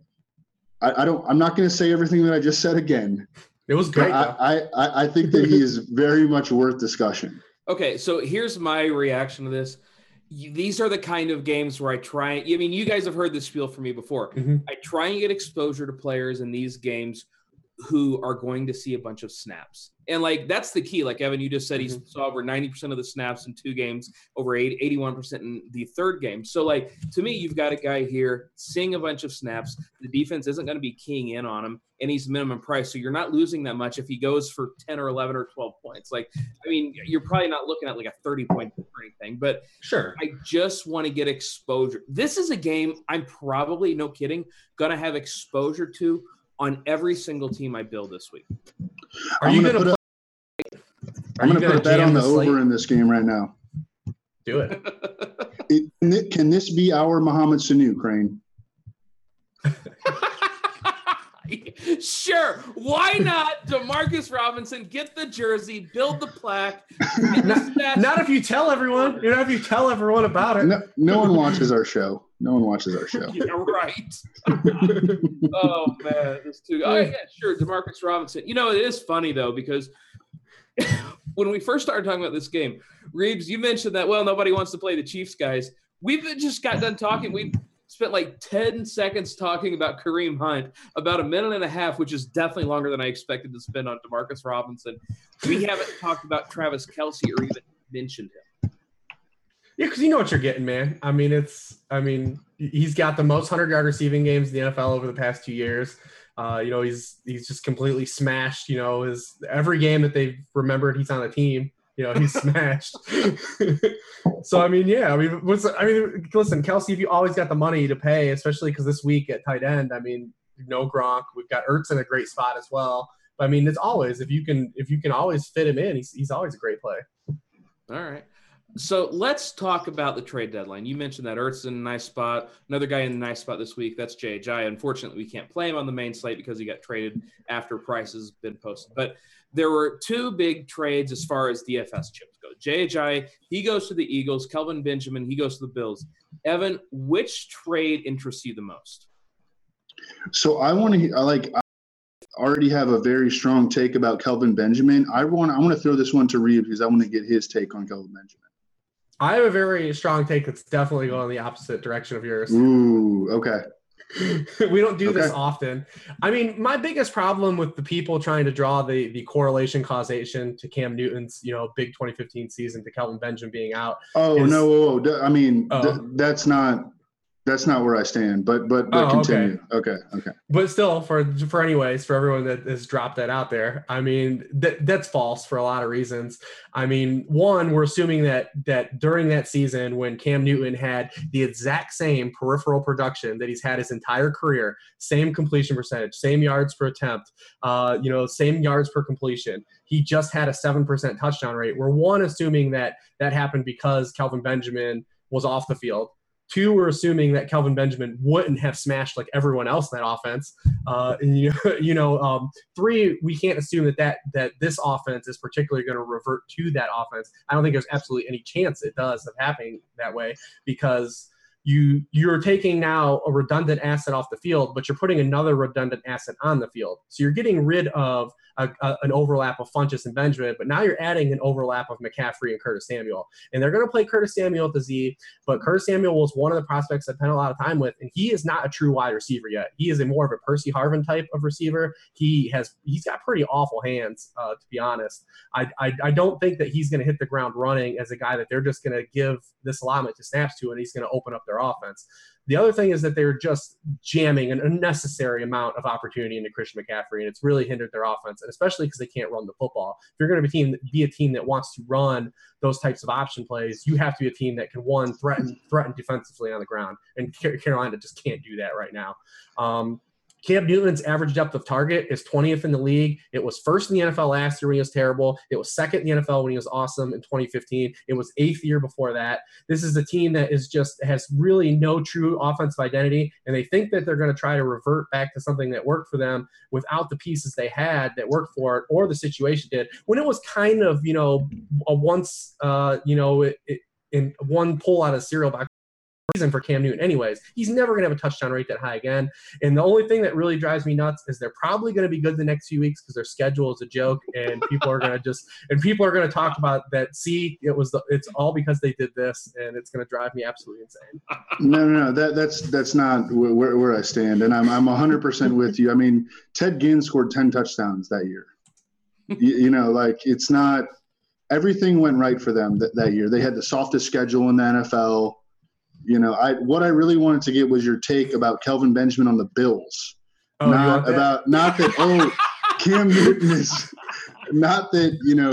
I, 0.81 1.01
I 1.01 1.05
don't. 1.05 1.23
I'm 1.27 1.37
not 1.37 1.55
going 1.55 1.69
to 1.69 1.75
say 1.75 1.91
everything 1.91 2.23
that 2.25 2.33
I 2.33 2.39
just 2.39 2.61
said 2.61 2.75
again. 2.75 3.27
it 3.67 3.75
was 3.75 3.89
great. 3.89 4.11
I, 4.11 4.35
I, 4.39 4.57
I- 4.85 5.03
I 5.03 5.07
think 5.07 5.31
that 5.31 5.45
he 5.47 5.61
is 5.61 5.77
very 5.91 6.27
much 6.27 6.51
worth 6.51 6.79
discussion. 6.79 7.41
Okay, 7.67 7.97
so 7.97 8.19
here's 8.19 8.59
my 8.59 8.81
reaction 8.85 9.45
to 9.45 9.51
this. 9.51 9.77
These 10.29 10.79
are 10.81 10.87
the 10.89 10.97
kind 10.97 11.29
of 11.29 11.43
games 11.43 11.79
where 11.79 11.91
I 11.91 11.97
try. 11.97 12.35
I 12.39 12.57
mean, 12.57 12.71
you 12.73 12.85
guys 12.85 13.05
have 13.05 13.13
heard 13.15 13.33
this 13.33 13.45
spiel 13.45 13.67
from 13.67 13.83
me 13.83 13.91
before. 13.91 14.31
Mhm. 14.33 14.63
I 14.69 14.75
try 14.83 15.07
and 15.07 15.19
get 15.19 15.29
exposure 15.31 15.85
to 15.85 15.93
players 15.93 16.39
in 16.41 16.51
these 16.51 16.77
games 16.77 17.25
who 17.89 18.21
are 18.23 18.33
going 18.33 18.65
to 18.67 18.73
see 18.73 18.93
a 18.93 18.99
bunch 18.99 19.23
of 19.23 19.31
snaps. 19.31 19.91
And 20.11 20.21
like 20.21 20.47
that's 20.47 20.71
the 20.71 20.81
key. 20.81 21.05
Like 21.05 21.21
Evan, 21.21 21.39
you 21.39 21.49
just 21.49 21.67
said 21.67 21.79
he 21.79 21.87
mm-hmm. 21.87 22.05
saw 22.05 22.25
over 22.25 22.43
90% 22.43 22.91
of 22.91 22.97
the 22.97 23.03
snaps 23.03 23.47
in 23.47 23.53
two 23.53 23.73
games, 23.73 24.11
over 24.35 24.55
80, 24.57 24.77
81% 24.97 25.33
in 25.35 25.63
the 25.71 25.85
third 25.85 26.21
game. 26.21 26.43
So 26.43 26.65
like 26.65 26.93
to 27.13 27.21
me, 27.21 27.31
you've 27.31 27.55
got 27.55 27.71
a 27.71 27.77
guy 27.77 28.03
here 28.03 28.51
seeing 28.57 28.95
a 28.95 28.99
bunch 28.99 29.23
of 29.23 29.31
snaps. 29.31 29.81
The 30.01 30.09
defense 30.09 30.47
isn't 30.47 30.65
going 30.65 30.75
to 30.75 30.81
be 30.81 30.91
keying 30.93 31.29
in 31.29 31.45
on 31.45 31.63
him, 31.63 31.79
and 32.01 32.11
he's 32.11 32.27
minimum 32.27 32.59
price. 32.59 32.91
So 32.91 32.97
you're 32.97 33.11
not 33.11 33.31
losing 33.31 33.63
that 33.63 33.75
much 33.75 33.99
if 33.99 34.07
he 34.07 34.17
goes 34.17 34.51
for 34.51 34.71
10 34.85 34.99
or 34.99 35.07
11 35.07 35.33
or 35.33 35.47
12 35.53 35.73
points. 35.81 36.11
Like, 36.11 36.29
I 36.37 36.69
mean, 36.69 36.93
you're 37.05 37.21
probably 37.21 37.47
not 37.47 37.67
looking 37.67 37.87
at 37.87 37.95
like 37.95 38.07
a 38.07 38.13
30 38.21 38.45
point 38.45 38.73
or 38.77 38.85
anything, 39.01 39.39
but 39.39 39.63
Sure. 39.79 40.13
I 40.21 40.31
just 40.43 40.87
want 40.87 41.07
to 41.07 41.13
get 41.13 41.29
exposure. 41.29 42.01
This 42.09 42.37
is 42.37 42.49
a 42.49 42.57
game 42.57 42.95
I'm 43.07 43.25
probably, 43.25 43.93
no 43.93 44.09
kidding, 44.09 44.43
going 44.77 44.91
to 44.91 44.97
have 44.97 45.15
exposure 45.15 45.87
to 45.87 46.23
on 46.59 46.83
every 46.85 47.15
single 47.15 47.49
team 47.49 47.75
I 47.75 47.83
build 47.83 48.11
this 48.11 48.29
week. 48.31 48.45
Are 49.41 49.47
I'm 49.47 49.55
you 49.55 49.61
gonna 49.61 49.73
going 49.73 49.85
to 49.85 49.91
put 49.91 50.00
Are 51.39 51.45
I'm 51.45 51.49
going 51.49 51.61
to 51.61 51.67
put 51.67 51.75
a 51.77 51.81
bet 51.81 51.99
on 51.99 52.13
the 52.13 52.21
slate? 52.21 52.49
over 52.49 52.59
in 52.59 52.69
this 52.69 52.85
game 52.85 53.09
right 53.09 53.23
now. 53.23 53.55
Do 54.45 54.59
it. 54.59 54.81
It, 55.69 55.89
can 56.01 56.11
it- 56.11 56.31
can 56.31 56.49
this 56.49 56.69
be 56.69 56.91
our 56.91 57.21
Mohamed 57.21 57.59
Sanu, 57.59 57.95
Crain? 57.97 58.41
sure. 62.01 62.57
Why 62.75 63.13
not 63.19 63.65
Demarcus 63.67 64.31
Robinson 64.31 64.83
get 64.83 65.15
the 65.15 65.27
jersey, 65.27 65.87
build 65.93 66.19
the 66.19 66.27
plaque, 66.27 66.83
Not, 67.43 67.97
not 67.97 68.19
if 68.19 68.29
you 68.29 68.41
tell 68.41 68.69
everyone. 68.69 69.21
You 69.23 69.31
know, 69.31 69.41
if 69.41 69.49
you 69.49 69.59
tell 69.59 69.89
everyone 69.89 70.25
about 70.25 70.57
it. 70.57 70.65
No, 70.65 70.81
no 70.97 71.19
one 71.19 71.35
watches 71.35 71.71
our 71.71 71.85
show. 71.85 72.25
No 72.39 72.53
one 72.53 72.63
watches 72.63 72.95
our 72.95 73.07
show. 73.07 73.27
Yeah, 73.33 73.45
right. 73.51 74.13
oh 75.53 75.95
man, 76.03 76.39
this 76.43 76.59
too. 76.61 76.81
Oh 76.83 76.97
yeah, 76.99 77.13
sure, 77.39 77.55
Demarcus 77.57 78.03
Robinson. 78.03 78.43
You 78.45 78.55
know, 78.55 78.71
it 78.71 78.81
is 78.81 78.99
funny 78.99 79.31
though 79.31 79.51
because 79.51 79.89
when 81.35 81.49
we 81.49 81.59
first 81.59 81.85
started 81.85 82.05
talking 82.05 82.21
about 82.21 82.33
this 82.33 82.47
game, 82.47 82.81
Reebs, 83.13 83.47
you 83.47 83.57
mentioned 83.57 83.95
that 83.95 84.07
well, 84.07 84.23
nobody 84.23 84.51
wants 84.51 84.71
to 84.71 84.77
play 84.77 84.95
the 84.95 85.03
Chiefs 85.03 85.35
guys. 85.35 85.71
We've 86.01 86.23
just 86.37 86.63
got 86.63 86.81
done 86.81 86.95
talking. 86.95 87.31
We 87.31 87.53
spent 87.87 88.13
like 88.13 88.39
10 88.39 88.85
seconds 88.85 89.35
talking 89.35 89.73
about 89.73 89.99
Kareem 89.99 90.37
Hunt, 90.37 90.71
about 90.95 91.19
a 91.19 91.23
minute 91.23 91.51
and 91.51 91.63
a 91.63 91.67
half, 91.67 91.99
which 91.99 92.13
is 92.13 92.25
definitely 92.25 92.63
longer 92.63 92.89
than 92.89 93.01
I 93.01 93.07
expected 93.07 93.53
to 93.53 93.59
spend 93.59 93.89
on 93.89 93.99
Demarcus 94.05 94.45
Robinson. 94.45 94.97
We 95.45 95.63
haven't 95.63 95.89
talked 95.99 96.23
about 96.23 96.49
Travis 96.49 96.85
Kelce 96.85 97.23
or 97.37 97.43
even 97.43 97.57
mentioned 97.91 98.29
him. 98.29 98.71
Yeah, 99.77 99.87
because 99.87 100.03
you 100.03 100.09
know 100.09 100.17
what 100.17 100.31
you're 100.31 100.39
getting, 100.39 100.63
man. 100.63 100.99
I 101.01 101.11
mean, 101.11 101.31
it's. 101.31 101.79
I 101.89 102.01
mean, 102.01 102.39
he's 102.57 102.93
got 102.93 103.17
the 103.17 103.23
most 103.23 103.49
hundred 103.49 103.69
yard 103.69 103.85
receiving 103.85 104.23
games 104.23 104.53
in 104.53 104.53
the 104.53 104.71
NFL 104.71 104.89
over 104.89 105.07
the 105.07 105.13
past 105.13 105.43
two 105.43 105.53
years. 105.53 105.97
Uh, 106.41 106.59
you 106.59 106.71
know, 106.71 106.81
he's 106.81 107.17
he's 107.23 107.47
just 107.47 107.63
completely 107.63 108.05
smashed. 108.05 108.67
You 108.67 108.77
know, 108.77 109.03
his 109.03 109.37
every 109.47 109.77
game 109.77 110.01
that 110.01 110.13
they've 110.13 110.37
remembered 110.55 110.97
he's 110.97 111.11
on 111.11 111.21
a 111.21 111.29
team. 111.29 111.69
You 111.97 112.05
know, 112.05 112.13
he's 112.13 112.33
smashed. 112.41 112.95
so 114.43 114.59
I 114.59 114.67
mean, 114.67 114.87
yeah. 114.87 115.13
I 115.13 115.17
mean, 115.17 115.45
what's 115.45 115.67
I 115.67 115.85
mean, 115.85 116.27
listen, 116.33 116.63
Kelce, 116.63 116.89
if 116.89 116.99
you 116.99 117.09
always 117.09 117.35
got 117.35 117.47
the 117.47 117.55
money 117.55 117.87
to 117.87 117.95
pay, 117.95 118.29
especially 118.29 118.71
because 118.71 118.85
this 118.85 119.03
week 119.03 119.29
at 119.29 119.45
tight 119.45 119.63
end, 119.63 119.91
I 119.93 119.99
mean, 119.99 120.33
no 120.65 120.89
Gronk. 120.89 121.23
We've 121.35 121.49
got 121.49 121.63
Ertz 121.69 121.91
in 121.91 121.99
a 121.99 122.03
great 122.03 122.27
spot 122.27 122.57
as 122.57 122.65
well. 122.71 123.07
But 123.37 123.45
I 123.45 123.47
mean, 123.47 123.67
it's 123.67 123.77
always 123.77 124.19
if 124.19 124.31
you 124.31 124.43
can 124.43 124.73
if 124.75 124.89
you 124.89 124.99
can 124.99 125.11
always 125.11 125.47
fit 125.47 125.67
him 125.67 125.77
in, 125.77 125.95
he's 125.95 126.11
he's 126.11 126.31
always 126.31 126.55
a 126.55 126.57
great 126.57 126.81
play. 126.81 126.97
All 127.91 128.01
right. 128.01 128.23
So 128.77 129.09
let's 129.11 129.51
talk 129.51 129.87
about 129.87 130.15
the 130.15 130.21
trade 130.21 130.51
deadline. 130.51 130.85
You 130.85 130.95
mentioned 130.95 131.27
that 131.27 131.37
Ertz 131.37 131.65
in 131.65 131.73
a 131.73 131.77
nice 131.77 132.05
spot. 132.05 132.51
Another 132.69 132.87
guy 132.87 133.01
in 133.01 133.11
a 133.11 133.15
nice 133.15 133.41
spot 133.41 133.59
this 133.59 133.75
week. 133.75 133.97
That's 133.97 134.15
Ajayi. 134.15 134.67
Unfortunately, 134.67 135.17
we 135.17 135.29
can't 135.29 135.49
play 135.49 135.69
him 135.69 135.75
on 135.75 135.85
the 135.85 135.91
main 135.91 136.13
slate 136.13 136.37
because 136.37 136.57
he 136.57 136.65
got 136.65 136.81
traded 136.81 137.21
after 137.49 137.77
price 137.77 138.13
has 138.13 138.31
been 138.31 138.55
posted. 138.55 138.93
But 138.95 139.17
there 139.53 139.71
were 139.71 139.99
two 140.01 140.31
big 140.31 140.67
trades 140.67 141.11
as 141.11 141.25
far 141.25 141.49
as 141.49 141.63
DFS 141.67 142.13
chips 142.13 142.37
go. 142.41 142.49
Ajayi, 142.65 143.27
he 143.49 143.61
goes 143.61 143.87
to 143.89 143.93
the 143.93 144.05
Eagles. 144.05 144.45
Kelvin 144.45 144.81
Benjamin, 144.81 145.25
he 145.25 145.35
goes 145.35 145.57
to 145.57 145.65
the 145.65 145.73
Bills. 145.73 146.05
Evan, 146.45 146.79
which 146.91 147.49
trade 147.49 148.03
interests 148.05 148.45
you 148.45 148.55
the 148.55 148.61
most? 148.61 149.07
So 150.31 150.59
I 150.59 150.71
want 150.71 150.93
to 150.93 151.11
I 151.13 151.21
like 151.21 151.51
I 151.55 151.61
already 152.37 152.69
have 152.69 152.89
a 152.89 152.99
very 152.99 153.29
strong 153.29 153.67
take 153.67 153.95
about 153.95 154.21
Kelvin 154.21 154.55
Benjamin. 154.55 155.05
I 155.13 155.25
want 155.25 155.51
I 155.51 155.59
want 155.59 155.73
to 155.73 155.79
throw 155.79 155.95
this 155.95 156.13
one 156.13 156.27
to 156.29 156.39
Reed 156.39 156.63
because 156.63 156.81
I 156.81 156.85
want 156.85 157.01
to 157.01 157.09
get 157.09 157.25
his 157.25 157.47
take 157.47 157.75
on 157.75 157.87
Kelvin 157.87 158.13
Benjamin. 158.13 158.50
I 159.21 159.35
have 159.35 159.45
a 159.45 159.51
very 159.51 159.93
strong 159.93 160.25
take 160.25 160.45
that's 160.47 160.63
definitely 160.63 161.07
going 161.07 161.23
in 161.23 161.29
the 161.29 161.39
opposite 161.39 161.81
direction 161.81 162.17
of 162.17 162.25
yours. 162.25 162.51
Ooh, 162.51 163.29
okay. 163.31 163.59
we 164.71 164.81
don't 164.81 164.97
do 164.97 165.11
Okay. 165.11 165.21
this 165.21 165.31
often. 165.31 165.85
I 166.21 166.31
mean, 166.31 166.61
my 166.61 166.75
biggest 166.75 167.13
problem 167.13 167.55
with 167.55 167.77
the 167.77 167.83
people 167.83 168.19
trying 168.19 168.43
to 168.43 168.51
draw 168.51 168.81
the 168.81 169.07
the 169.13 169.21
correlation 169.21 169.81
causation 169.83 170.57
to 170.57 170.67
Cam 170.67 170.95
Newton's, 170.97 171.39
you 171.43 171.53
know, 171.53 171.71
big 171.77 171.89
2015 171.93 172.49
season 172.49 172.83
to 172.83 172.91
Kelvin 172.91 173.19
Benjamin 173.19 173.51
being 173.51 173.73
out. 173.73 173.99
Oh 174.15 174.43
Is- 174.43 174.51
no, 174.51 174.67
whoa, 174.67 174.99
whoa. 174.99 175.21
I 175.21 175.29
mean, 175.29 175.67
oh. 175.71 175.81
th- 175.81 175.95
Oh. 175.97 176.09
that's 176.15 176.45
not 176.45 176.91
that's 177.45 177.65
not 177.65 177.83
where 177.83 177.95
I 177.95 178.03
stand. 178.03 178.45
But 178.45 178.67
but 178.67 178.91
but 178.91 179.05
Oh, 179.05 179.09
continue. 179.09 179.59
Okay, 179.71 179.95
okay. 180.13 180.31
But 180.49 180.69
still, 180.69 181.01
for 181.01 181.25
for 181.25 181.63
anyways, 181.63 182.05
for 182.05 182.15
everyone 182.15 182.45
that 182.45 182.67
has 182.67 182.85
dropped 182.85 183.15
that 183.15 183.31
out 183.31 183.49
there, 183.49 183.83
I 183.89 183.99
mean 183.99 184.45
that 184.53 184.85
that's 184.85 185.07
false 185.07 185.45
for 185.45 185.57
a 185.57 185.63
lot 185.63 185.81
of 185.83 185.89
reasons. 185.89 186.37
I 186.73 186.85
mean, 186.85 187.25
one, 187.27 187.71
we're 187.71 187.83
assuming 187.83 188.23
that 188.23 188.51
that 188.65 188.99
during 188.99 189.27
that 189.29 189.47
season 189.47 189.95
when 189.95 190.17
Cam 190.17 190.43
Newton 190.43 190.75
had 190.75 191.11
the 191.31 191.41
exact 191.41 191.93
same 191.93 192.31
peripheral 192.39 192.81
production 192.81 193.39
that 193.39 193.49
he's 193.49 193.63
had 193.63 193.79
his 193.79 193.89
entire 193.89 194.29
career, 194.29 194.77
same 194.99 195.33
completion 195.33 195.75
percentage, 195.75 196.13
same 196.13 196.43
yards 196.43 196.75
per 196.75 196.87
attempt, 196.87 197.31
uh, 197.63 197.97
you 198.03 198.11
know, 198.11 198.27
same 198.27 198.61
yards 198.61 198.89
per 198.91 199.03
completion, 199.03 199.65
he 199.85 200.03
just 200.03 200.31
had 200.31 200.47
a 200.47 200.53
seven 200.53 200.85
percent 200.85 201.19
touchdown 201.19 201.55
rate. 201.55 201.75
We're 201.75 201.89
one 201.89 202.21
assuming 202.21 202.69
that 202.71 202.97
that 203.19 203.33
happened 203.33 203.65
because 203.65 204.11
Kelvin 204.11 204.43
Benjamin 204.43 205.05
was 205.31 205.43
off 205.43 205.67
the 205.67 205.75
field. 205.75 206.09
Two, 206.51 206.73
we're 206.73 206.89
assuming 206.89 207.31
that 207.33 207.49
Kelvin 207.49 207.75
Benjamin 207.75 208.17
wouldn't 208.21 208.59
have 208.59 208.77
smashed 208.77 209.15
like 209.15 209.27
everyone 209.33 209.67
else 209.67 209.91
in 209.91 209.97
that 209.99 210.05
offense. 210.05 210.53
Uh, 210.85 211.15
and 211.21 211.39
you, 211.39 211.53
you 211.81 211.93
know, 211.93 212.19
um, 212.19 212.49
three, 212.75 213.17
we 213.23 213.37
can't 213.37 213.57
assume 213.57 213.85
that 213.85 213.97
that 213.97 214.17
that 214.33 214.51
this 214.59 214.77
offense 214.83 215.27
is 215.27 215.37
particularly 215.37 215.85
going 215.85 215.97
to 215.97 216.03
revert 216.03 216.41
to 216.49 216.71
that 216.71 216.89
offense. 216.95 217.31
I 217.49 217.53
don't 217.53 217.63
think 217.63 217.73
there's 217.73 217.87
absolutely 217.91 218.27
any 218.27 218.43
chance 218.45 218.83
it 218.83 218.95
does 218.95 219.25
of 219.25 219.33
happening 219.39 219.79
that 219.97 220.13
way 220.13 220.35
because 220.65 221.30
you 221.63 222.01
you're 222.11 222.41
taking 222.41 222.79
now 222.79 223.21
a 223.25 223.31
redundant 223.31 223.81
asset 223.83 224.13
off 224.13 224.27
the 224.31 224.37
field, 224.37 224.73
but 224.73 224.87
you're 224.87 224.97
putting 224.97 225.19
another 225.19 225.55
redundant 225.55 226.01
asset 226.05 226.35
on 226.41 226.59
the 226.59 226.67
field. 226.69 226.99
So 227.09 227.23
you're 227.23 227.31
getting 227.31 227.65
rid 227.65 227.87
of 227.89 228.31
a, 228.57 228.69
a, 228.81 228.97
an 229.03 229.11
overlap 229.11 229.59
of 229.59 229.69
Funchess 229.71 230.05
and 230.05 230.15
Benjamin, 230.15 230.55
but 230.57 230.67
now 230.67 230.81
you're 230.81 231.01
adding 231.01 231.31
an 231.31 231.39
overlap 231.41 231.89
of 231.89 231.99
McCaffrey 231.99 232.51
and 232.51 232.61
Curtis 232.61 232.87
Samuel. 232.87 233.27
And 233.53 233.61
they're 233.61 233.71
going 233.71 233.85
to 233.85 233.91
play 233.91 234.05
Curtis 234.05 234.35
Samuel 234.35 234.67
at 234.67 234.73
the 234.73 234.81
Z, 234.81 235.17
but 235.45 235.61
Curtis 235.61 235.85
Samuel 235.85 236.19
was 236.19 236.31
one 236.35 236.51
of 236.51 236.55
the 236.55 236.63
prospects 236.63 237.07
I 237.07 237.13
spent 237.13 237.31
a 237.31 237.35
lot 237.35 237.51
of 237.51 237.57
time 237.63 237.79
with, 237.79 237.95
and 238.01 238.09
he 238.13 238.31
is 238.31 238.45
not 238.45 238.65
a 238.65 238.69
true 238.69 238.91
wide 238.91 239.11
receiver 239.11 239.47
yet. 239.47 239.69
He 239.77 239.89
is 239.89 239.99
a 239.99 240.05
more 240.05 240.25
of 240.25 240.31
a 240.31 240.37
Percy 240.37 240.71
Harvin 240.71 241.05
type 241.05 241.27
of 241.33 241.43
receiver. 241.43 241.93
He 242.13 242.49
has 242.49 242.71
he's 242.83 243.03
got 243.03 243.21
pretty 243.23 243.45
awful 243.45 243.81
hands, 243.81 244.31
uh, 244.37 244.51
to 244.51 244.65
be 244.69 244.79
honest. 244.79 245.25
I, 245.53 245.69
I 245.79 245.93
I 246.03 246.11
don't 246.11 246.39
think 246.39 246.57
that 246.59 246.69
he's 246.69 246.89
going 246.89 246.99
to 246.99 247.05
hit 247.05 247.19
the 247.19 247.25
ground 247.25 247.53
running 247.55 247.97
as 247.99 248.11
a 248.11 248.17
guy 248.17 248.37
that 248.37 248.47
they're 248.49 248.61
just 248.61 248.83
going 248.83 248.97
to 248.97 249.05
give 249.13 249.37
this 249.63 249.81
allotment 249.81 250.15
to 250.17 250.23
snaps 250.23 250.59
to, 250.59 250.71
and 250.71 250.79
he's 250.79 250.93
going 250.93 251.03
to 251.03 251.09
open 251.11 251.33
up 251.33 251.43
their 251.45 251.50
offense. 251.59 252.05
The 252.47 252.55
other 252.55 252.73
thing 252.73 252.89
is 252.89 253.01
that 253.03 253.15
they're 253.15 253.37
just 253.37 253.77
jamming 254.03 254.51
an 254.51 254.59
unnecessary 254.61 255.43
amount 255.43 255.77
of 255.77 255.85
opportunity 255.85 256.37
into 256.37 256.49
Christian 256.49 256.83
McCaffrey, 256.83 257.19
and 257.19 257.23
it's 257.23 257.43
really 257.43 257.67
hindered 257.67 257.91
their 257.93 258.03
offense, 258.03 258.41
and 258.41 258.49
especially 258.49 258.87
because 258.87 258.97
they 258.97 259.05
can't 259.05 259.31
run 259.31 259.45
the 259.45 259.53
football. 259.59 259.97
If 260.01 260.15
you're 260.19 260.27
going 260.27 260.41
to 260.43 260.49
be 260.49 260.59
a 260.59 260.65
team, 260.65 260.75
be 260.91 261.03
a 261.03 261.07
team 261.07 261.33
that 261.33 261.45
wants 261.45 261.75
to 261.75 261.83
run 261.87 262.33
those 262.61 262.79
types 262.79 263.03
of 263.03 263.09
option 263.09 263.45
plays, 263.45 263.83
you 263.85 263.95
have 263.95 264.17
to 264.17 264.23
be 264.23 264.27
a 264.27 264.33
team 264.33 264.55
that 264.55 264.71
can 264.71 264.81
one 264.81 265.13
threaten 265.13 265.55
threaten 265.69 265.93
defensively 265.95 266.51
on 266.51 266.59
the 266.59 266.65
ground, 266.65 266.97
and 267.15 267.33
Carolina 267.63 267.95
just 267.97 268.21
can't 268.23 268.43
do 268.43 268.55
that 268.57 268.75
right 268.75 268.93
now. 268.93 269.15
Um, 269.57 270.01
Cam 270.45 270.65
Newton's 270.65 271.01
average 271.03 271.33
depth 271.33 271.53
of 271.53 271.65
target 271.65 272.07
is 272.09 272.23
20th 272.23 272.65
in 272.65 272.71
the 272.71 272.77
league. 272.77 273.19
It 273.31 273.43
was 273.43 273.59
first 273.59 273.91
in 273.91 273.97
the 273.97 274.05
NFL 274.05 274.29
last 274.29 274.61
year 274.61 274.69
when 274.69 274.75
he 274.75 274.79
was 274.79 274.89
terrible. 274.89 275.37
It 275.49 275.57
was 275.57 275.73
second 275.73 276.01
in 276.01 276.17
the 276.17 276.21
NFL 276.21 276.43
when 276.43 276.51
he 276.51 276.57
was 276.57 276.67
awesome 276.67 277.13
in 277.13 277.21
2015. 277.21 277.93
It 278.07 278.13
was 278.13 278.31
eighth 278.37 278.63
year 278.63 278.79
before 278.79 279.13
that. 279.13 279.41
This 279.69 279.83
is 279.83 279.95
a 279.95 280.05
team 280.05 280.33
that 280.33 280.51
is 280.51 280.67
just 280.67 281.03
has 281.03 281.27
really 281.37 281.75
no 281.75 282.01
true 282.01 282.39
offensive 282.39 282.83
identity, 282.83 283.31
and 283.45 283.55
they 283.55 283.63
think 283.63 283.91
that 283.91 284.05
they're 284.05 284.15
going 284.15 284.33
to 284.33 284.39
try 284.39 284.55
to 284.55 284.63
revert 284.63 285.09
back 285.11 285.33
to 285.33 285.41
something 285.41 285.69
that 285.71 285.85
worked 285.85 286.09
for 286.09 286.17
them 286.17 286.47
without 286.71 287.09
the 287.09 287.17
pieces 287.17 287.53
they 287.53 287.67
had 287.67 288.11
that 288.17 288.27
worked 288.27 288.53
for 288.55 288.77
it 288.77 288.85
or 288.89 289.07
the 289.07 289.15
situation 289.15 289.69
did. 289.71 289.87
When 290.05 290.17
it 290.17 290.25
was 290.25 290.39
kind 290.39 290.81
of 290.81 291.05
you 291.05 291.13
know 291.13 291.49
a 291.87 291.93
once 291.93 292.55
uh, 292.61 292.97
you 293.05 293.15
know 293.15 293.43
it, 293.43 293.57
it, 293.67 293.81
in 294.11 294.33
one 294.47 294.77
pull 294.77 295.03
out 295.03 295.13
of 295.13 295.23
cereal 295.23 295.51
box 295.51 295.67
season 296.35 296.51
for 296.51 296.59
Cam 296.59 296.81
Newton. 296.81 296.99
Anyways, 296.99 297.41
he's 297.55 297.69
never 297.69 297.93
going 297.93 298.03
to 298.03 298.09
have 298.09 298.17
a 298.17 298.19
touchdown 298.19 298.51
rate 298.51 298.67
that 298.67 298.79
high 298.79 298.95
again. 298.95 299.29
And 299.61 299.77
the 299.77 299.83
only 299.83 300.07
thing 300.07 300.21
that 300.23 300.35
really 300.35 300.57
drives 300.57 300.85
me 300.85 300.93
nuts 300.93 301.23
is 301.27 301.39
they're 301.39 301.53
probably 301.59 301.93
going 301.93 302.03
to 302.03 302.09
be 302.09 302.19
good 302.19 302.37
the 302.37 302.43
next 302.43 302.67
few 302.67 302.79
weeks 302.79 303.01
because 303.01 303.15
their 303.15 303.23
schedule 303.23 303.73
is 303.73 303.81
a 303.81 303.85
joke, 303.85 304.19
and 304.35 304.61
people 304.69 304.89
are 304.89 304.99
going 304.99 305.11
to 305.11 305.19
just 305.19 305.45
and 305.69 305.81
people 305.81 306.05
are 306.05 306.11
going 306.11 306.27
to 306.27 306.33
talk 306.33 306.57
about 306.57 306.83
that. 306.91 307.15
See, 307.15 307.59
it 307.61 307.75
was 307.75 307.91
the 307.91 308.01
it's 308.09 308.27
all 308.35 308.53
because 308.53 308.79
they 308.79 308.93
did 308.93 309.11
this, 309.15 309.53
and 309.59 309.75
it's 309.75 309.89
going 309.89 310.05
to 310.05 310.09
drive 310.09 310.33
me 310.35 310.43
absolutely 310.43 310.83
insane. 310.83 311.21
No, 311.59 311.85
no, 311.85 312.05
no. 312.05 312.11
That 312.11 312.35
that's 312.35 312.61
that's 312.61 312.95
not 312.95 313.31
where, 313.31 313.77
where 313.77 313.95
I 313.95 314.01
stand, 314.01 314.41
and 314.41 314.53
I'm 314.53 314.69
I'm 314.69 314.85
100 314.85 315.21
percent 315.21 315.53
with 315.53 315.79
you. 315.79 315.91
I 315.91 315.93
mean, 315.93 316.27
Ted 316.53 316.79
Ginn 316.79 317.01
scored 317.01 317.31
10 317.31 317.51
touchdowns 317.51 318.09
that 318.09 318.25
year. 318.25 318.47
you, 319.27 319.57
you 319.57 319.69
know, 319.69 319.91
like 319.91 320.19
it's 320.25 320.49
not 320.49 320.85
everything 321.51 321.99
went 321.99 322.17
right 322.17 322.41
for 322.41 322.53
them 322.53 322.79
that, 322.79 322.95
that 322.95 323.13
year. 323.13 323.29
They 323.29 323.41
had 323.41 323.55
the 323.55 323.61
softest 323.61 324.07
schedule 324.07 324.49
in 324.49 324.55
the 324.55 324.63
NFL. 324.63 325.35
You 326.05 326.19
know, 326.19 326.33
I 326.33 326.53
what 326.53 326.83
I 326.83 326.87
really 326.87 327.17
wanted 327.17 327.41
to 327.43 327.51
get 327.51 327.69
was 327.69 327.85
your 327.85 327.97
take 327.97 328.33
about 328.33 328.61
Kelvin 328.61 328.93
Benjamin 328.93 329.27
on 329.27 329.37
the 329.37 329.45
Bills. 329.55 330.15
Oh, 330.59 330.69
not 330.69 330.87
want 330.87 331.05
that? 331.05 331.13
about 331.13 331.47
not 331.47 331.77
that 331.77 331.93
oh 331.97 332.31
Cam 332.79 333.09
Newton 333.09 333.51
is 333.51 333.93
not 334.51 334.91
that 334.91 335.17
you 335.23 335.35
know 335.35 335.51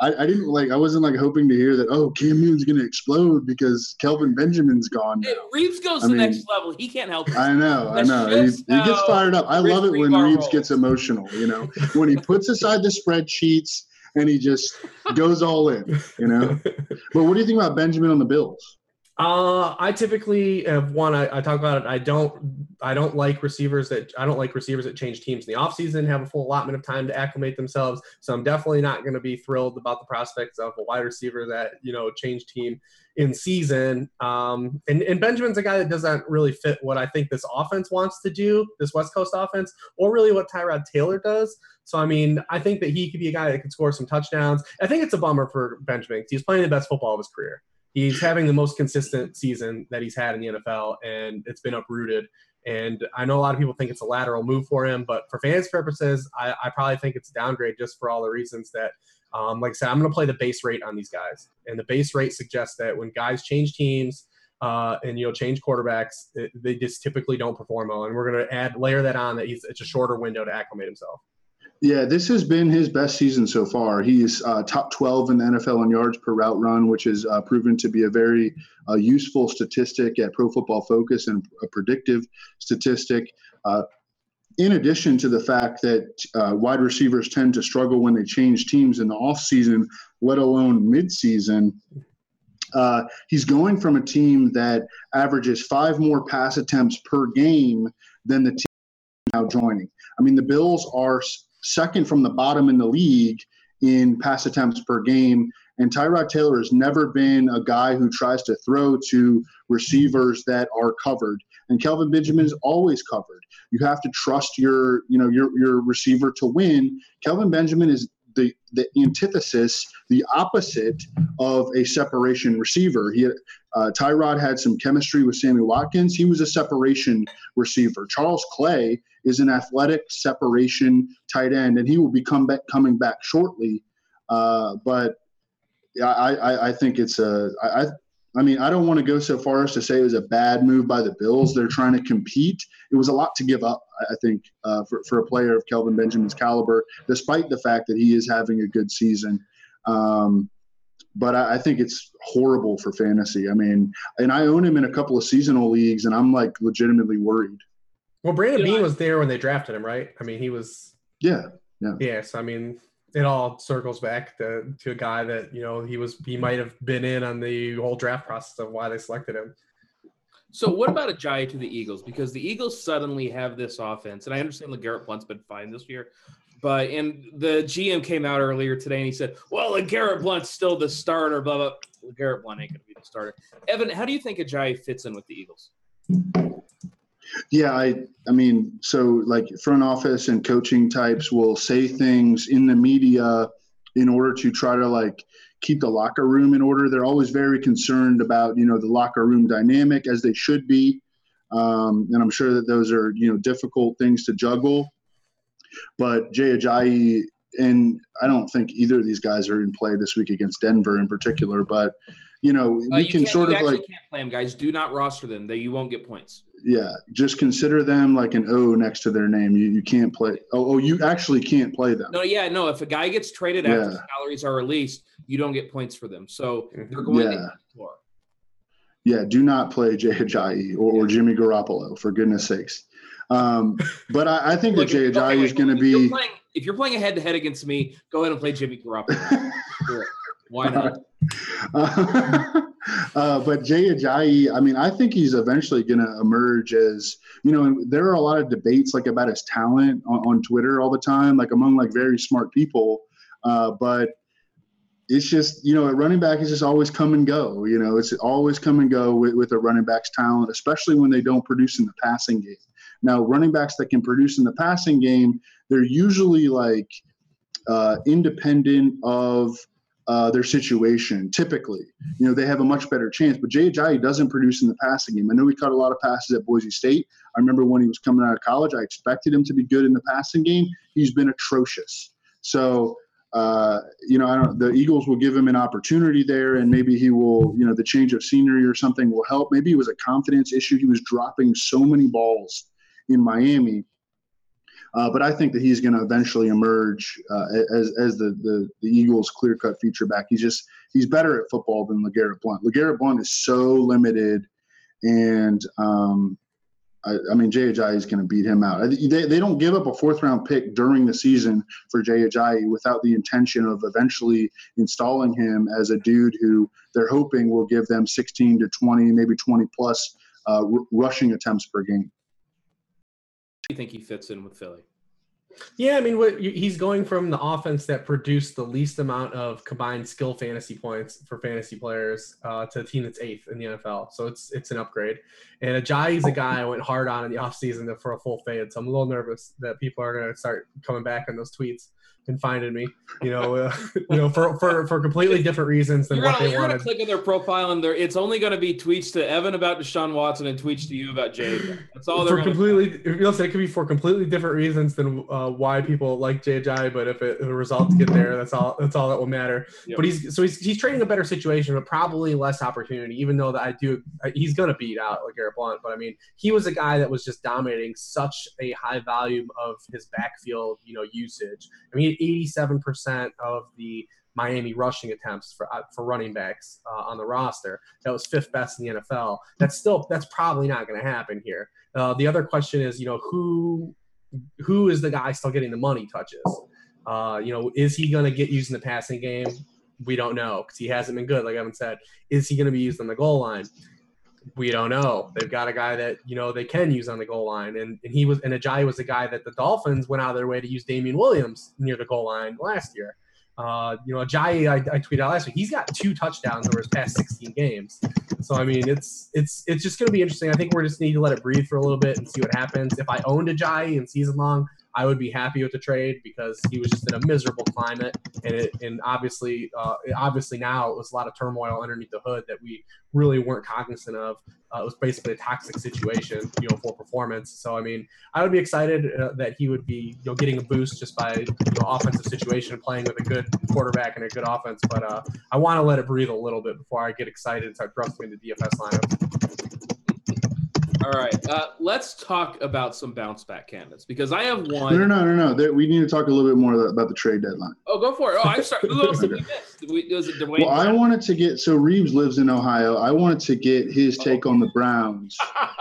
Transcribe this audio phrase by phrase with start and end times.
[0.00, 2.64] I, I, I didn't like I wasn't like hoping to hear that oh Cam Newton's
[2.64, 5.32] gonna explode because Kelvin Benjamin's gone now.
[5.54, 6.74] Reebs goes I to the next level.
[6.76, 7.36] He can't help it.
[7.36, 8.28] I know, I know.
[8.28, 9.46] He, he gets fired up.
[9.48, 10.48] I love it when Hribar Reebs rolls.
[10.48, 13.82] gets emotional, you know, when he puts aside the spreadsheets
[14.16, 14.74] and he just
[15.14, 16.58] goes all in, you know.
[17.12, 18.78] But what do you think about Benjamin on the Bills?
[19.18, 21.14] Uh, I typically have one.
[21.14, 21.86] I, I talk about it.
[21.86, 22.66] I don't.
[22.82, 24.12] I don't like receivers that.
[24.18, 26.84] I don't like receivers that change teams in the offseason, have a full allotment of
[26.84, 28.02] time to acclimate themselves.
[28.20, 31.46] So I'm definitely not going to be thrilled about the prospects of a wide receiver
[31.46, 32.78] that you know change team
[33.16, 34.10] in season.
[34.20, 37.90] Um, and, and Benjamin's a guy that doesn't really fit what I think this offense
[37.90, 41.56] wants to do, this West Coast offense, or really what Tyrod Taylor does.
[41.84, 44.06] So I mean, I think that he could be a guy that could score some
[44.06, 44.62] touchdowns.
[44.82, 46.26] I think it's a bummer for Benjamin.
[46.28, 47.62] He's playing the best football of his career
[47.96, 51.72] he's having the most consistent season that he's had in the NFL, and it's been
[51.72, 52.26] uprooted.
[52.66, 55.22] And I know a lot of people think it's a lateral move for him, but
[55.30, 58.70] for fans' purposes, I, I probably think it's a downgrade just for all the reasons
[58.72, 58.90] that,
[59.32, 61.78] um, like I said, I'm going to play the base rate on these guys, and
[61.78, 64.26] the base rate suggests that when guys change teams.
[64.62, 66.28] Uh, and you know, change quarterbacks.
[66.34, 69.36] it- they just typically don't perform well, and we're going to add layer that on
[69.36, 71.20] that he's it's a shorter window to acclimate himself.
[71.82, 74.02] Yeah, this has been his best season so far.
[74.02, 77.42] He's uh, top 12 in the NFL in yards per route run, which has uh,
[77.42, 78.54] proven to be a very
[78.88, 82.24] uh, useful statistic at Pro Football Focus and a predictive
[82.60, 83.30] statistic.
[83.64, 83.82] Uh,
[84.58, 88.66] in addition to the fact that uh, wide receivers tend to struggle when they change
[88.66, 89.84] teams in the offseason,
[90.22, 91.72] let alone midseason,
[92.72, 97.88] uh, he's going from a team that averages five more pass attempts per game
[98.24, 98.64] than the team
[99.34, 99.88] now joining.
[100.18, 101.20] I mean, the Bills are
[101.66, 103.40] second from the bottom in the league
[103.82, 105.50] in pass attempts per game.
[105.78, 110.68] And Tyrod Taylor has never been a guy who tries to throw to receivers that
[110.80, 111.42] are covered.
[111.68, 113.44] And Kelvin Benjamin is always covered.
[113.70, 116.98] You have to trust your, you know, your your receiver to win.
[117.22, 121.02] Kelvin Benjamin is the the antithesis, the opposite
[121.40, 123.12] of a separation receiver.
[123.12, 126.14] He uh, Tyrod had some chemistry with Sammy Watkins.
[126.14, 128.06] He was a separation receiver.
[128.08, 132.96] Charles Clay is an athletic separation tight end, and he will be come back, coming
[132.96, 133.82] back shortly.
[134.28, 135.16] Uh, but
[136.02, 137.86] I, I, I think it's a I,
[138.36, 140.20] I mean, I don't want to go so far as to say it was a
[140.20, 141.54] bad move by the Bills.
[141.54, 142.62] They're trying to compete.
[142.92, 145.64] It was a lot to give up, I think, uh, for, for a player of
[145.70, 149.42] Kelvin Benjamin's caliber, despite the fact that he is having a good season.
[149.86, 150.50] Um,
[151.14, 153.48] but I, I, think it's horrible for fantasy.
[153.48, 156.52] I mean, and I own him in a couple of seasonal leagues, and I'm like
[156.60, 157.58] legitimately worried.
[158.26, 160.10] Well, Brandon Beane was there when they drafted him, right?
[160.20, 160.96] I mean, he was.
[161.20, 161.42] Yeah.
[161.80, 161.94] Yeah.
[162.00, 162.20] Yeah.
[162.22, 162.80] So I mean,
[163.14, 166.58] it all circles back to, to a guy that you know he was he might
[166.58, 169.54] have been in on the whole draft process of why they selected him.
[170.50, 172.02] So what about Ajayi to the Eagles?
[172.02, 175.88] Because the Eagles suddenly have this offense, and I understand LeGarrette Blunt's been fine this
[175.88, 176.08] year,
[176.62, 180.76] but and the GM came out earlier today and he said, "Well, LeGarrette Blunt's still
[180.76, 181.72] the starter." Blah blah.
[182.04, 183.36] LeGarrette Blunt ain't going to be the starter.
[183.68, 185.70] Evan, how do you think Ajayi fits in with the Eagles?
[187.50, 192.66] Yeah, I I mean, so like front office and coaching types will say things in
[192.66, 193.48] the media
[193.94, 195.24] in order to try to like
[195.60, 196.88] keep the locker room in order.
[196.88, 201.00] They're always very concerned about you know the locker room dynamic as they should be,
[201.52, 204.88] um, and I'm sure that those are you know difficult things to juggle.
[205.98, 207.22] But Jay Ajayi
[207.58, 210.98] and I don't think either of these guys are in play this week against Denver
[210.98, 211.94] in particular, but
[212.42, 214.54] you know we uh, you can sort of like can't play them, guys.
[214.54, 218.46] Do not roster them; they you won't get points yeah, just consider them like an
[218.48, 219.56] O next to their name.
[219.56, 220.38] You you can't play.
[220.52, 222.10] Oh, oh, you actually can't play them.
[222.12, 222.68] No, yeah, no.
[222.68, 223.74] If a guy gets traded yeah.
[223.74, 226.26] after salaries are released, you don't get points for them.
[226.28, 227.48] So they're going yeah.
[227.76, 227.88] to
[229.04, 232.84] Yeah, do not play Jay Ajayi or, or Jimmy Garoppolo for goodness sakes.
[233.30, 233.78] Um,
[234.10, 236.08] but I, I think that Jay Ajayi is going to be.
[236.08, 238.80] Playing, if you're playing a head to head against me, go ahead and play Jimmy
[238.84, 239.50] Garoppolo.
[240.48, 240.98] Why not?
[241.74, 242.62] Uh,
[243.14, 247.52] uh, but Jay Ajayi, I mean, I think he's eventually going to emerge as you
[247.52, 247.84] know.
[247.88, 250.98] There are a lot of debates like about his talent on, on Twitter all the
[250.98, 253.02] time, like among like very smart people.
[253.44, 254.10] Uh, but
[255.08, 257.64] it's just you know, a running back is just always come and go.
[257.64, 261.10] You know, it's always come and go with, with a running back's talent, especially when
[261.10, 262.56] they don't produce in the passing game.
[263.02, 266.90] Now, running backs that can produce in the passing game, they're usually like
[267.68, 269.56] uh, independent of
[270.08, 271.30] uh, their situation.
[271.30, 271.84] Typically,
[272.18, 273.36] you know, they have a much better chance.
[273.38, 275.30] But Jay Ajayi doesn't produce in the passing game.
[275.30, 277.06] I know he caught a lot of passes at Boise State.
[277.36, 279.84] I remember when he was coming out of college, I expected him to be good
[279.84, 280.66] in the passing game.
[280.94, 282.12] He's been atrocious.
[282.42, 282.96] So,
[283.32, 284.58] uh, you know, I don't.
[284.58, 287.54] The Eagles will give him an opportunity there, and maybe he will.
[287.58, 289.48] You know, the change of scenery or something will help.
[289.50, 290.78] Maybe it was a confidence issue.
[290.78, 292.66] He was dropping so many balls
[293.08, 293.84] in Miami
[294.96, 297.44] uh, but I think that he's going to eventually emerge uh,
[297.74, 300.24] as, as the, the, the Eagles' clear cut feature back.
[300.30, 302.64] He's just he's better at football than LeGarrette Blunt.
[302.64, 304.46] LeGarrette Blunt is so limited,
[305.02, 306.38] and um,
[307.04, 308.88] I, I, mean Jay Ajayi is going to beat him out.
[308.90, 312.66] They, they don't give up a fourth round pick during the season for Jay Ajayi
[312.68, 317.86] without the intention of eventually installing him as a dude who they're hoping will give
[317.86, 320.16] them 16 to 20, maybe 20 plus
[320.48, 322.10] uh, r- rushing attempts per game
[323.68, 324.82] you think he fits in with Philly?
[325.78, 329.64] Yeah, I mean, what, he's going from the offense that produced the least amount of
[329.64, 333.64] combined skill fantasy points for fantasy players uh, to a team that's eighth in the
[333.64, 334.12] NFL.
[334.12, 335.18] So it's it's an upgrade.
[335.62, 338.72] And Ajayi's a guy I went hard on in the offseason for a full fade.
[338.72, 341.56] So I'm a little nervous that people are going to start coming back on those
[341.56, 341.88] tweets
[342.40, 342.88] finding me,
[343.22, 346.44] you know, uh, you know, for, for, for completely different reasons than you're what gonna,
[346.44, 346.78] they you're wanted.
[346.78, 349.54] Gonna click on their profile and there, it's only going to be tweets to Evan
[349.54, 351.58] about Deshaun Watson and tweets to you about Jay.
[351.94, 353.00] That's all they're for completely.
[353.04, 356.92] You'll say it could be for completely different reasons than uh, why people like JJ,
[356.92, 358.76] but if, it, if the results get there, that's all.
[358.78, 359.66] That's all that will matter.
[359.86, 359.96] Yep.
[359.96, 363.14] But he's so he's he's trading a better situation, but probably less opportunity.
[363.20, 364.02] Even though that I do,
[364.34, 365.80] he's going to beat out LeGarrette Blunt.
[365.82, 369.48] But I mean, he was a guy that was just dominating such a high volume
[369.62, 371.68] of his backfield, you know, usage.
[371.92, 376.32] I mean, eighty seven percent percent of the Miami rushing attempts for uh, for running
[376.32, 377.80] backs uh, on the roster.
[378.04, 379.38] That was fifth best in the NFL.
[379.58, 381.70] That's still that's probably not going to happen here.
[381.94, 383.94] Uh, the other question is, you know, who
[384.58, 386.40] who is the guy still getting the money touches?
[387.06, 389.46] Uh, you know, is he going to get used in the passing game?
[390.04, 391.98] We don't know because he hasn't been good, like Evan said.
[392.28, 393.64] Is he going to be used on the goal line?
[394.54, 395.32] We don't know.
[395.34, 397.98] They've got a guy that you know they can use on the goal line, and,
[398.04, 400.46] and he was and Ajayi was the guy that the Dolphins went out of their
[400.46, 403.16] way to use Damien Williams near the goal line last year.
[403.58, 405.54] Uh, you know, Ajayi, I, I tweeted out last week.
[405.54, 407.98] He's got two touchdowns over his past 16 games.
[408.42, 410.50] So I mean, it's it's it's just going to be interesting.
[410.50, 412.40] I think we're just need to let it breathe for a little bit and see
[412.40, 412.98] what happens.
[412.98, 416.58] If I owned Ajayi in season long, I would be happy with the trade because
[416.70, 420.96] he was just in a miserable climate, and it, and obviously, uh, obviously now it
[420.96, 422.82] was a lot of turmoil underneath the hood that we
[423.12, 424.36] really weren't cognizant of.
[424.74, 427.50] Uh, it was basically a toxic situation, you know, for performance.
[427.50, 430.58] So I mean, I would be excited uh, that he would be, you know, getting
[430.58, 434.28] a boost just by you know offensive situation, playing with a good quarterback and a
[434.28, 434.80] good offense.
[434.88, 435.20] But uh,
[435.52, 437.92] I want to let it breathe a little bit before I get excited and start
[437.94, 439.75] thrusting the DFS lineup.
[441.06, 444.92] All right, uh, let's talk about some bounce back candidates because I have one.
[444.92, 445.72] No, no, no, no, no.
[445.72, 447.74] We need to talk a little bit more about the trade deadline.
[447.86, 448.40] Oh, go for it.
[448.42, 448.88] Oh, I'm sorry.
[448.88, 449.76] Who else did we miss?
[449.78, 450.62] Did we, was it Duane?
[450.62, 452.96] Well, I wanted to get so Reebs lives in Ohio.
[452.96, 455.38] I wanted to get his take on the Browns,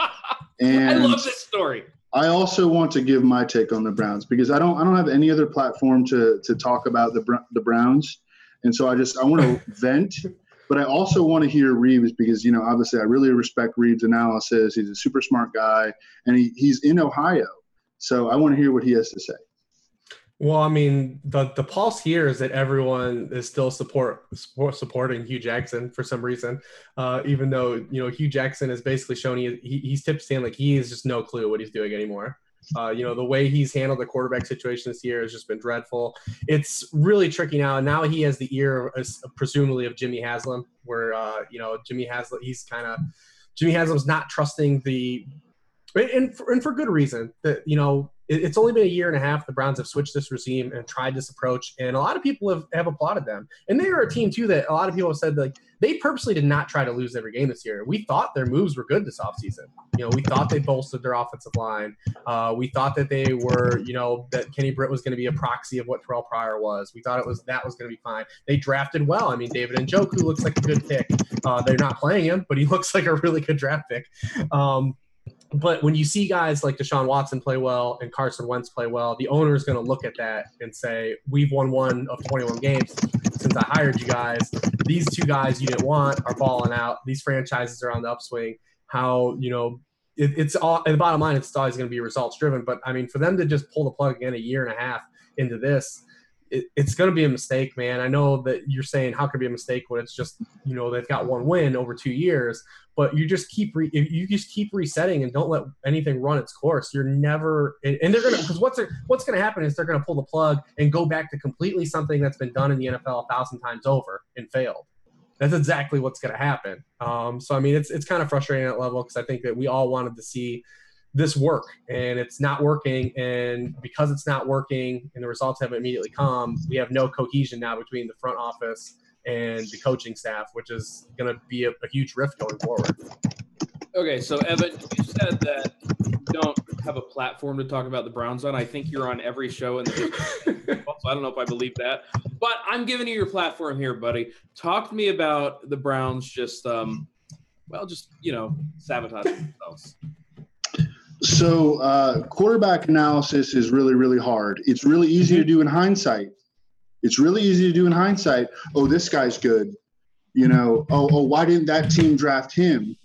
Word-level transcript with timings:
and 0.60 1.04
I 1.04 1.06
love 1.08 1.24
this 1.24 1.40
story. 1.40 1.86
I 2.14 2.28
also 2.28 2.68
want 2.68 2.92
to 2.92 3.02
give 3.02 3.24
my 3.24 3.46
take 3.46 3.74
on 3.74 3.84
the 3.84 3.92
Browns 3.92 4.26
because 4.26 4.52
I 4.52 4.60
don't 4.60 4.78
I 4.78 4.84
don't 4.84 4.96
have 4.96 5.10
any 5.10 5.32
other 5.32 5.48
platform 5.48 6.06
to 6.06 6.40
to 6.44 6.56
talk 6.56 6.86
about 6.86 7.16
the 7.16 7.40
the 7.54 7.62
Browns, 7.62 8.20
and 8.64 8.76
so 8.76 8.88
I 8.88 8.94
just 8.94 9.18
I 9.18 9.24
want 9.26 9.42
to 9.42 9.60
vent 9.72 10.14
but 10.70 10.78
I 10.78 10.84
also 10.84 11.24
want 11.24 11.44
to 11.44 11.50
hear 11.50 11.74
Reebs 11.74 12.12
because, 12.18 12.44
you 12.44 12.52
know, 12.52 12.64
obviously 12.64 13.00
I 13.00 13.04
really 13.04 13.32
respect 13.32 13.78
Reebs' 13.78 14.04
analysis. 14.04 14.76
He's 14.76 14.90
a 14.90 14.96
super 14.96 15.22
smart 15.22 15.54
guy 15.54 15.94
and 16.26 16.38
he, 16.38 16.52
he's 16.56 16.84
in 16.84 17.00
Ohio. 17.00 17.48
So 17.98 18.30
I 18.30 18.36
want 18.36 18.56
to 18.56 18.62
hear 18.62 18.72
what 18.72 18.84
he 18.84 18.92
has 18.92 19.10
to 19.10 19.20
say. 19.20 19.34
Well, 20.38 20.58
I 20.58 20.68
mean, 20.68 21.22
the 21.24 21.54
the 21.56 21.64
pulse 21.64 22.02
here 22.02 22.28
is 22.28 22.40
that 22.40 22.52
everyone 22.52 23.30
is 23.32 23.48
still 23.48 23.72
support, 23.72 24.26
support 24.34 24.76
supporting 24.76 25.26
Hue 25.26 25.40
Jackson 25.40 25.90
for 25.90 26.04
some 26.04 26.22
reason, 26.22 26.60
uh, 26.98 27.22
even 27.26 27.50
though 27.50 27.76
you 27.90 28.04
know 28.04 28.10
Hue 28.10 28.28
Jackson 28.28 28.70
has 28.70 28.82
basically 28.82 29.16
shown 29.16 29.38
he, 29.38 29.58
he 29.64 29.78
he's 29.80 30.04
tipped 30.04 30.22
stand 30.22 30.44
like 30.44 30.56
he 30.56 30.76
has 30.76 30.90
just 30.90 31.06
no 31.06 31.24
clue 31.24 31.50
what 31.50 31.62
he's 31.62 31.72
doing 31.72 31.94
anymore. 31.94 32.38
Uh, 32.76 32.90
you 32.90 33.04
know, 33.04 33.14
the 33.14 33.24
way 33.24 33.48
he's 33.48 33.74
handled 33.74 34.00
the 34.00 34.06
quarterback 34.06 34.46
situation 34.46 34.92
this 34.92 35.04
year 35.04 35.22
has 35.22 35.32
just 35.32 35.48
been 35.48 35.60
dreadful. 35.60 36.16
It's 36.48 36.90
really 36.94 37.30
tricky 37.30 37.58
now. 37.58 37.80
Now 37.80 38.04
he 38.04 38.22
has 38.22 38.38
the 38.38 38.50
ear, 38.56 38.88
of, 38.88 39.08
presumably, 39.36 39.86
of 39.86 39.96
Jimmy 39.96 40.22
Haslam, 40.22 40.66
where, 40.84 41.14
uh, 41.14 41.42
you 41.52 41.60
know, 41.60 41.78
Jimmy 41.86 42.06
Haslam, 42.06 42.42
he's 42.44 42.64
kind 42.64 42.86
of, 42.86 43.00
Jimmy 43.56 43.72
Haslam's 43.72 44.06
not 44.06 44.30
trusting 44.30 44.82
the, 44.86 45.26
and 45.96 46.36
for, 46.36 46.52
and 46.52 46.62
for 46.62 46.74
good 46.74 46.90
reason 46.90 47.34
that, 47.44 47.64
you 47.66 47.78
know, 47.78 48.12
it's 48.28 48.58
only 48.58 48.74
been 48.74 48.84
a 48.84 48.88
year 48.88 49.08
and 49.08 49.18
a 49.18 49.20
half. 49.20 49.46
The 49.46 49.54
Browns 49.54 49.78
have 49.78 49.88
switched 49.88 50.14
this 50.14 50.32
regime 50.32 50.72
and 50.74 50.88
tried 50.88 51.16
this 51.16 51.30
approach, 51.30 51.74
and 51.80 51.96
a 51.96 52.00
lot 52.00 52.16
of 52.16 52.24
people 52.24 52.50
have, 52.50 52.66
have 52.74 52.88
applauded 52.88 53.26
them. 53.26 53.48
And 53.70 53.80
they 53.80 53.88
are 53.88 54.02
a 54.02 54.10
team 54.10 54.32
too 54.32 54.48
that 54.48 54.66
a 54.70 54.74
lot 54.74 54.90
of 54.90 54.96
people 54.96 55.10
have 55.10 55.18
said 55.18 55.38
like 55.38 55.56
they 55.82 55.96
purposely 55.96 56.34
did 56.34 56.46
not 56.46 56.70
try 56.70 56.86
to 56.86 56.92
lose 56.92 57.16
every 57.16 57.32
game 57.32 57.50
this 57.50 57.66
year. 57.66 57.84
We 57.86 58.06
thought 58.06 58.34
their 58.34 58.46
moves 58.46 58.78
were 58.78 58.86
good 58.86 59.06
this 59.06 59.20
offseason. 59.20 59.68
You 59.98 60.06
know, 60.06 60.10
we 60.16 60.22
thought 60.22 60.50
they 60.50 60.60
bolstered 60.60 61.04
their 61.04 61.14
offensive 61.14 61.52
line. 61.56 61.96
Uh, 62.26 62.54
we 62.56 62.68
thought 62.68 62.96
that 62.96 63.10
they 63.10 63.34
were, 63.34 63.80
you 63.80 63.94
know, 63.94 64.28
that 64.32 64.54
Kenny 64.56 64.72
Britt 64.72 64.90
was 64.90 65.02
going 65.02 65.12
to 65.12 65.18
be 65.18 65.28
a 65.28 65.32
proxy 65.32 65.78
of 65.78 65.88
what 65.88 66.02
Terrelle 66.04 66.28
Pryor 66.28 66.60
was. 66.60 66.92
We 66.96 67.02
thought 67.02 67.20
it 67.20 67.26
was 67.26 67.44
that 67.44 67.66
was 67.66 67.76
going 67.76 67.90
to 67.90 67.96
be 67.96 68.02
fine. 68.04 68.26
They 68.48 68.58
drafted 68.58 69.06
well. 69.08 69.30
I 69.30 69.36
mean, 69.36 69.50
David 69.50 69.78
and 69.80 69.88
Njoku 69.88 70.24
looks 70.24 70.44
like 70.44 70.58
a 70.58 70.62
good 70.62 70.88
pick. 70.88 71.08
Uh, 71.46 71.62
they're 71.62 71.78
not 71.78 72.00
playing 72.00 72.26
him, 72.26 72.46
but 72.48 72.58
he 72.58 72.66
looks 72.76 72.96
like 72.96 73.06
a 73.06 73.16
really 73.16 73.42
good 73.42 73.58
draft 73.58 73.90
pick. 73.90 74.08
Um, 74.52 74.96
but 75.54 75.84
when 75.84 75.96
you 75.96 76.04
see 76.04 76.28
guys 76.28 76.64
like 76.64 76.78
Deshaun 76.78 77.06
Watson 77.06 77.40
play 77.40 77.58
well 77.58 77.98
and 78.02 78.12
Carson 78.12 78.48
Wentz 78.48 78.70
play 78.70 78.88
well, 78.88 79.16
the 79.20 79.28
owner 79.28 79.56
is 79.56 79.64
going 79.64 79.78
to 79.78 79.82
look 79.82 80.04
at 80.04 80.14
that 80.18 80.48
and 80.62 80.76
say, 80.76 81.16
"We've 81.30 81.52
won 81.52 81.72
one 81.72 82.08
of 82.10 82.24
21 82.26 82.58
games 82.58 82.96
since 83.38 83.56
I 83.56 83.66
hired 83.68 84.00
you 84.02 84.08
guys. 84.08 84.50
These 84.86 85.06
two 85.16 85.26
guys 85.26 85.62
you 85.62 85.68
didn't 85.68 85.86
want 85.86 86.20
are 86.26 86.36
balling 86.36 86.74
out. 86.74 86.98
These 87.06 87.22
franchises 87.22 87.84
are 87.84 87.92
on 87.92 88.02
the 88.02 88.10
upswing. 88.10 88.58
How 88.88 89.38
you 89.40 89.50
know 89.50 89.80
it, 90.18 90.38
it's 90.38 90.56
all. 90.56 90.82
In 90.84 90.94
the 90.94 90.98
bottom 90.98 91.22
line, 91.22 91.36
it's 91.36 91.56
always 91.56 91.78
going 91.78 91.88
to 91.88 91.92
be 91.92 92.00
results 92.00 92.38
driven. 92.38 92.64
But 92.64 92.80
I 92.86 92.94
mean, 92.94 93.08
for 93.08 93.20
them 93.20 93.38
to 93.38 93.46
just 93.46 93.72
pull 93.72 93.84
the 93.84 93.92
plug 93.92 94.18
again 94.18 94.34
a 94.34 94.38
year 94.38 94.66
and 94.66 94.76
a 94.76 94.80
half 94.80 95.02
into 95.38 95.58
this, 95.58 96.04
it, 96.50 96.66
it's 96.76 96.96
going 96.96 97.10
to 97.10 97.16
be 97.16 97.26
a 97.26 97.30
mistake, 97.30 97.76
man. 97.78 98.00
I 98.00 98.08
know 98.08 98.42
that 98.44 98.64
you're 98.68 98.84
saying 98.84 99.14
how 99.14 99.28
could 99.28 99.40
it 99.40 99.42
be 99.42 99.48
a 99.48 99.52
mistake 99.52 99.86
when 99.90 100.02
it's 100.02 100.16
just 100.16 100.42
you 100.64 100.76
know 100.76 100.90
they've 100.90 101.08
got 101.08 101.26
one 101.26 101.46
win 101.46 101.76
over 101.76 101.94
two 101.94 102.12
years, 102.12 102.64
but 102.96 103.16
you 103.16 103.28
just 103.28 103.50
keep 103.50 103.76
re, 103.76 103.90
you 103.92 104.28
just 104.28 104.50
keep 104.52 104.70
resetting 104.72 105.24
and 105.24 105.34
don't 105.34 105.50
let 105.50 105.64
anything 105.86 106.22
run 106.22 106.38
its 106.38 106.54
course. 106.54 106.94
You're 106.94 107.04
never 107.04 107.78
and, 107.84 107.98
and 108.02 108.14
they're 108.14 108.24
gonna 108.24 108.38
because 108.38 108.60
what's 108.60 108.80
what's 109.08 109.24
gonna 109.26 109.42
happen 109.42 109.64
is 109.64 109.76
they're 109.76 109.86
gonna 109.86 110.04
pull 110.04 110.16
the 110.16 110.24
plug 110.24 110.60
and 110.78 110.92
go 110.92 111.06
back 111.06 111.30
to 111.32 111.40
completely 111.40 111.86
something 111.86 112.22
that's 112.22 112.38
been 112.38 112.54
done 112.54 112.72
in 112.72 112.80
the 112.80 112.88
NFL 112.88 113.26
a 113.26 113.28
thousand 113.30 113.60
times 113.60 113.86
over 113.86 114.24
and 114.38 114.50
failed. 114.52 114.86
That's 115.40 115.54
exactly 115.54 116.00
what's 116.00 116.20
gonna 116.20 116.38
happen. 116.38 116.84
Um, 117.02 117.42
so 117.42 117.56
I 117.56 117.60
mean, 117.60 117.76
it's 117.76 117.92
it's 117.92 118.06
kind 118.06 118.22
of 118.22 118.30
frustrating 118.30 118.66
at 118.68 118.72
that 118.72 118.80
level 118.80 119.04
because 119.04 119.18
I 119.18 119.24
think 119.24 119.42
that 119.44 119.56
we 119.56 119.68
all 119.68 119.90
wanted 119.90 120.16
to 120.16 120.24
see 120.24 120.64
this 121.16 121.38
work 121.38 121.66
and 121.90 122.20
it's 122.20 122.42
not 122.42 122.62
working 122.62 123.10
and 123.18 123.74
because 123.82 124.12
it's 124.12 124.28
not 124.28 124.48
working 124.48 125.10
and 125.16 125.24
the 125.24 125.28
results 125.28 125.62
haven't 125.62 125.78
immediately 125.78 126.10
come 126.10 126.58
we 126.70 126.76
have 126.76 126.92
no 126.92 127.08
cohesion 127.08 127.58
now 127.58 127.74
between 127.74 128.06
the 128.06 128.14
front 128.20 128.38
office 128.38 128.96
and 129.26 129.66
the 129.72 129.78
coaching 129.84 130.16
staff 130.16 130.50
which 130.54 130.70
is 130.70 131.08
going 131.18 131.34
to 131.34 131.40
be 131.50 131.66
a, 131.66 131.70
a, 131.70 131.88
huge 131.92 132.16
rift 132.16 132.38
going 132.40 132.58
forward 132.60 132.96
okay 133.96 134.20
so 134.20 134.38
evan 134.40 134.72
you 134.72 135.04
said 135.04 135.40
that 135.40 135.74
you 136.08 136.20
don't 136.32 136.58
have 136.84 136.98
a 136.98 137.02
platform 137.02 137.58
to 137.58 137.64
talk 137.64 137.88
about 137.88 138.04
the 138.04 138.10
browns 138.10 138.46
on 138.46 138.56
i 138.56 138.64
think 138.64 138.92
you're 138.92 139.10
on 139.10 139.20
every 139.22 139.50
show 139.50 139.80
in 139.80 139.86
the 139.86 140.44
so 140.86 141.10
i 141.10 141.14
don't 141.14 141.24
know 141.24 141.30
if 141.30 141.38
i 141.38 141.46
believe 141.46 141.74
that 141.76 142.04
but 142.40 142.58
i'm 142.70 142.86
giving 142.86 143.08
you 143.08 143.14
your 143.14 143.26
platform 143.26 143.80
here 143.80 143.94
buddy 143.94 144.32
talk 144.56 144.90
to 144.90 144.96
me 144.96 145.10
about 145.10 145.68
the 145.70 145.78
browns 145.78 146.30
just 146.30 146.66
um 146.66 147.08
well 147.68 147.86
just 147.86 148.10
you 148.22 148.32
know 148.32 148.56
sabotaging 148.78 149.36
themselves 149.36 149.96
so 151.22 151.80
uh, 151.80 152.24
quarterback 152.28 152.88
analysis 152.88 153.56
is 153.56 153.72
really, 153.72 153.96
really 153.96 154.20
hard. 154.20 154.62
It's 154.66 154.84
really 154.84 155.08
easy 155.08 155.36
to 155.38 155.44
do 155.44 155.62
in 155.62 155.68
hindsight. 155.68 156.30
It's 157.06 157.20
really 157.20 157.44
easy 157.44 157.68
to 157.68 157.72
do 157.72 157.86
in 157.86 157.92
hindsight. 157.92 158.48
Oh, 158.74 158.88
this 158.88 159.10
guy's 159.10 159.38
good. 159.38 159.76
You 160.34 160.48
know, 160.48 160.88
oh, 160.90 161.08
oh, 161.12 161.24
why 161.24 161.46
didn't 161.46 161.68
that 161.68 161.92
team 161.92 162.16
draft 162.16 162.54
him? 162.54 162.98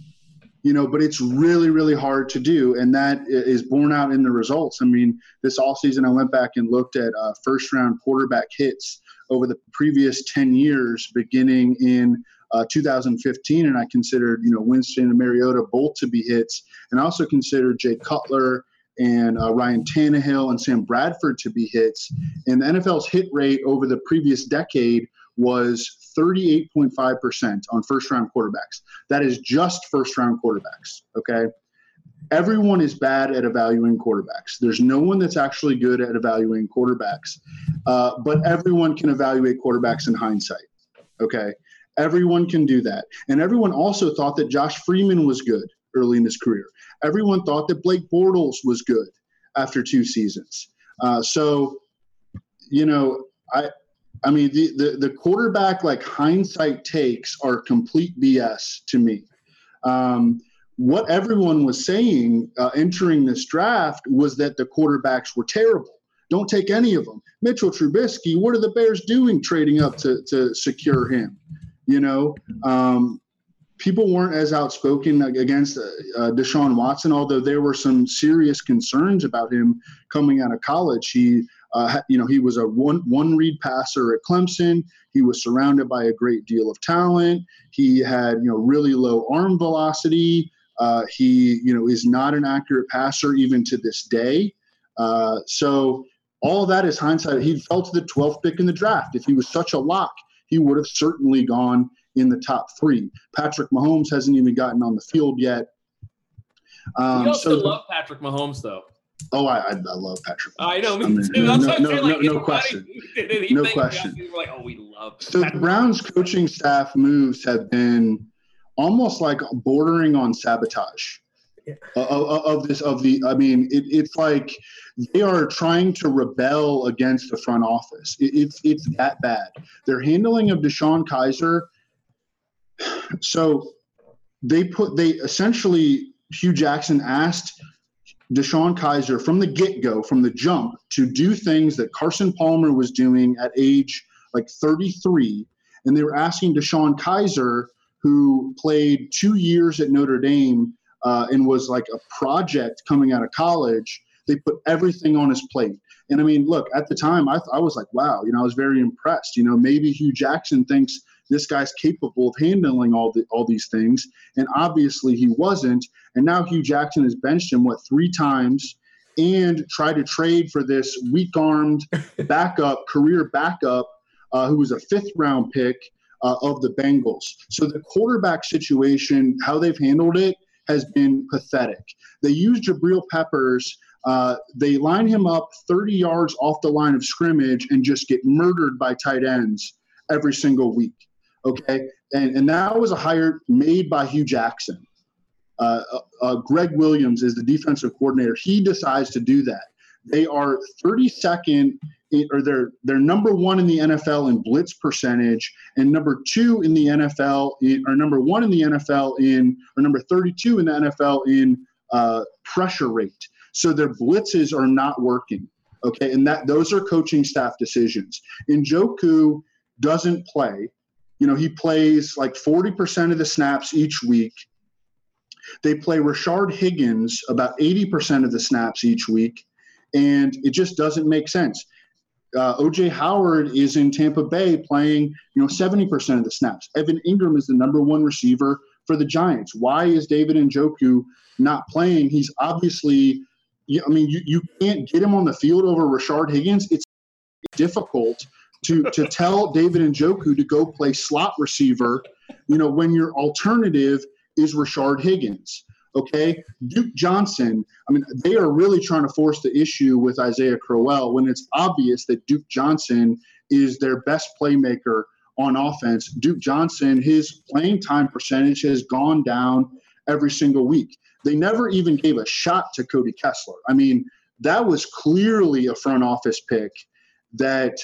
You 0.63 0.73
know, 0.73 0.87
but 0.87 1.03
it's 1.03 1.21
really, 1.21 1.69
really 1.69 1.95
hard 1.95 2.31
to 2.31 2.41
do. 2.41 2.79
And 2.79 2.95
that 2.95 3.21
is 3.29 3.63
borne 3.63 3.93
out 3.93 4.11
in 4.11 4.23
the 4.23 4.31
results. 4.31 4.79
I 4.81 4.87
mean, 4.87 5.19
this 5.43 5.59
all 5.59 5.77
season 5.77 6.07
I 6.07 6.11
went 6.11 6.33
back 6.33 6.53
and 6.57 6.71
looked 6.71 6.97
at 6.97 7.13
uh, 7.21 7.35
first 7.45 7.75
round 7.75 8.01
quarterback 8.01 8.47
hits 8.57 9.03
over 9.29 9.47
the 9.47 9.57
previous 9.75 10.25
10 10.33 10.55
years, 10.55 11.11
beginning 11.15 11.77
in 11.81 12.25
uh, 12.53 12.65
2015, 12.71 13.67
and 13.67 13.77
I 13.77 13.85
considered 13.93 14.41
you 14.43 14.51
know 14.51 14.61
Winston 14.61 15.11
and 15.11 15.19
Mariota 15.19 15.65
both 15.71 15.95
to 15.97 16.09
be 16.09 16.23
hits, 16.23 16.65
and 16.91 17.01
I 17.01 17.05
also 17.05 17.27
considered 17.27 17.79
Jay 17.79 17.97
Cutler 17.97 18.65
and 18.99 19.39
uh, 19.39 19.53
Ryan 19.55 19.85
Tannehill 19.85 20.51
and 20.51 20.61
Sam 20.61 20.83
Bradford 20.83 21.39
to 21.39 21.51
be 21.51 21.69
hits. 21.73 22.13
And 22.47 22.61
the 22.61 22.67
NFL's 22.67 23.09
hit 23.09 23.29
rate 23.33 23.61
over 23.65 23.87
the 23.87 24.01
previous 24.07 24.45
decade 24.45 25.07
was 25.37 26.13
38.5% 26.19 27.63
on 27.71 27.83
first 27.85 28.11
round 28.11 28.31
quarterbacks. 28.37 28.83
That 29.09 29.23
is 29.23 29.39
just 29.39 29.87
first 29.91 30.17
round 30.19 30.39
quarterbacks. 30.45 31.03
Okay. 31.17 31.47
Everyone 32.31 32.81
is 32.81 32.95
bad 32.95 33.35
at 33.35 33.45
evaluating 33.45 33.99
quarterbacks. 33.99 34.59
There's 34.61 34.81
no 34.81 34.99
one 34.99 35.19
that's 35.19 35.37
actually 35.39 35.77
good 35.77 36.01
at 36.01 36.15
evaluating 36.15 36.69
quarterbacks, 36.69 37.39
uh, 37.87 38.19
but 38.19 38.47
everyone 38.47 38.97
can 38.97 39.09
evaluate 39.09 39.57
quarterbacks 39.65 40.07
in 40.07 40.15
hindsight. 40.15 40.59
Okay. 41.21 41.53
Everyone 41.99 42.49
can 42.49 42.67
do 42.67 42.83
that. 42.83 43.07
And 43.29 43.41
everyone 43.41 43.73
also 43.73 44.15
thought 44.15 44.37
that 44.37 44.49
Josh 44.49 44.77
Freeman 44.85 45.27
was 45.27 45.43
good 45.43 45.69
early 45.97 46.19
in 46.19 46.25
his 46.25 46.37
career. 46.37 46.67
Everyone 47.05 47.43
thought 47.43 47.69
that 47.69 47.83
Blake 47.83 48.09
Bortles 48.11 48.57
was 48.65 48.83
good 48.83 49.09
after 49.57 49.83
two 49.83 50.05
seasons. 50.05 50.69
Uh, 51.01 51.23
so, 51.23 51.79
you 52.71 52.87
know, 52.87 53.25
I, 53.53 53.71
I 54.25 54.31
mean, 54.31 54.51
the, 54.53 54.73
the, 54.77 54.97
the 54.99 55.11
quarterback 55.11 55.83
like 55.83 56.03
hindsight 56.03 56.85
takes 56.85 57.39
are 57.43 57.61
complete 57.61 58.19
BS 58.21 58.85
to 58.89 58.99
me. 58.99 59.25
Um, 59.85 60.41
what 60.77 61.11
everyone 61.11 61.65
was 61.65 61.85
saying 61.85 62.51
uh, 62.59 62.71
entering 62.75 63.25
this 63.25 63.45
draft 63.47 64.07
was 64.07 64.37
that 64.37 64.57
the 64.57 64.65
quarterbacks 64.65 65.37
were 65.37 65.45
terrible. 65.45 66.01
Don't 66.31 66.49
take 66.49 66.71
any 66.71 66.95
of 66.95 67.05
them. 67.05 67.21
Mitchell 67.43 67.71
Trubisky, 67.71 68.41
what 68.41 68.55
are 68.55 68.61
the 68.61 68.71
Bears 68.71 69.03
doing 69.03 69.43
trading 69.43 69.83
up 69.83 69.97
to, 69.99 70.23
to 70.29 70.55
secure 70.55 71.09
him? 71.09 71.37
You 71.87 72.01
know, 72.01 72.37
um, 72.63 73.20
people 73.81 74.13
weren't 74.13 74.35
as 74.35 74.53
outspoken 74.53 75.23
against 75.23 75.79
uh, 75.79 76.31
Deshaun 76.33 76.77
Watson, 76.77 77.13
although 77.13 77.41
there 77.41 77.63
were 77.63 77.75
some 77.75 78.07
serious 78.07 78.61
concerns 78.61 79.25
about 79.25 79.53
him 79.53 79.81
coming 80.13 80.41
out 80.43 80.53
of 80.53 80.61
college. 80.61 81.11
He, 81.11 81.43
uh, 81.75 82.01
you 82.09 82.19
know, 82.19 82.27
he 82.27 82.39
was 82.39 82.59
a 82.59 82.69
one 82.69 83.03
one 83.07 83.37
read 83.37 83.59
passer 83.61 84.15
at 84.15 84.21
Clemson. 84.29 84.85
He 85.13 85.23
was 85.23 85.43
surrounded 85.43 85.89
by 85.89 86.05
a 86.05 86.13
great 86.13 86.45
deal 86.45 86.71
of 86.71 86.81
talent. 86.83 87.43
He 87.73 87.99
had, 87.99 88.35
you 88.43 88.51
know, 88.51 88.57
really 88.57 88.93
low 88.93 89.27
arm 89.33 89.59
velocity. 89.59 90.53
Uh, 90.79 91.05
he, 91.11 91.61
you 91.65 91.75
know, 91.75 91.89
is 91.89 92.07
not 92.07 92.35
an 92.35 92.45
accurate 92.45 92.89
passer 92.89 93.35
even 93.35 93.65
to 93.65 93.77
this 93.79 94.05
day. 94.05 94.55
Uh, 94.99 95.41
so 95.47 96.05
all 96.43 96.67
that 96.67 96.85
is 96.85 96.99
hindsight. 96.99 97.43
He 97.43 97.61
fell 97.61 97.83
to 97.83 98.01
the 98.01 98.07
12th 98.07 98.43
pick 98.43 98.61
in 98.61 98.67
the 98.67 98.73
draft. 98.73 99.15
If 99.15 99.25
he 99.25 99.35
was 99.35 99.49
such 99.49 99.73
a 99.73 99.79
lock, 99.79 100.13
he 100.47 100.59
would 100.59 100.77
have 100.77 100.87
certainly 100.87 101.45
gone 101.45 101.91
in 102.17 102.29
the 102.29 102.39
top 102.39 102.67
three. 102.79 103.11
Patrick 103.37 103.71
Mahomes 103.71 104.11
hasn't 104.11 104.37
even 104.37 104.55
gotten 104.55 104.83
on 104.83 104.95
the 104.95 105.01
field 105.01 105.39
yet. 105.39 105.67
Um, 106.99 107.23
you 107.23 107.29
also 107.29 107.61
so, 107.61 107.67
love 107.67 107.85
Patrick 107.91 108.21
Mahomes, 108.21 108.63
though. 108.63 108.83
Oh, 109.33 109.47
I, 109.47 109.59
I, 109.59 109.71
I 109.71 109.95
love 109.95 110.19
Patrick. 110.25 110.55
Mahomes. 110.59 110.67
I 110.67 110.79
know, 110.79 110.99
me 110.99 111.05
I 111.05 111.09
mean, 111.09 111.23
too. 111.35 111.43
No, 111.45 111.57
no, 111.57 111.77
no, 111.79 111.91
like, 112.03 112.21
no, 112.23 112.33
no 112.33 112.41
question. 112.41 112.87
No 113.51 113.65
question. 113.65 114.31
Like, 114.35 114.49
oh, 114.51 114.63
we 114.63 114.77
love. 114.77 115.17
So 115.19 115.41
the 115.41 115.51
Browns 115.59 116.01
coaching 116.01 116.49
staff 116.49 116.97
moves 116.97 117.45
have 117.45 117.71
been 117.71 118.27
almost 118.77 119.21
like 119.21 119.41
bordering 119.53 120.17
on 120.17 120.33
sabotage. 120.33 121.19
Yeah. 121.67 121.75
Of, 121.95 122.47
of, 122.47 122.69
this 122.69 122.81
of 122.81 123.03
the 123.03 123.23
i 123.29 123.35
mean 123.35 123.69
it, 123.71 123.85
it's 123.87 124.17
like 124.17 124.51
they 125.13 125.21
are 125.21 125.47
trying 125.47 125.93
to 125.93 126.09
rebel 126.09 126.87
against 126.87 127.31
the 127.31 127.37
front 127.37 127.63
office 127.63 128.17
it, 128.19 128.35
it's 128.35 128.61
it's 128.65 128.89
that 128.97 129.21
bad 129.21 129.51
their 129.87 130.01
handling 130.01 130.51
of 130.51 130.61
DeShone 130.61 131.05
Kizer 131.05 131.61
so 133.21 133.73
they 134.43 134.65
put 134.65 134.97
they 134.97 135.11
essentially 135.11 136.13
Hue 136.33 136.53
Jackson 136.53 137.01
asked 137.01 137.61
DeShone 138.33 138.79
Kizer 138.79 139.21
from 139.23 139.41
the 139.41 139.47
get-go, 139.47 140.03
from 140.03 140.23
the 140.23 140.31
jump, 140.31 140.77
to 140.91 141.05
do 141.05 141.35
things 141.35 141.77
that 141.77 141.93
Carson 141.93 142.33
Palmer 142.33 142.73
was 142.73 142.93
doing 142.93 143.37
at 143.43 143.51
age 143.57 144.07
like 144.33 144.49
33. 144.49 145.47
And 145.85 145.97
they 145.97 146.05
were 146.05 146.17
asking 146.17 146.55
DeShone 146.55 146.99
Kizer, 146.99 147.67
who 148.03 148.55
played 148.59 149.11
two 149.13 149.35
years 149.35 149.81
at 149.81 149.91
Notre 149.91 150.19
Dame 150.19 150.73
uh, 151.05 151.27
and 151.31 151.47
was 151.47 151.69
like 151.69 151.87
a 151.93 151.99
project 152.17 152.83
coming 152.87 153.13
out 153.13 153.25
of 153.25 153.31
college, 153.33 154.01
they 154.29 154.37
put 154.37 154.57
everything 154.67 155.17
on 155.17 155.29
his 155.31 155.47
plate. 155.51 155.77
And 156.09 156.21
I 156.21 156.25
mean, 156.25 156.47
look, 156.47 156.69
at 156.75 156.89
the 156.89 156.95
time, 156.95 157.29
I, 157.29 157.35
th- 157.35 157.49
I 157.53 157.59
was 157.59 157.77
like, 157.77 157.93
wow, 157.93 158.23
you 158.25 158.33
know, 158.33 158.41
I 158.41 158.43
was 158.43 158.55
very 158.55 158.81
impressed. 158.81 159.37
You 159.37 159.45
know, 159.45 159.57
maybe 159.57 159.91
Hue 159.91 160.13
Jackson 160.13 160.65
thinks 160.65 161.01
this 161.31 161.47
guy's 161.47 161.73
capable 161.75 162.29
of 162.29 162.35
handling 162.39 162.93
all 162.93 163.13
the 163.13 163.25
all 163.31 163.47
these 163.47 163.69
things, 163.69 164.07
and 164.37 164.47
obviously 164.55 165.17
he 165.17 165.29
wasn't. 165.39 165.87
And 166.15 166.25
now 166.25 166.43
Hue 166.43 166.63
Jackson 166.63 167.05
has 167.05 167.15
benched 167.15 167.53
him 167.53 167.65
what 167.65 167.79
three 167.89 168.11
times, 168.11 168.77
and 169.17 169.65
tried 169.71 169.97
to 169.97 170.05
trade 170.05 170.51
for 170.51 170.63
this 170.63 170.99
weak-armed 171.13 171.87
backup, 172.27 172.85
career 172.89 173.31
backup, 173.33 173.89
uh, 174.33 174.49
who 174.49 174.59
was 174.59 174.73
a 174.73 174.81
fifth-round 174.81 175.51
pick 175.53 175.77
uh, 176.23 176.37
of 176.43 176.61
the 176.61 176.71
Bengals. 176.71 177.25
So 177.51 177.67
the 177.67 177.81
quarterback 177.81 178.45
situation, 178.45 179.37
how 179.45 179.59
they've 179.59 179.79
handled 179.79 180.17
it, 180.19 180.37
has 180.69 180.85
been 180.95 181.27
pathetic. 181.31 181.83
They 182.23 182.31
used 182.31 182.65
Jabril 182.65 183.03
Peppers. 183.11 183.77
Uh, 184.05 184.37
they 184.55 184.77
line 184.77 185.07
him 185.07 185.27
up 185.27 185.49
30 185.69 185.95
yards 185.95 186.35
off 186.41 186.61
the 186.63 186.69
line 186.69 186.95
of 186.95 187.05
scrimmage 187.05 187.67
and 187.71 187.85
just 187.85 188.09
get 188.09 188.21
murdered 188.25 188.79
by 188.79 188.95
tight 188.95 189.25
ends 189.25 189.75
every 190.11 190.33
single 190.33 190.75
week. 190.75 190.95
Okay, 191.45 191.89
and 192.13 192.37
and 192.37 192.49
that 192.49 192.79
was 192.79 192.93
a 192.93 192.97
hire 192.97 193.41
made 193.49 193.89
by 193.89 194.07
Hue 194.07 194.25
Jackson. 194.25 194.87
Uh, 195.59 195.83
uh, 195.93 196.01
uh, 196.23 196.35
Gregg 196.37 196.71
Williams 196.73 197.23
is 197.23 197.35
the 197.35 197.43
defensive 197.43 197.93
coordinator. 197.99 198.35
He 198.35 198.63
decides 198.63 199.11
to 199.11 199.21
do 199.21 199.43
that. 199.43 199.65
They 200.07 200.27
are 200.27 200.59
32nd, 200.83 201.79
in, 202.13 202.29
or 202.33 202.43
they're 202.43 202.73
they're 202.83 202.99
number 202.99 203.35
one 203.35 203.59
in 203.59 203.67
the 203.67 203.79
NFL 203.79 204.31
in 204.31 204.43
blitz 204.43 204.75
percentage, 204.75 205.53
and 205.77 205.93
number 205.93 206.23
two 206.27 206.63
in 206.63 206.73
the 206.73 206.87
NFL, 206.87 207.53
in, 207.63 207.85
or 207.87 207.95
number 207.95 208.21
one 208.21 208.43
in 208.43 208.51
the 208.51 208.63
NFL 208.63 209.21
in, 209.21 209.57
or 209.77 209.83
number 209.83 210.01
32 210.01 210.59
in 210.61 210.65
the 210.65 210.73
NFL 210.73 211.27
in 211.27 211.67
uh, 211.93 212.25
pressure 212.45 212.89
rate. 212.89 213.29
So 213.53 213.73
their 213.73 213.93
blitzes 213.95 214.57
are 214.59 214.67
not 214.67 215.01
working. 215.03 215.47
Okay, 215.85 216.13
and 216.13 216.27
that 216.27 216.47
those 216.47 216.73
are 216.73 216.81
coaching 216.81 217.25
staff 217.25 217.55
decisions. 217.59 218.21
Njoku 218.51 219.43
doesn't 219.81 220.27
play 220.27 220.69
you 221.21 221.27
know, 221.27 221.37
he 221.37 221.49
plays 221.49 222.17
like 222.17 222.35
40% 222.35 223.13
of 223.13 223.19
the 223.19 223.25
snaps 223.25 223.75
each 223.75 224.03
week. 224.03 224.33
They 225.63 225.75
play 225.75 225.99
Rashard 225.99 226.53
Higgins 226.53 227.23
about 227.29 227.59
80% 227.59 228.25
of 228.25 228.33
the 228.33 228.41
snaps 228.41 228.85
each 228.85 229.07
week, 229.07 229.45
and 229.95 230.35
it 230.43 230.51
just 230.51 230.77
doesn't 230.77 231.09
make 231.09 231.29
sense. 231.29 231.65
Uh, 232.37 232.57
OJ 232.57 232.91
Howard 232.91 233.57
is 233.57 233.77
in 233.77 233.91
Tampa 233.91 234.23
Bay 234.23 234.57
playing, 234.57 235.15
you 235.35 235.43
know, 235.43 235.49
70% 235.49 236.19
of 236.19 236.25
the 236.25 236.31
snaps. 236.31 236.71
Evan 236.77 237.01
Engram 237.07 237.37
is 237.37 237.47
the 237.47 237.55
number 237.55 237.83
one 237.83 238.03
receiver 238.03 238.61
for 238.87 238.97
the 238.97 239.05
Giants. 239.05 239.55
Why 239.55 239.85
is 239.87 240.07
David 240.07 240.37
Njoku 240.37 241.05
not 241.39 241.67
playing? 241.69 242.09
He's 242.09 242.33
obviously, 242.39 243.21
I 243.69 243.89
mean, 243.89 244.09
you, 244.09 244.21
you 244.25 244.43
can't 244.61 244.89
get 244.89 245.03
him 245.03 245.15
on 245.15 245.25
the 245.25 245.35
field 245.35 245.65
over 245.65 245.87
Rashard 245.87 246.31
Higgins. 246.31 246.71
It's 246.71 246.85
difficult 247.57 248.25
to 248.67 248.83
to 248.83 249.07
tell 249.07 249.53
David 249.53 249.83
Njoku 249.83 250.37
to 250.37 250.45
go 250.45 250.67
play 250.67 250.93
slot 250.93 251.35
receiver, 251.39 252.03
you 252.47 252.59
know, 252.59 252.71
when 252.71 252.95
your 252.95 253.13
alternative 253.13 254.05
is 254.37 254.55
Rashard 254.55 255.01
Higgins. 255.01 255.65
Okay, 255.97 256.41
Duke 256.69 256.95
Johnson. 256.95 257.65
I 257.89 257.93
mean, 257.93 258.05
they 258.23 258.37
are 258.37 258.53
really 258.53 258.79
trying 258.79 259.03
to 259.03 259.13
force 259.13 259.43
the 259.43 259.57
issue 259.59 259.99
with 259.99 260.21
Isaiah 260.21 260.57
Crowell 260.57 261.13
when 261.13 261.29
it's 261.29 261.49
obvious 261.53 262.07
that 262.07 262.25
Duke 262.27 262.47
Johnson 262.49 263.19
is 263.51 263.79
their 263.79 264.01
best 264.03 264.31
playmaker 264.41 265.05
on 265.37 265.57
offense. 265.57 266.13
Duke 266.13 266.39
Johnson, 266.39 267.03
his 267.03 267.43
playing 267.51 267.81
time 267.81 268.07
percentage 268.07 268.63
has 268.63 268.85
gone 268.85 269.25
down 269.25 269.69
every 270.09 270.31
single 270.31 270.69
week. 270.69 270.97
They 271.25 271.35
never 271.35 271.69
even 271.69 271.97
gave 271.97 272.19
a 272.19 272.27
shot 272.27 272.67
to 272.75 272.85
Cody 272.85 273.13
Kessler. 273.13 273.57
I 273.69 273.75
mean, 273.75 274.05
that 274.41 274.65
was 274.65 274.87
clearly 274.87 275.67
a 275.67 275.75
front 275.75 276.05
office 276.05 276.41
pick 276.41 276.71
that 277.35 277.77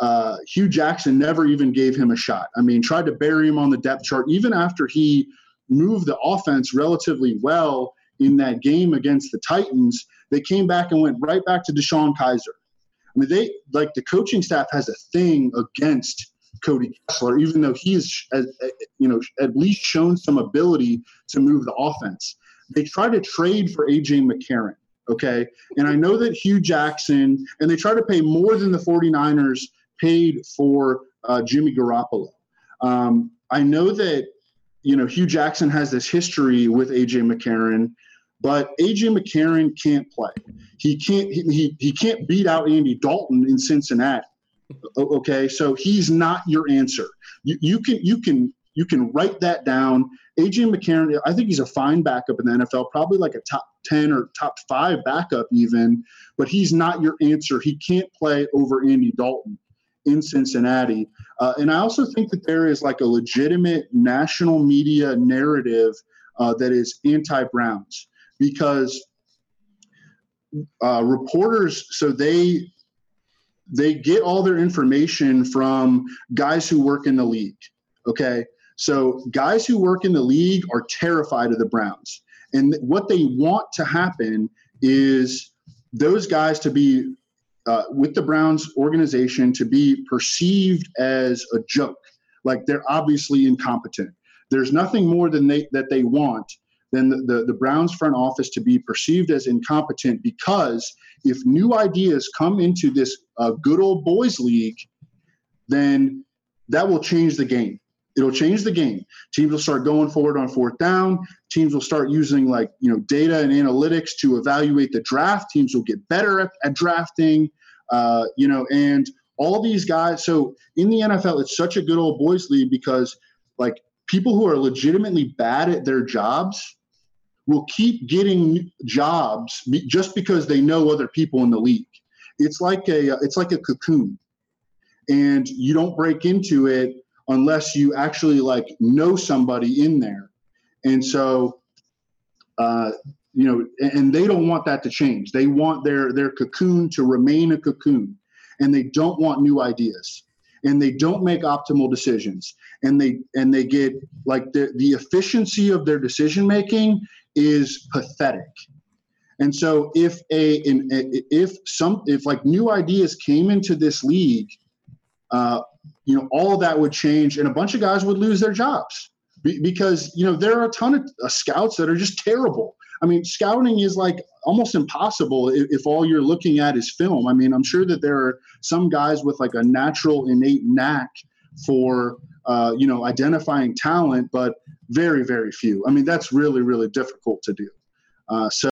uh, 0.00 0.36
Hue 0.46 0.68
Jackson 0.68 1.18
never 1.18 1.46
even 1.46 1.72
gave 1.72 1.96
him 1.96 2.10
a 2.10 2.16
shot. 2.16 2.48
I 2.56 2.62
mean, 2.62 2.82
tried 2.82 3.06
to 3.06 3.12
bury 3.12 3.48
him 3.48 3.58
on 3.58 3.70
the 3.70 3.78
depth 3.78 4.04
chart, 4.04 4.26
even 4.28 4.52
after 4.52 4.86
he 4.86 5.28
moved 5.68 6.06
the 6.06 6.18
offense 6.18 6.74
relatively 6.74 7.38
well 7.42 7.94
in 8.20 8.36
that 8.36 8.60
game 8.62 8.94
against 8.94 9.32
the 9.32 9.40
Titans. 9.46 10.06
They 10.30 10.40
came 10.40 10.66
back 10.66 10.92
and 10.92 11.00
went 11.00 11.16
right 11.20 11.44
back 11.44 11.64
to 11.64 11.72
DeShone 11.72 12.14
Kizer. 12.16 12.56
I 13.16 13.18
mean, 13.18 13.28
they 13.28 13.50
like 13.72 13.92
the 13.94 14.02
coaching 14.02 14.42
staff 14.42 14.66
has 14.70 14.88
a 14.88 14.94
thing 15.12 15.50
against 15.56 16.32
Cody 16.64 16.98
Kessler, 17.08 17.38
even 17.38 17.60
though 17.60 17.74
he's, 17.74 18.26
you 18.98 19.08
know, 19.08 19.20
at 19.40 19.56
least 19.56 19.80
shown 19.80 20.16
some 20.16 20.38
ability 20.38 21.02
to 21.28 21.40
move 21.40 21.64
the 21.64 21.74
offense. 21.74 22.36
They 22.74 22.84
try 22.84 23.08
to 23.08 23.20
trade 23.20 23.72
for 23.72 23.88
AJ 23.88 24.30
McCarron. 24.30 24.76
Okay. 25.10 25.46
And 25.76 25.88
I 25.88 25.94
know 25.94 26.18
that 26.18 26.34
Hue 26.34 26.60
Jackson, 26.60 27.44
and 27.60 27.70
they 27.70 27.76
try 27.76 27.94
to 27.94 28.02
pay 28.02 28.20
more 28.20 28.56
than 28.56 28.70
the 28.70 28.78
49ers 28.78 29.60
paid 30.00 30.44
for 30.56 31.02
uh, 31.24 31.42
Jimmy 31.42 31.74
Garoppolo. 31.74 32.28
Um, 32.80 33.30
I 33.50 33.62
know 33.62 33.90
that 33.92 34.28
you 34.82 34.96
know 34.96 35.06
Hue 35.06 35.26
Jackson 35.26 35.70
has 35.70 35.90
this 35.90 36.08
history 36.08 36.68
with 36.68 36.90
AJ 36.90 37.30
McCarron, 37.30 37.92
but 38.40 38.70
AJ 38.80 39.16
McCarron 39.16 39.70
can't 39.80 40.10
play. 40.12 40.30
He 40.78 40.96
can't 40.96 41.32
he, 41.32 41.76
he 41.78 41.92
can't 41.92 42.26
beat 42.28 42.46
out 42.46 42.70
Andy 42.70 42.94
Dalton 42.94 43.46
in 43.48 43.58
Cincinnati. 43.58 44.26
Okay, 44.96 45.48
so 45.48 45.74
he's 45.74 46.10
not 46.10 46.42
your 46.46 46.70
answer. 46.70 47.08
You, 47.42 47.58
you 47.60 47.80
can 47.80 47.98
you 48.02 48.20
can 48.20 48.52
you 48.74 48.84
can 48.84 49.10
write 49.12 49.40
that 49.40 49.64
down. 49.64 50.08
AJ 50.38 50.72
McCarron, 50.72 51.18
I 51.26 51.32
think 51.32 51.48
he's 51.48 51.58
a 51.58 51.66
fine 51.66 52.02
backup 52.02 52.38
in 52.38 52.46
the 52.46 52.64
NFL, 52.64 52.90
probably 52.92 53.18
like 53.18 53.34
a 53.34 53.40
top 53.40 53.66
10 53.86 54.12
or 54.12 54.30
top 54.38 54.54
five 54.68 55.02
backup 55.04 55.48
even, 55.50 56.04
but 56.36 56.46
he's 56.46 56.72
not 56.72 57.02
your 57.02 57.16
answer. 57.20 57.58
He 57.58 57.76
can't 57.76 58.08
play 58.12 58.46
over 58.54 58.88
Andy 58.88 59.12
Dalton 59.16 59.58
in 60.08 60.22
Cincinnati. 60.22 61.08
Uh, 61.40 61.54
and 61.58 61.70
I 61.70 61.78
also 61.78 62.06
think 62.06 62.30
that 62.30 62.46
there 62.46 62.66
is 62.66 62.82
like 62.82 63.00
a 63.00 63.06
legitimate 63.06 63.88
national 63.92 64.64
media 64.64 65.14
narrative 65.16 65.94
uh, 66.38 66.54
that 66.54 66.72
is 66.72 67.00
anti 67.04 67.44
Browns 67.44 68.08
because 68.38 69.06
uh, 70.82 71.02
reporters, 71.04 71.86
so 71.90 72.10
they 72.10 72.72
they 73.70 73.94
get 73.94 74.22
all 74.22 74.42
their 74.42 74.58
information 74.58 75.44
from 75.44 76.06
guys 76.34 76.68
who 76.68 76.80
work 76.80 77.06
in 77.06 77.16
the 77.16 77.24
league. 77.24 77.58
Okay. 78.06 78.44
So 78.76 79.24
guys 79.32 79.66
who 79.66 79.78
work 79.78 80.04
in 80.04 80.12
the 80.12 80.22
league 80.22 80.64
are 80.72 80.86
terrified 80.88 81.50
of 81.50 81.58
the 81.58 81.66
Browns. 81.66 82.22
And 82.54 82.76
what 82.80 83.08
they 83.08 83.24
want 83.24 83.66
to 83.74 83.84
happen 83.84 84.48
is 84.80 85.50
those 85.92 86.26
guys 86.26 86.58
to 86.60 86.70
be 86.70 87.14
uh, 87.68 87.84
with 87.90 88.14
the 88.14 88.22
Browns 88.22 88.72
organization 88.76 89.52
to 89.52 89.64
be 89.64 90.04
perceived 90.08 90.88
as 90.98 91.44
a 91.54 91.58
joke. 91.68 91.98
Like 92.44 92.64
they're 92.66 92.90
obviously 92.90 93.46
incompetent. 93.46 94.10
There's 94.50 94.72
nothing 94.72 95.06
more 95.06 95.28
than 95.28 95.46
they 95.46 95.68
that 95.72 95.90
they 95.90 96.02
want 96.02 96.50
than 96.92 97.10
the, 97.10 97.18
the, 97.26 97.44
the 97.44 97.52
Browns 97.52 97.94
front 97.94 98.14
office 98.14 98.48
to 98.50 98.62
be 98.62 98.78
perceived 98.78 99.30
as 99.30 99.46
incompetent 99.46 100.22
because 100.22 100.90
if 101.24 101.36
new 101.44 101.74
ideas 101.74 102.30
come 102.36 102.60
into 102.60 102.90
this 102.90 103.14
uh, 103.36 103.50
good 103.62 103.80
old 103.80 104.04
boys 104.04 104.40
league, 104.40 104.78
then 105.68 106.24
that 106.70 106.88
will 106.88 107.00
change 107.00 107.36
the 107.36 107.44
game. 107.44 107.78
It'll 108.16 108.32
change 108.32 108.64
the 108.64 108.72
game. 108.72 109.04
Teams 109.32 109.52
will 109.52 109.60
start 109.60 109.84
going 109.84 110.10
forward 110.10 110.36
on 110.36 110.48
fourth 110.48 110.76
down. 110.78 111.20
Teams 111.52 111.72
will 111.72 111.80
start 111.80 112.10
using 112.10 112.48
like 112.48 112.70
you 112.80 112.90
know 112.90 112.98
data 113.00 113.38
and 113.38 113.52
analytics 113.52 114.10
to 114.20 114.38
evaluate 114.38 114.90
the 114.90 115.00
draft. 115.02 115.50
Teams 115.52 115.74
will 115.74 115.84
get 115.84 116.06
better 116.08 116.40
at, 116.40 116.50
at 116.64 116.74
drafting. 116.74 117.48
Uh, 117.90 118.26
you 118.36 118.48
know, 118.48 118.66
and 118.70 119.08
all 119.38 119.62
these 119.62 119.84
guys. 119.84 120.24
So 120.24 120.54
in 120.76 120.90
the 120.90 121.00
NFL, 121.00 121.40
it's 121.40 121.56
such 121.56 121.76
a 121.76 121.82
good 121.82 121.98
old 121.98 122.18
boys 122.18 122.50
league 122.50 122.70
because 122.70 123.16
like 123.56 123.80
people 124.06 124.34
who 124.34 124.46
are 124.46 124.58
legitimately 124.58 125.34
bad 125.38 125.70
at 125.70 125.84
their 125.84 126.02
jobs 126.02 126.76
will 127.46 127.64
keep 127.64 128.06
getting 128.08 128.70
jobs 128.84 129.62
just 129.86 130.14
because 130.14 130.46
they 130.46 130.60
know 130.60 130.90
other 130.90 131.08
people 131.08 131.42
in 131.44 131.50
the 131.50 131.58
league. 131.58 131.86
It's 132.38 132.60
like 132.60 132.88
a 132.88 133.14
it's 133.22 133.36
like 133.36 133.52
a 133.52 133.58
cocoon, 133.58 134.18
and 135.08 135.48
you 135.48 135.74
don't 135.74 135.96
break 135.96 136.24
into 136.24 136.66
it 136.66 136.96
unless 137.28 137.74
you 137.74 137.94
actually 137.94 138.40
like 138.40 138.66
know 138.80 139.16
somebody 139.16 139.84
in 139.84 139.98
there. 139.98 140.30
And 140.84 141.04
so, 141.04 141.60
uh, 142.58 142.92
you 143.38 143.44
know, 143.44 143.64
and 143.94 144.12
they 144.12 144.26
don't 144.26 144.48
want 144.48 144.64
that 144.64 144.82
to 144.82 144.90
change. 144.90 145.30
They 145.30 145.46
want 145.46 145.84
their 145.84 146.12
their 146.12 146.32
cocoon 146.32 146.90
to 146.90 147.04
remain 147.04 147.52
a 147.52 147.58
cocoon, 147.58 148.18
and 148.58 148.74
they 148.74 148.82
don't 148.82 149.20
want 149.20 149.42
new 149.42 149.62
ideas. 149.62 150.24
And 150.64 150.82
they 150.82 150.90
don't 150.90 151.22
make 151.22 151.42
optimal 151.42 151.88
decisions. 151.88 152.56
And 152.82 153.00
they 153.00 153.20
and 153.36 153.54
they 153.54 153.62
get 153.62 153.92
like 154.26 154.52
the, 154.52 154.72
the 154.74 154.88
efficiency 154.88 155.70
of 155.70 155.86
their 155.86 156.00
decision 156.00 156.48
making 156.48 157.00
is 157.36 157.86
pathetic. 157.92 158.50
And 159.38 159.54
so 159.54 159.92
if 159.94 160.18
a 160.32 160.54
in, 160.68 160.88
if 161.30 161.56
some 161.64 162.02
if 162.06 162.26
like 162.26 162.44
new 162.44 162.72
ideas 162.72 163.14
came 163.14 163.50
into 163.50 163.76
this 163.76 164.02
league 164.02 164.50
uh, 165.30 165.60
you 166.06 166.16
know 166.16 166.26
all 166.32 166.54
of 166.54 166.60
that 166.62 166.76
would 166.76 166.90
change 166.90 167.38
and 167.38 167.46
a 167.46 167.54
bunch 167.54 167.74
of 167.74 167.80
guys 167.80 168.04
would 168.04 168.18
lose 168.18 168.40
their 168.40 168.52
jobs. 168.52 169.10
Because 169.44 170.12
you 170.16 170.24
know 170.26 170.34
there 170.34 170.58
are 170.58 170.64
a 170.64 170.70
ton 170.70 170.94
of 170.94 171.08
uh, 171.22 171.28
scouts 171.28 171.76
that 171.76 171.88
are 171.88 171.94
just 171.94 172.18
terrible 172.18 172.74
I 173.02 173.06
mean, 173.06 173.24
scouting 173.24 173.80
is 173.80 173.96
like 173.96 174.22
almost 174.44 174.74
impossible 174.74 175.50
if, 175.50 175.66
if, 175.70 175.86
all 175.86 176.04
you're 176.04 176.22
looking 176.22 176.58
at 176.58 176.76
is 176.76 176.94
film. 176.96 177.26
I 177.28 177.32
mean, 177.32 177.52
I'm 177.52 177.62
sure 177.62 177.84
that 177.86 178.02
there 178.02 178.16
are 178.16 178.40
some 178.60 178.88
guys 178.88 179.22
with 179.22 179.38
like 179.40 179.54
a 179.54 179.62
natural 179.62 180.28
innate 180.28 180.64
knack 180.64 181.10
for 181.66 182.16
uh, 182.46 182.74
you 182.76 182.86
know 182.86 183.04
identifying 183.04 183.74
talent, 183.74 184.30
but 184.32 184.54
very 184.90 185.24
very 185.24 185.52
few. 185.52 185.84
I 185.86 185.90
mean, 185.90 186.04
that's 186.04 186.32
really 186.32 186.62
really 186.62 186.88
difficult 186.88 187.42
to 187.42 187.52
do. 187.52 187.68
Uh, 188.28 188.50
so, 188.50 188.68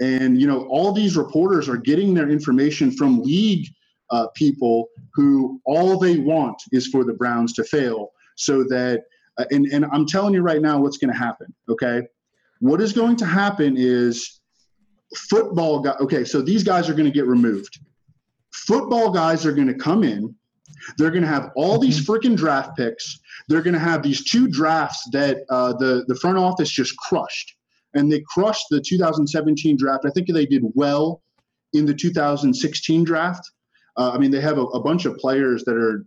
and 0.00 0.40
you 0.40 0.46
know, 0.46 0.66
all 0.68 0.92
these 0.92 1.16
reporters 1.16 1.68
are 1.68 1.76
getting 1.76 2.14
their 2.14 2.30
information 2.30 2.90
from 2.90 3.22
league 3.22 3.66
uh, 4.10 4.28
people 4.34 4.88
who 5.14 5.60
all 5.64 5.98
they 5.98 6.18
want 6.18 6.60
is 6.72 6.86
for 6.88 7.04
the 7.04 7.12
Browns 7.12 7.52
to 7.54 7.64
fail, 7.64 8.10
so 8.36 8.64
that. 8.64 9.04
Uh, 9.36 9.44
and, 9.50 9.66
and 9.72 9.84
I'm 9.86 10.06
telling 10.06 10.32
you 10.32 10.42
right 10.42 10.62
now 10.62 10.78
what's 10.78 10.96
going 10.96 11.12
to 11.12 11.18
happen. 11.18 11.52
Okay, 11.68 12.02
what 12.64 12.80
is 12.80 12.94
going 12.94 13.14
to 13.14 13.26
happen 13.26 13.74
is 13.76 14.40
football 15.28 15.80
guy. 15.80 15.94
Okay, 16.00 16.24
so 16.24 16.40
these 16.40 16.64
guys 16.64 16.88
are 16.88 16.94
going 16.94 17.04
to 17.04 17.10
get 17.10 17.26
removed. 17.26 17.78
Football 18.54 19.10
guys 19.10 19.44
are 19.44 19.52
going 19.52 19.66
to 19.66 19.74
come 19.74 20.02
in. 20.02 20.34
They're 20.96 21.10
going 21.10 21.24
to 21.24 21.28
have 21.28 21.50
all 21.56 21.78
these 21.78 22.00
mm-hmm. 22.00 22.10
freaking 22.10 22.36
draft 22.38 22.74
picks. 22.74 23.20
They're 23.48 23.60
going 23.60 23.74
to 23.74 23.80
have 23.80 24.02
these 24.02 24.24
two 24.24 24.48
drafts 24.48 25.06
that 25.12 25.44
uh, 25.50 25.74
the 25.74 26.06
the 26.08 26.14
front 26.14 26.38
office 26.38 26.70
just 26.70 26.96
crushed, 26.96 27.54
and 27.92 28.10
they 28.10 28.22
crushed 28.26 28.64
the 28.70 28.80
2017 28.80 29.76
draft. 29.76 30.06
I 30.06 30.10
think 30.10 30.28
they 30.28 30.46
did 30.46 30.62
well 30.74 31.20
in 31.74 31.84
the 31.84 31.92
2016 31.92 33.04
draft. 33.04 33.42
Uh, 33.98 34.12
I 34.14 34.18
mean, 34.18 34.30
they 34.30 34.40
have 34.40 34.56
a, 34.56 34.64
a, 34.78 34.80
bunch 34.82 35.04
of 35.04 35.18
players 35.18 35.64
that 35.64 35.76
are. 35.76 36.06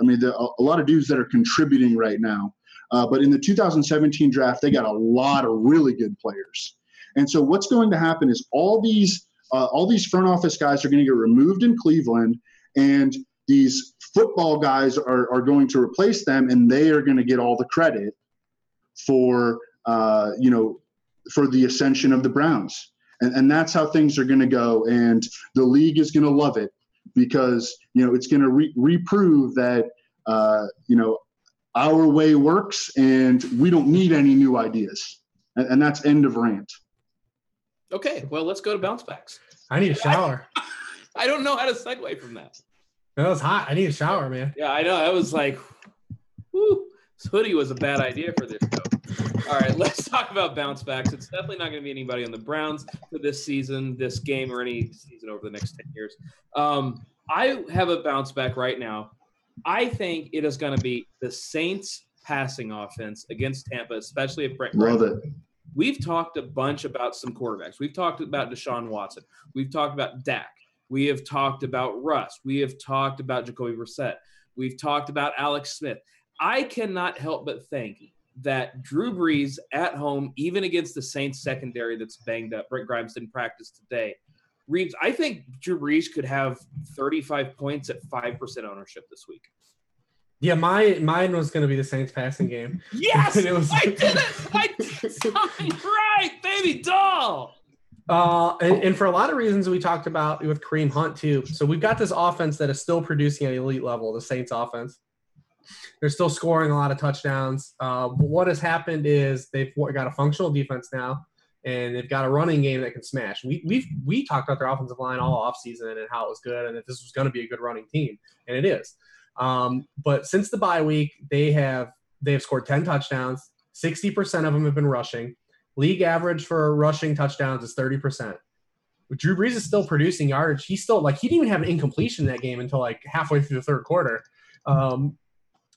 I 0.00 0.04
mean, 0.04 0.20
the, 0.20 0.32
a, 0.32 0.48
a 0.60 0.62
lot 0.62 0.78
of 0.78 0.86
dudes 0.86 1.08
that 1.08 1.18
are 1.18 1.24
contributing 1.24 1.96
right 1.96 2.20
now. 2.20 2.54
Uh, 2.92 3.06
but 3.06 3.22
in 3.22 3.30
the 3.30 3.38
2017 3.38 4.30
draft, 4.30 4.60
they 4.60 4.70
got 4.70 4.84
a 4.84 4.92
lot 4.92 5.44
of 5.44 5.52
really 5.54 5.94
good 5.94 6.16
players. 6.18 6.76
And 7.16 7.28
so 7.28 7.42
what's 7.42 7.66
going 7.66 7.90
to 7.90 7.98
happen 7.98 8.30
is 8.30 8.46
all 8.52 8.80
these 8.80 9.26
uh, 9.52 9.66
all 9.66 9.86
these 9.86 10.06
front 10.06 10.26
office 10.26 10.56
guys 10.56 10.82
are 10.82 10.88
going 10.88 11.00
to 11.00 11.04
get 11.04 11.14
removed 11.14 11.62
in 11.62 11.76
Cleveland, 11.76 12.38
and 12.76 13.14
these 13.48 13.94
football 14.14 14.58
guys 14.58 14.96
are, 14.96 15.30
are 15.30 15.42
going 15.42 15.68
to 15.68 15.78
replace 15.78 16.24
them, 16.24 16.48
and 16.48 16.70
they 16.70 16.88
are 16.88 17.02
going 17.02 17.18
to 17.18 17.24
get 17.24 17.38
all 17.38 17.56
the 17.56 17.66
credit 17.66 18.14
for 19.06 19.58
uh, 19.86 20.30
you 20.38 20.50
know 20.50 20.80
for 21.30 21.46
the 21.48 21.64
ascension 21.64 22.12
of 22.12 22.22
the 22.22 22.28
Browns. 22.28 22.92
And, 23.20 23.36
and 23.36 23.50
that's 23.50 23.72
how 23.72 23.86
things 23.86 24.18
are 24.18 24.24
going 24.24 24.40
to 24.40 24.46
go. 24.46 24.84
And 24.86 25.22
the 25.54 25.62
league 25.62 25.98
is 25.98 26.10
going 26.10 26.24
to 26.24 26.30
love 26.30 26.56
it 26.56 26.70
because 27.14 27.76
you 27.94 28.06
know 28.06 28.14
it's 28.14 28.26
going 28.26 28.42
to 28.42 28.50
re- 28.50 28.72
reprove 28.76 29.54
that 29.54 29.90
uh, 30.26 30.66
you 30.86 30.96
know 30.96 31.18
our 31.74 32.06
way 32.06 32.34
works 32.34 32.90
and 32.96 33.42
we 33.58 33.70
don't 33.70 33.86
need 33.86 34.12
any 34.12 34.34
new 34.34 34.56
ideas. 34.56 35.20
And, 35.56 35.66
and 35.68 35.82
that's 35.82 36.04
end 36.04 36.24
of 36.24 36.36
rant. 36.36 36.70
Okay, 37.92 38.26
well, 38.30 38.44
let's 38.44 38.60
go 38.60 38.72
to 38.72 38.78
bounce 38.78 39.02
backs. 39.02 39.38
I 39.70 39.80
need 39.80 39.92
a 39.92 39.94
shower. 39.94 40.46
I, 40.56 40.62
I 41.16 41.26
don't 41.26 41.44
know 41.44 41.56
how 41.56 41.66
to 41.66 41.74
segue 41.74 42.20
from 42.20 42.34
that. 42.34 42.58
That 43.16 43.28
was 43.28 43.40
hot. 43.40 43.66
I 43.68 43.74
need 43.74 43.86
a 43.86 43.92
shower, 43.92 44.30
man. 44.30 44.54
Yeah, 44.56 44.72
I 44.72 44.82
know. 44.82 44.96
I 44.96 45.10
was 45.10 45.34
like, 45.34 45.58
whoo, 46.52 46.86
this 47.18 47.30
hoodie 47.30 47.54
was 47.54 47.70
a 47.70 47.74
bad 47.74 48.00
idea 48.00 48.32
for 48.38 48.46
this 48.46 48.62
show. 48.62 49.50
All 49.50 49.58
right, 49.58 49.76
let's 49.78 50.08
talk 50.08 50.30
about 50.30 50.56
bounce 50.56 50.82
backs. 50.82 51.12
It's 51.12 51.28
definitely 51.28 51.58
not 51.58 51.66
going 51.66 51.82
to 51.82 51.84
be 51.84 51.90
anybody 51.90 52.24
on 52.24 52.30
the 52.30 52.38
Browns 52.38 52.86
for 53.10 53.18
this 53.18 53.44
season, 53.44 53.96
this 53.98 54.18
game, 54.18 54.50
or 54.50 54.62
any 54.62 54.90
season 54.92 55.28
over 55.28 55.40
the 55.44 55.50
next 55.50 55.72
10 55.72 55.92
years. 55.94 56.16
Um, 56.56 57.04
I 57.28 57.62
have 57.70 57.90
a 57.90 57.98
bounce 58.02 58.32
back 58.32 58.56
right 58.56 58.78
now 58.78 59.10
I 59.64 59.88
think 59.88 60.30
it 60.32 60.44
is 60.44 60.56
going 60.56 60.76
to 60.76 60.82
be 60.82 61.06
the 61.20 61.30
Saints 61.30 62.06
passing 62.24 62.72
offense 62.72 63.26
against 63.30 63.66
Tampa, 63.66 63.94
especially 63.94 64.44
if 64.44 64.56
Brent. 64.56 64.74
Love 64.74 65.02
it. 65.02 65.22
We've 65.74 66.04
talked 66.04 66.36
a 66.36 66.42
bunch 66.42 66.84
about 66.84 67.16
some 67.16 67.32
quarterbacks. 67.34 67.78
We've 67.80 67.94
talked 67.94 68.20
about 68.20 68.50
Deshaun 68.50 68.88
Watson. 68.88 69.24
We've 69.54 69.70
talked 69.70 69.94
about 69.94 70.22
Dak. 70.22 70.50
We 70.90 71.06
have 71.06 71.24
talked 71.24 71.62
about 71.62 72.02
Russ. 72.02 72.40
We 72.44 72.58
have 72.58 72.74
talked 72.78 73.20
about 73.20 73.46
Jacoby 73.46 73.72
Brissett. 73.72 74.16
We've 74.56 74.78
talked 74.78 75.08
about 75.08 75.32
Alex 75.38 75.78
Smith. 75.78 75.98
I 76.38 76.64
cannot 76.64 77.16
help 77.18 77.46
but 77.46 77.64
think 77.68 77.98
that 78.42 78.82
Drew 78.82 79.14
Brees 79.14 79.58
at 79.72 79.94
home, 79.94 80.32
even 80.36 80.64
against 80.64 80.94
the 80.94 81.02
Saints 81.02 81.42
secondary 81.42 81.96
that's 81.96 82.16
banged 82.18 82.52
up, 82.52 82.68
Brent 82.68 82.86
Grimes 82.86 83.14
didn't 83.14 83.32
practice 83.32 83.70
today, 83.70 84.14
Reebs, 84.72 84.92
I 85.00 85.12
think 85.12 85.44
Drew 85.60 85.78
Brees 85.78 86.06
could 86.12 86.24
have 86.24 86.58
35 86.96 87.56
points 87.56 87.90
at 87.90 88.02
5% 88.04 88.64
ownership 88.64 89.04
this 89.10 89.24
week. 89.28 89.42
Yeah, 90.40 90.54
my 90.54 90.98
mine 91.00 91.36
was 91.36 91.52
going 91.52 91.62
to 91.62 91.68
be 91.68 91.76
the 91.76 91.84
Saints 91.84 92.10
passing 92.10 92.48
game. 92.48 92.82
Yes, 92.92 93.36
it 93.36 93.52
was. 93.52 93.70
I 93.72 93.84
did 93.84 94.02
it. 94.02 94.48
I 94.52 94.68
did 94.76 95.12
something 95.12 95.70
right, 95.70 96.32
baby 96.42 96.82
doll. 96.82 97.54
Uh, 98.08 98.56
and, 98.60 98.82
and, 98.82 98.96
for 98.96 99.04
a 99.04 99.10
lot 99.10 99.30
of 99.30 99.36
reasons 99.36 99.68
we 99.68 99.78
talked 99.78 100.08
about 100.08 100.44
with 100.44 100.60
Kareem 100.60 100.90
Hunt 100.90 101.16
too. 101.16 101.46
So 101.46 101.64
we've 101.64 101.80
got 101.80 101.96
this 101.96 102.10
offense 102.10 102.58
that 102.58 102.68
is 102.68 102.82
still 102.82 103.00
producing 103.00 103.46
at 103.46 103.54
elite 103.54 103.84
level, 103.84 104.12
the 104.12 104.20
Saints 104.20 104.50
offense. 104.50 104.98
They're 106.00 106.10
still 106.10 106.28
scoring 106.28 106.72
a 106.72 106.76
lot 106.76 106.90
of 106.90 106.98
touchdowns. 106.98 107.74
Uh, 107.78 108.08
what 108.08 108.48
has 108.48 108.58
happened 108.58 109.06
is 109.06 109.48
they've 109.52 109.72
got 109.94 110.08
a 110.08 110.10
functional 110.10 110.50
defense 110.50 110.88
now 110.92 111.24
and 111.64 111.94
they've 111.94 112.08
got 112.08 112.24
a 112.24 112.30
running 112.30 112.62
game 112.62 112.80
that 112.80 112.92
can 112.92 113.02
smash. 113.02 113.44
We 113.44 113.62
we've 113.66 113.86
we 114.04 114.26
talked 114.26 114.48
about 114.48 114.58
their 114.58 114.68
offensive 114.68 114.98
line 114.98 115.18
all 115.18 115.50
offseason 115.50 115.92
and 115.92 116.08
how 116.10 116.26
it 116.26 116.28
was 116.28 116.40
good 116.42 116.66
and 116.66 116.76
that 116.76 116.86
this 116.86 117.02
was 117.02 117.12
going 117.12 117.26
to 117.26 117.32
be 117.32 117.42
a 117.42 117.48
good 117.48 117.60
running 117.60 117.86
team, 117.92 118.18
and 118.48 118.56
it 118.56 118.64
is. 118.64 118.94
Um, 119.38 119.86
but 120.02 120.26
since 120.26 120.50
the 120.50 120.58
bye 120.58 120.82
week, 120.82 121.12
they 121.30 121.52
have 121.52 121.92
they 122.20 122.32
have 122.32 122.42
scored 122.42 122.66
ten 122.66 122.84
touchdowns. 122.84 123.50
Sixty 123.72 124.10
percent 124.10 124.46
of 124.46 124.52
them 124.52 124.64
have 124.64 124.74
been 124.74 124.86
rushing. 124.86 125.36
League 125.76 126.02
average 126.02 126.44
for 126.44 126.74
rushing 126.76 127.14
touchdowns 127.14 127.62
is 127.62 127.74
thirty 127.74 127.98
percent. 127.98 128.36
Drew 129.16 129.36
Brees 129.36 129.50
is 129.50 129.64
still 129.64 129.86
producing 129.86 130.28
yardage. 130.28 130.64
He's 130.64 130.82
still 130.82 131.00
like 131.00 131.18
he 131.18 131.28
didn't 131.28 131.44
even 131.44 131.52
have 131.52 131.62
an 131.62 131.68
incompletion 131.68 132.26
in 132.26 132.32
that 132.32 132.40
game 132.40 132.60
until 132.60 132.80
like 132.80 133.00
halfway 133.04 133.40
through 133.40 133.56
the 133.58 133.62
third 133.62 133.84
quarter. 133.84 134.22
Um, 134.66 135.18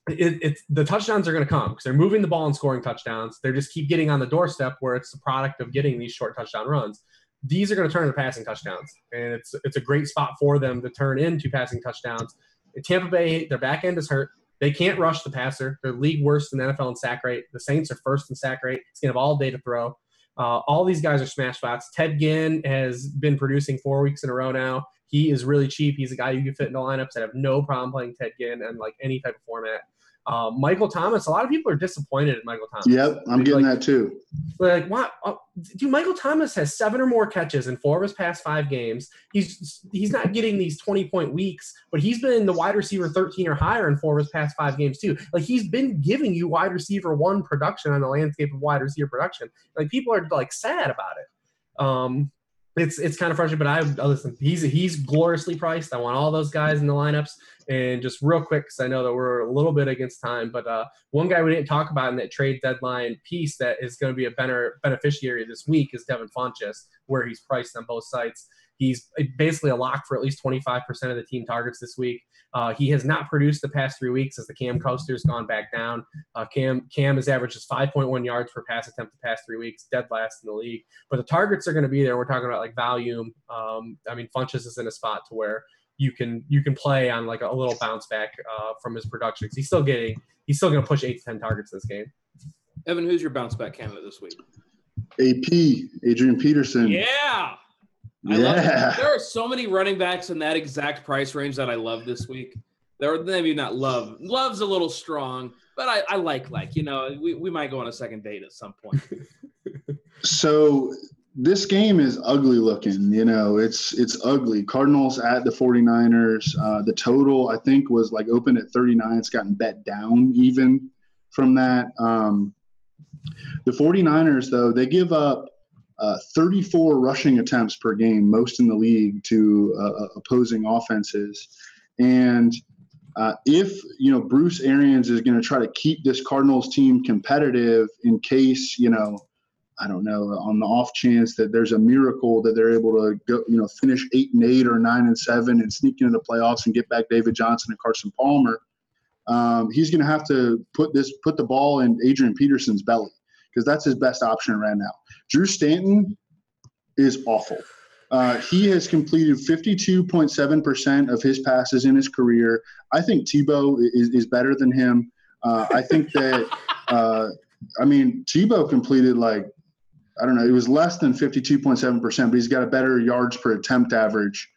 it, 0.07 0.39
it's 0.41 0.63
the 0.69 0.83
touchdowns 0.83 1.27
are 1.27 1.33
going 1.33 1.43
to 1.43 1.49
come 1.49 1.69
because 1.69 1.83
they're 1.83 1.93
moving 1.93 2.21
the 2.21 2.27
ball 2.27 2.45
and 2.45 2.55
scoring 2.55 2.81
touchdowns. 2.81 3.39
They 3.41 3.51
just 3.51 3.73
keep 3.73 3.89
getting 3.89 4.09
on 4.09 4.19
the 4.19 4.27
doorstep 4.27 4.77
where 4.79 4.95
it's 4.95 5.11
the 5.11 5.17
product 5.19 5.61
of 5.61 5.71
getting 5.71 5.99
these 5.99 6.13
short 6.13 6.35
touchdown 6.37 6.67
runs. 6.67 7.01
These 7.43 7.71
are 7.71 7.75
going 7.75 7.87
to 7.87 7.93
turn 7.93 8.03
into 8.03 8.15
passing 8.15 8.45
touchdowns, 8.45 8.91
and 9.11 9.33
it's 9.33 9.53
it's 9.63 9.77
a 9.77 9.81
great 9.81 10.07
spot 10.07 10.31
for 10.39 10.59
them 10.59 10.81
to 10.81 10.89
turn 10.89 11.19
into 11.19 11.49
passing 11.49 11.81
touchdowns. 11.81 12.35
Tampa 12.83 13.07
Bay, 13.07 13.47
their 13.47 13.57
back 13.57 13.83
end 13.83 13.97
is 13.97 14.09
hurt. 14.09 14.29
They 14.61 14.71
can't 14.71 14.99
rush 14.99 15.21
the 15.23 15.29
passer. 15.29 15.79
They're 15.83 15.93
league 15.93 16.23
worst 16.23 16.53
in 16.53 16.59
NFL 16.59 16.89
in 16.89 16.95
sack 16.95 17.23
rate. 17.23 17.45
The 17.51 17.59
Saints 17.59 17.91
are 17.91 17.97
first 18.03 18.29
in 18.29 18.35
sack 18.35 18.63
rate. 18.63 18.81
It's 18.91 18.99
going 18.99 19.09
to 19.09 19.17
have 19.17 19.23
all 19.23 19.37
day 19.37 19.51
to 19.51 19.57
throw. 19.59 19.97
Uh, 20.37 20.59
all 20.67 20.83
these 20.83 21.01
guys 21.01 21.21
are 21.21 21.27
smash 21.27 21.57
spots. 21.57 21.89
Ted 21.93 22.19
Ginn 22.19 22.61
has 22.65 23.07
been 23.07 23.37
producing 23.37 23.77
four 23.77 24.01
weeks 24.01 24.23
in 24.23 24.29
a 24.29 24.33
row 24.33 24.51
now. 24.51 24.85
He 25.07 25.29
is 25.29 25.45
really 25.45 25.67
cheap. 25.67 25.95
He's 25.97 26.11
a 26.11 26.15
guy 26.15 26.31
you 26.31 26.43
can 26.43 26.55
fit 26.55 26.67
into 26.67 26.79
lineups 26.79 27.11
that 27.13 27.21
have 27.21 27.33
no 27.33 27.61
problem 27.61 27.91
playing 27.91 28.15
Ted 28.19 28.31
Ginn 28.39 28.61
and 28.63 28.77
like 28.77 28.95
any 29.01 29.19
type 29.19 29.35
of 29.35 29.41
format. 29.45 29.81
Uh, 30.27 30.49
Michael 30.57 30.87
Thomas, 30.87 31.27
a 31.27 31.29
lot 31.29 31.43
of 31.43 31.51
people 31.51 31.71
are 31.71 31.75
disappointed 31.75 32.35
in 32.35 32.41
Michael 32.45 32.67
Thomas. 32.67 32.87
Yep, 32.87 33.23
I'm 33.29 33.43
getting 33.43 33.63
like, 33.63 33.79
that 33.79 33.85
too. 33.85 34.19
Like, 34.57 34.87
what? 34.87 35.13
Uh, 35.23 35.35
dude, 35.77 35.91
Michael 35.91 36.15
Thomas 36.15 36.55
has 36.55 36.75
seven 36.75 36.99
or 36.99 37.05
more 37.05 37.27
catches 37.27 37.67
in 37.67 37.77
four 37.77 37.97
of 37.97 38.03
his 38.03 38.13
past 38.13 38.43
five 38.43 38.67
games. 38.67 39.09
He's 39.33 39.85
he's 39.91 40.11
not 40.11 40.33
getting 40.33 40.57
these 40.57 40.79
20 40.79 41.09
point 41.09 41.31
weeks, 41.31 41.71
but 41.91 41.99
he's 41.99 42.21
been 42.21 42.47
the 42.47 42.53
wide 42.53 42.75
receiver 42.75 43.07
13 43.07 43.47
or 43.47 43.53
higher 43.53 43.87
in 43.87 43.97
four 43.97 44.17
of 44.17 44.25
his 44.25 44.31
past 44.31 44.55
five 44.57 44.77
games 44.77 44.97
too. 44.97 45.15
Like 45.31 45.43
he's 45.43 45.67
been 45.67 46.01
giving 46.01 46.33
you 46.33 46.47
wide 46.47 46.73
receiver 46.73 47.13
one 47.13 47.43
production 47.43 47.91
on 47.91 48.01
the 48.01 48.07
landscape 48.07 48.51
of 48.51 48.59
wide 48.59 48.81
receiver 48.81 49.07
production. 49.07 49.49
Like 49.77 49.89
people 49.89 50.13
are 50.13 50.27
like 50.31 50.51
sad 50.51 50.89
about 50.89 51.13
it. 51.19 51.83
Um, 51.83 52.31
it's 52.77 52.99
it's 52.99 53.15
kind 53.15 53.31
of 53.31 53.37
frustrating, 53.37 53.65
but 53.65 53.67
I 53.67 54.05
listen. 54.05 54.35
He's 54.39 54.61
he's 54.61 54.97
gloriously 54.97 55.55
priced. 55.55 55.93
I 55.93 55.97
want 55.97 56.17
all 56.17 56.31
those 56.31 56.49
guys 56.49 56.81
in 56.81 56.87
the 56.87 56.93
lineups. 56.93 57.31
And 57.67 58.01
just 58.01 58.19
real 58.21 58.43
quick, 58.43 58.63
because 58.63 58.79
I 58.79 58.87
know 58.87 59.03
that 59.03 59.13
we're 59.13 59.39
a 59.39 59.51
little 59.51 59.71
bit 59.71 59.87
against 59.87 60.21
time, 60.21 60.51
but 60.51 60.67
uh, 60.67 60.85
one 61.11 61.27
guy 61.27 61.41
we 61.41 61.53
didn't 61.53 61.67
talk 61.67 61.89
about 61.89 62.09
in 62.09 62.17
that 62.17 62.31
trade 62.31 62.59
deadline 62.61 63.17
piece 63.27 63.57
that 63.57 63.77
is 63.81 63.95
going 63.95 64.13
to 64.13 64.17
be 64.17 64.25
a 64.25 64.31
better 64.31 64.79
beneficiary 64.83 65.45
this 65.45 65.65
week 65.67 65.89
is 65.93 66.05
Devin 66.07 66.29
Funchess, 66.35 66.85
where 67.07 67.25
he's 67.25 67.41
priced 67.41 67.75
on 67.75 67.85
both 67.87 68.05
sites. 68.05 68.47
He's 68.77 69.09
basically 69.37 69.71
a 69.71 69.75
lock 69.75 70.03
for 70.07 70.17
at 70.17 70.23
least 70.23 70.43
25% 70.43 70.81
of 71.03 71.15
the 71.15 71.23
team 71.23 71.45
targets 71.45 71.79
this 71.79 71.95
week. 71.97 72.21
Uh, 72.53 72.73
he 72.73 72.89
has 72.89 73.03
not 73.03 73.29
produced 73.29 73.61
the 73.61 73.69
past 73.69 73.99
three 73.99 74.09
weeks 74.09 74.39
as 74.39 74.47
the 74.47 74.53
Cam 74.53 74.79
Coaster's 74.79 75.23
gone 75.23 75.45
back 75.45 75.73
down. 75.73 76.05
Uh, 76.35 76.45
Cam 76.45 76.87
Cam 76.93 77.17
has 77.17 77.27
averaged 77.27 77.53
just 77.53 77.69
5.1 77.69 78.25
yards 78.25 78.51
per 78.53 78.63
pass 78.67 78.87
attempt 78.87 79.11
the 79.11 79.27
past 79.27 79.43
three 79.45 79.57
weeks, 79.57 79.87
dead 79.91 80.05
last 80.09 80.37
in 80.41 80.47
the 80.47 80.53
league. 80.53 80.81
But 81.09 81.17
the 81.17 81.23
targets 81.23 81.67
are 81.67 81.73
going 81.73 81.83
to 81.83 81.89
be 81.89 82.03
there. 82.03 82.15
We're 82.15 82.25
talking 82.25 82.45
about 82.45 82.61
like 82.61 82.73
volume. 82.73 83.33
Um, 83.49 83.97
I 84.09 84.15
mean, 84.15 84.29
Funchess 84.35 84.65
is 84.65 84.77
in 84.77 84.87
a 84.87 84.91
spot 84.91 85.23
to 85.27 85.35
where 85.35 85.63
you 85.97 86.11
can 86.11 86.43
you 86.47 86.61
can 86.61 86.75
play 86.75 87.09
on 87.09 87.25
like 87.25 87.41
a 87.41 87.51
little 87.51 87.75
bounce 87.79 88.07
back 88.07 88.33
uh, 88.57 88.73
from 88.81 88.95
his 88.95 89.05
production. 89.05 89.49
He's 89.53 89.67
still 89.67 89.83
getting 89.83 90.15
he's 90.45 90.57
still 90.57 90.69
going 90.69 90.81
to 90.81 90.87
push 90.87 91.03
eight 91.03 91.19
to 91.19 91.23
ten 91.23 91.39
targets 91.39 91.71
this 91.71 91.85
game. 91.85 92.05
Evan, 92.87 93.05
who's 93.05 93.21
your 93.21 93.31
bounce 93.31 93.55
back 93.55 93.73
candidate 93.73 94.03
this 94.03 94.21
week? 94.21 94.35
AP 95.19 95.89
Adrian 96.03 96.37
Peterson. 96.37 96.87
Yeah. 96.87 97.55
I 98.27 98.37
yeah. 98.37 98.95
There 98.97 99.15
are 99.15 99.19
so 99.19 99.47
many 99.47 99.67
running 99.67 99.97
backs 99.97 100.29
in 100.29 100.39
that 100.39 100.55
exact 100.55 101.05
price 101.05 101.35
range 101.35 101.55
that 101.57 101.69
I 101.69 101.75
love 101.75 102.05
this 102.05 102.27
week. 102.27 102.57
There 102.99 103.13
are 103.13 103.23
maybe 103.23 103.53
not 103.53 103.75
love. 103.75 104.17
Love's 104.19 104.61
a 104.61 104.65
little 104.65 104.89
strong, 104.89 105.53
but 105.75 105.87
I, 105.87 106.01
I 106.09 106.15
like 106.15 106.49
like, 106.49 106.75
you 106.75 106.83
know, 106.83 107.15
we, 107.21 107.33
we 107.35 107.49
might 107.49 107.69
go 107.69 107.79
on 107.79 107.87
a 107.87 107.91
second 107.91 108.23
date 108.23 108.43
at 108.43 108.51
some 108.51 108.73
point. 108.83 109.01
so 110.23 110.93
this 111.35 111.65
game 111.65 111.99
is 111.99 112.19
ugly 112.23 112.57
looking. 112.57 113.11
You 113.11 113.25
know, 113.25 113.57
it's 113.57 113.93
it's 113.93 114.23
ugly. 114.25 114.63
Cardinals 114.63 115.19
at 115.19 115.43
the 115.43 115.51
49ers. 115.51 116.55
Uh, 116.59 116.81
the 116.81 116.93
total 116.93 117.49
I 117.49 117.57
think 117.57 117.89
was 117.89 118.11
like 118.11 118.29
open 118.29 118.57
at 118.57 118.69
39. 118.69 119.17
It's 119.17 119.29
gotten 119.29 119.53
bet 119.53 119.83
down 119.83 120.31
even 120.33 120.89
from 121.31 121.53
that. 121.55 121.87
Um, 121.99 122.53
the 123.65 123.71
49ers 123.71 124.49
though 124.49 124.71
they 124.71 124.85
give 124.85 125.11
up 125.11 125.45
uh, 125.99 126.17
34 126.35 126.99
rushing 126.99 127.39
attempts 127.39 127.75
per 127.75 127.95
game, 127.95 128.29
most 128.29 128.59
in 128.59 128.67
the 128.67 128.75
league 128.75 129.23
to 129.25 129.75
uh, 129.77 130.03
uh 130.03 130.07
opposing 130.15 130.65
offenses, 130.65 131.47
and 131.99 132.53
uh, 133.17 133.33
if 133.45 133.81
you 133.97 134.11
know 134.11 134.21
Bruce 134.21 134.61
Arians 134.61 135.09
is 135.09 135.21
going 135.21 135.39
to 135.39 135.45
try 135.45 135.59
to 135.59 135.71
keep 135.73 136.03
this 136.03 136.25
Cardinals 136.25 136.73
team 136.73 137.03
competitive 137.03 137.87
in 138.03 138.19
case 138.19 138.77
you 138.77 138.89
know 138.89 139.17
I 139.79 139.87
don't 139.87 140.03
know, 140.03 140.29
on 140.39 140.59
the 140.59 140.65
off 140.65 140.93
chance 140.93 141.35
that 141.35 141.51
there's 141.51 141.73
a 141.73 141.79
miracle 141.79 142.41
that 142.43 142.55
they're 142.55 142.71
able 142.71 142.93
to 142.93 143.19
go, 143.27 143.43
you 143.47 143.57
know, 143.57 143.67
finish 143.67 144.07
eight 144.13 144.33
and 144.33 144.43
eight 144.43 144.67
or 144.67 144.79
nine 144.79 145.07
and 145.07 145.17
seven 145.17 145.61
and 145.61 145.71
sneak 145.71 145.99
into 145.99 146.13
the 146.13 146.23
playoffs 146.23 146.65
and 146.65 146.73
get 146.73 146.87
back 146.87 147.05
David 147.09 147.35
Johnson 147.35 147.71
and 147.71 147.79
Carson 147.79 148.11
Palmer, 148.17 148.61
um, 149.27 149.69
he's 149.71 149.91
going 149.91 149.99
to 149.99 150.07
have 150.07 150.25
to 150.27 150.65
put 150.73 150.93
this, 150.93 151.11
put 151.23 151.35
the 151.35 151.43
ball 151.43 151.81
in 151.81 151.99
Adrian 152.05 152.33
Peterson's 152.33 152.83
belly 152.83 153.11
because 153.49 153.65
that's 153.65 153.83
his 153.83 153.95
best 153.95 154.23
option 154.23 154.57
right 154.59 154.77
now. 154.77 154.91
Drew 155.29 155.45
Stanton 155.45 156.17
is 156.97 157.23
awful. 157.25 157.57
Uh, 158.11 158.37
he 158.37 158.67
has 158.67 158.87
completed 158.87 159.35
52.7% 159.37 161.11
of 161.11 161.21
his 161.21 161.39
passes 161.39 161.85
in 161.85 161.95
his 161.95 162.07
career. 162.07 162.61
I 162.93 163.01
think 163.01 163.27
Tebow 163.27 163.77
is, 163.79 164.09
is 164.09 164.27
better 164.27 164.55
than 164.55 164.71
him. 164.71 165.11
Uh, 165.43 165.65
I 165.73 165.81
think 165.81 166.11
that, 166.13 166.47
uh, 166.87 167.29
I 167.79 167.85
mean, 167.85 168.23
Tebow 168.25 168.69
completed 168.69 169.17
like 169.17 169.47
I 170.21 170.25
don't 170.25 170.35
know, 170.35 170.45
it 170.45 170.51
was 170.51 170.69
less 170.69 170.97
than 170.97 171.13
52.7%, 171.13 172.01
but 172.01 172.33
he's 172.35 172.47
got 172.47 172.63
a 172.63 172.67
better 172.67 172.99
yards 172.99 173.37
per 173.37 173.53
attempt 173.53 173.93
average 173.93 174.49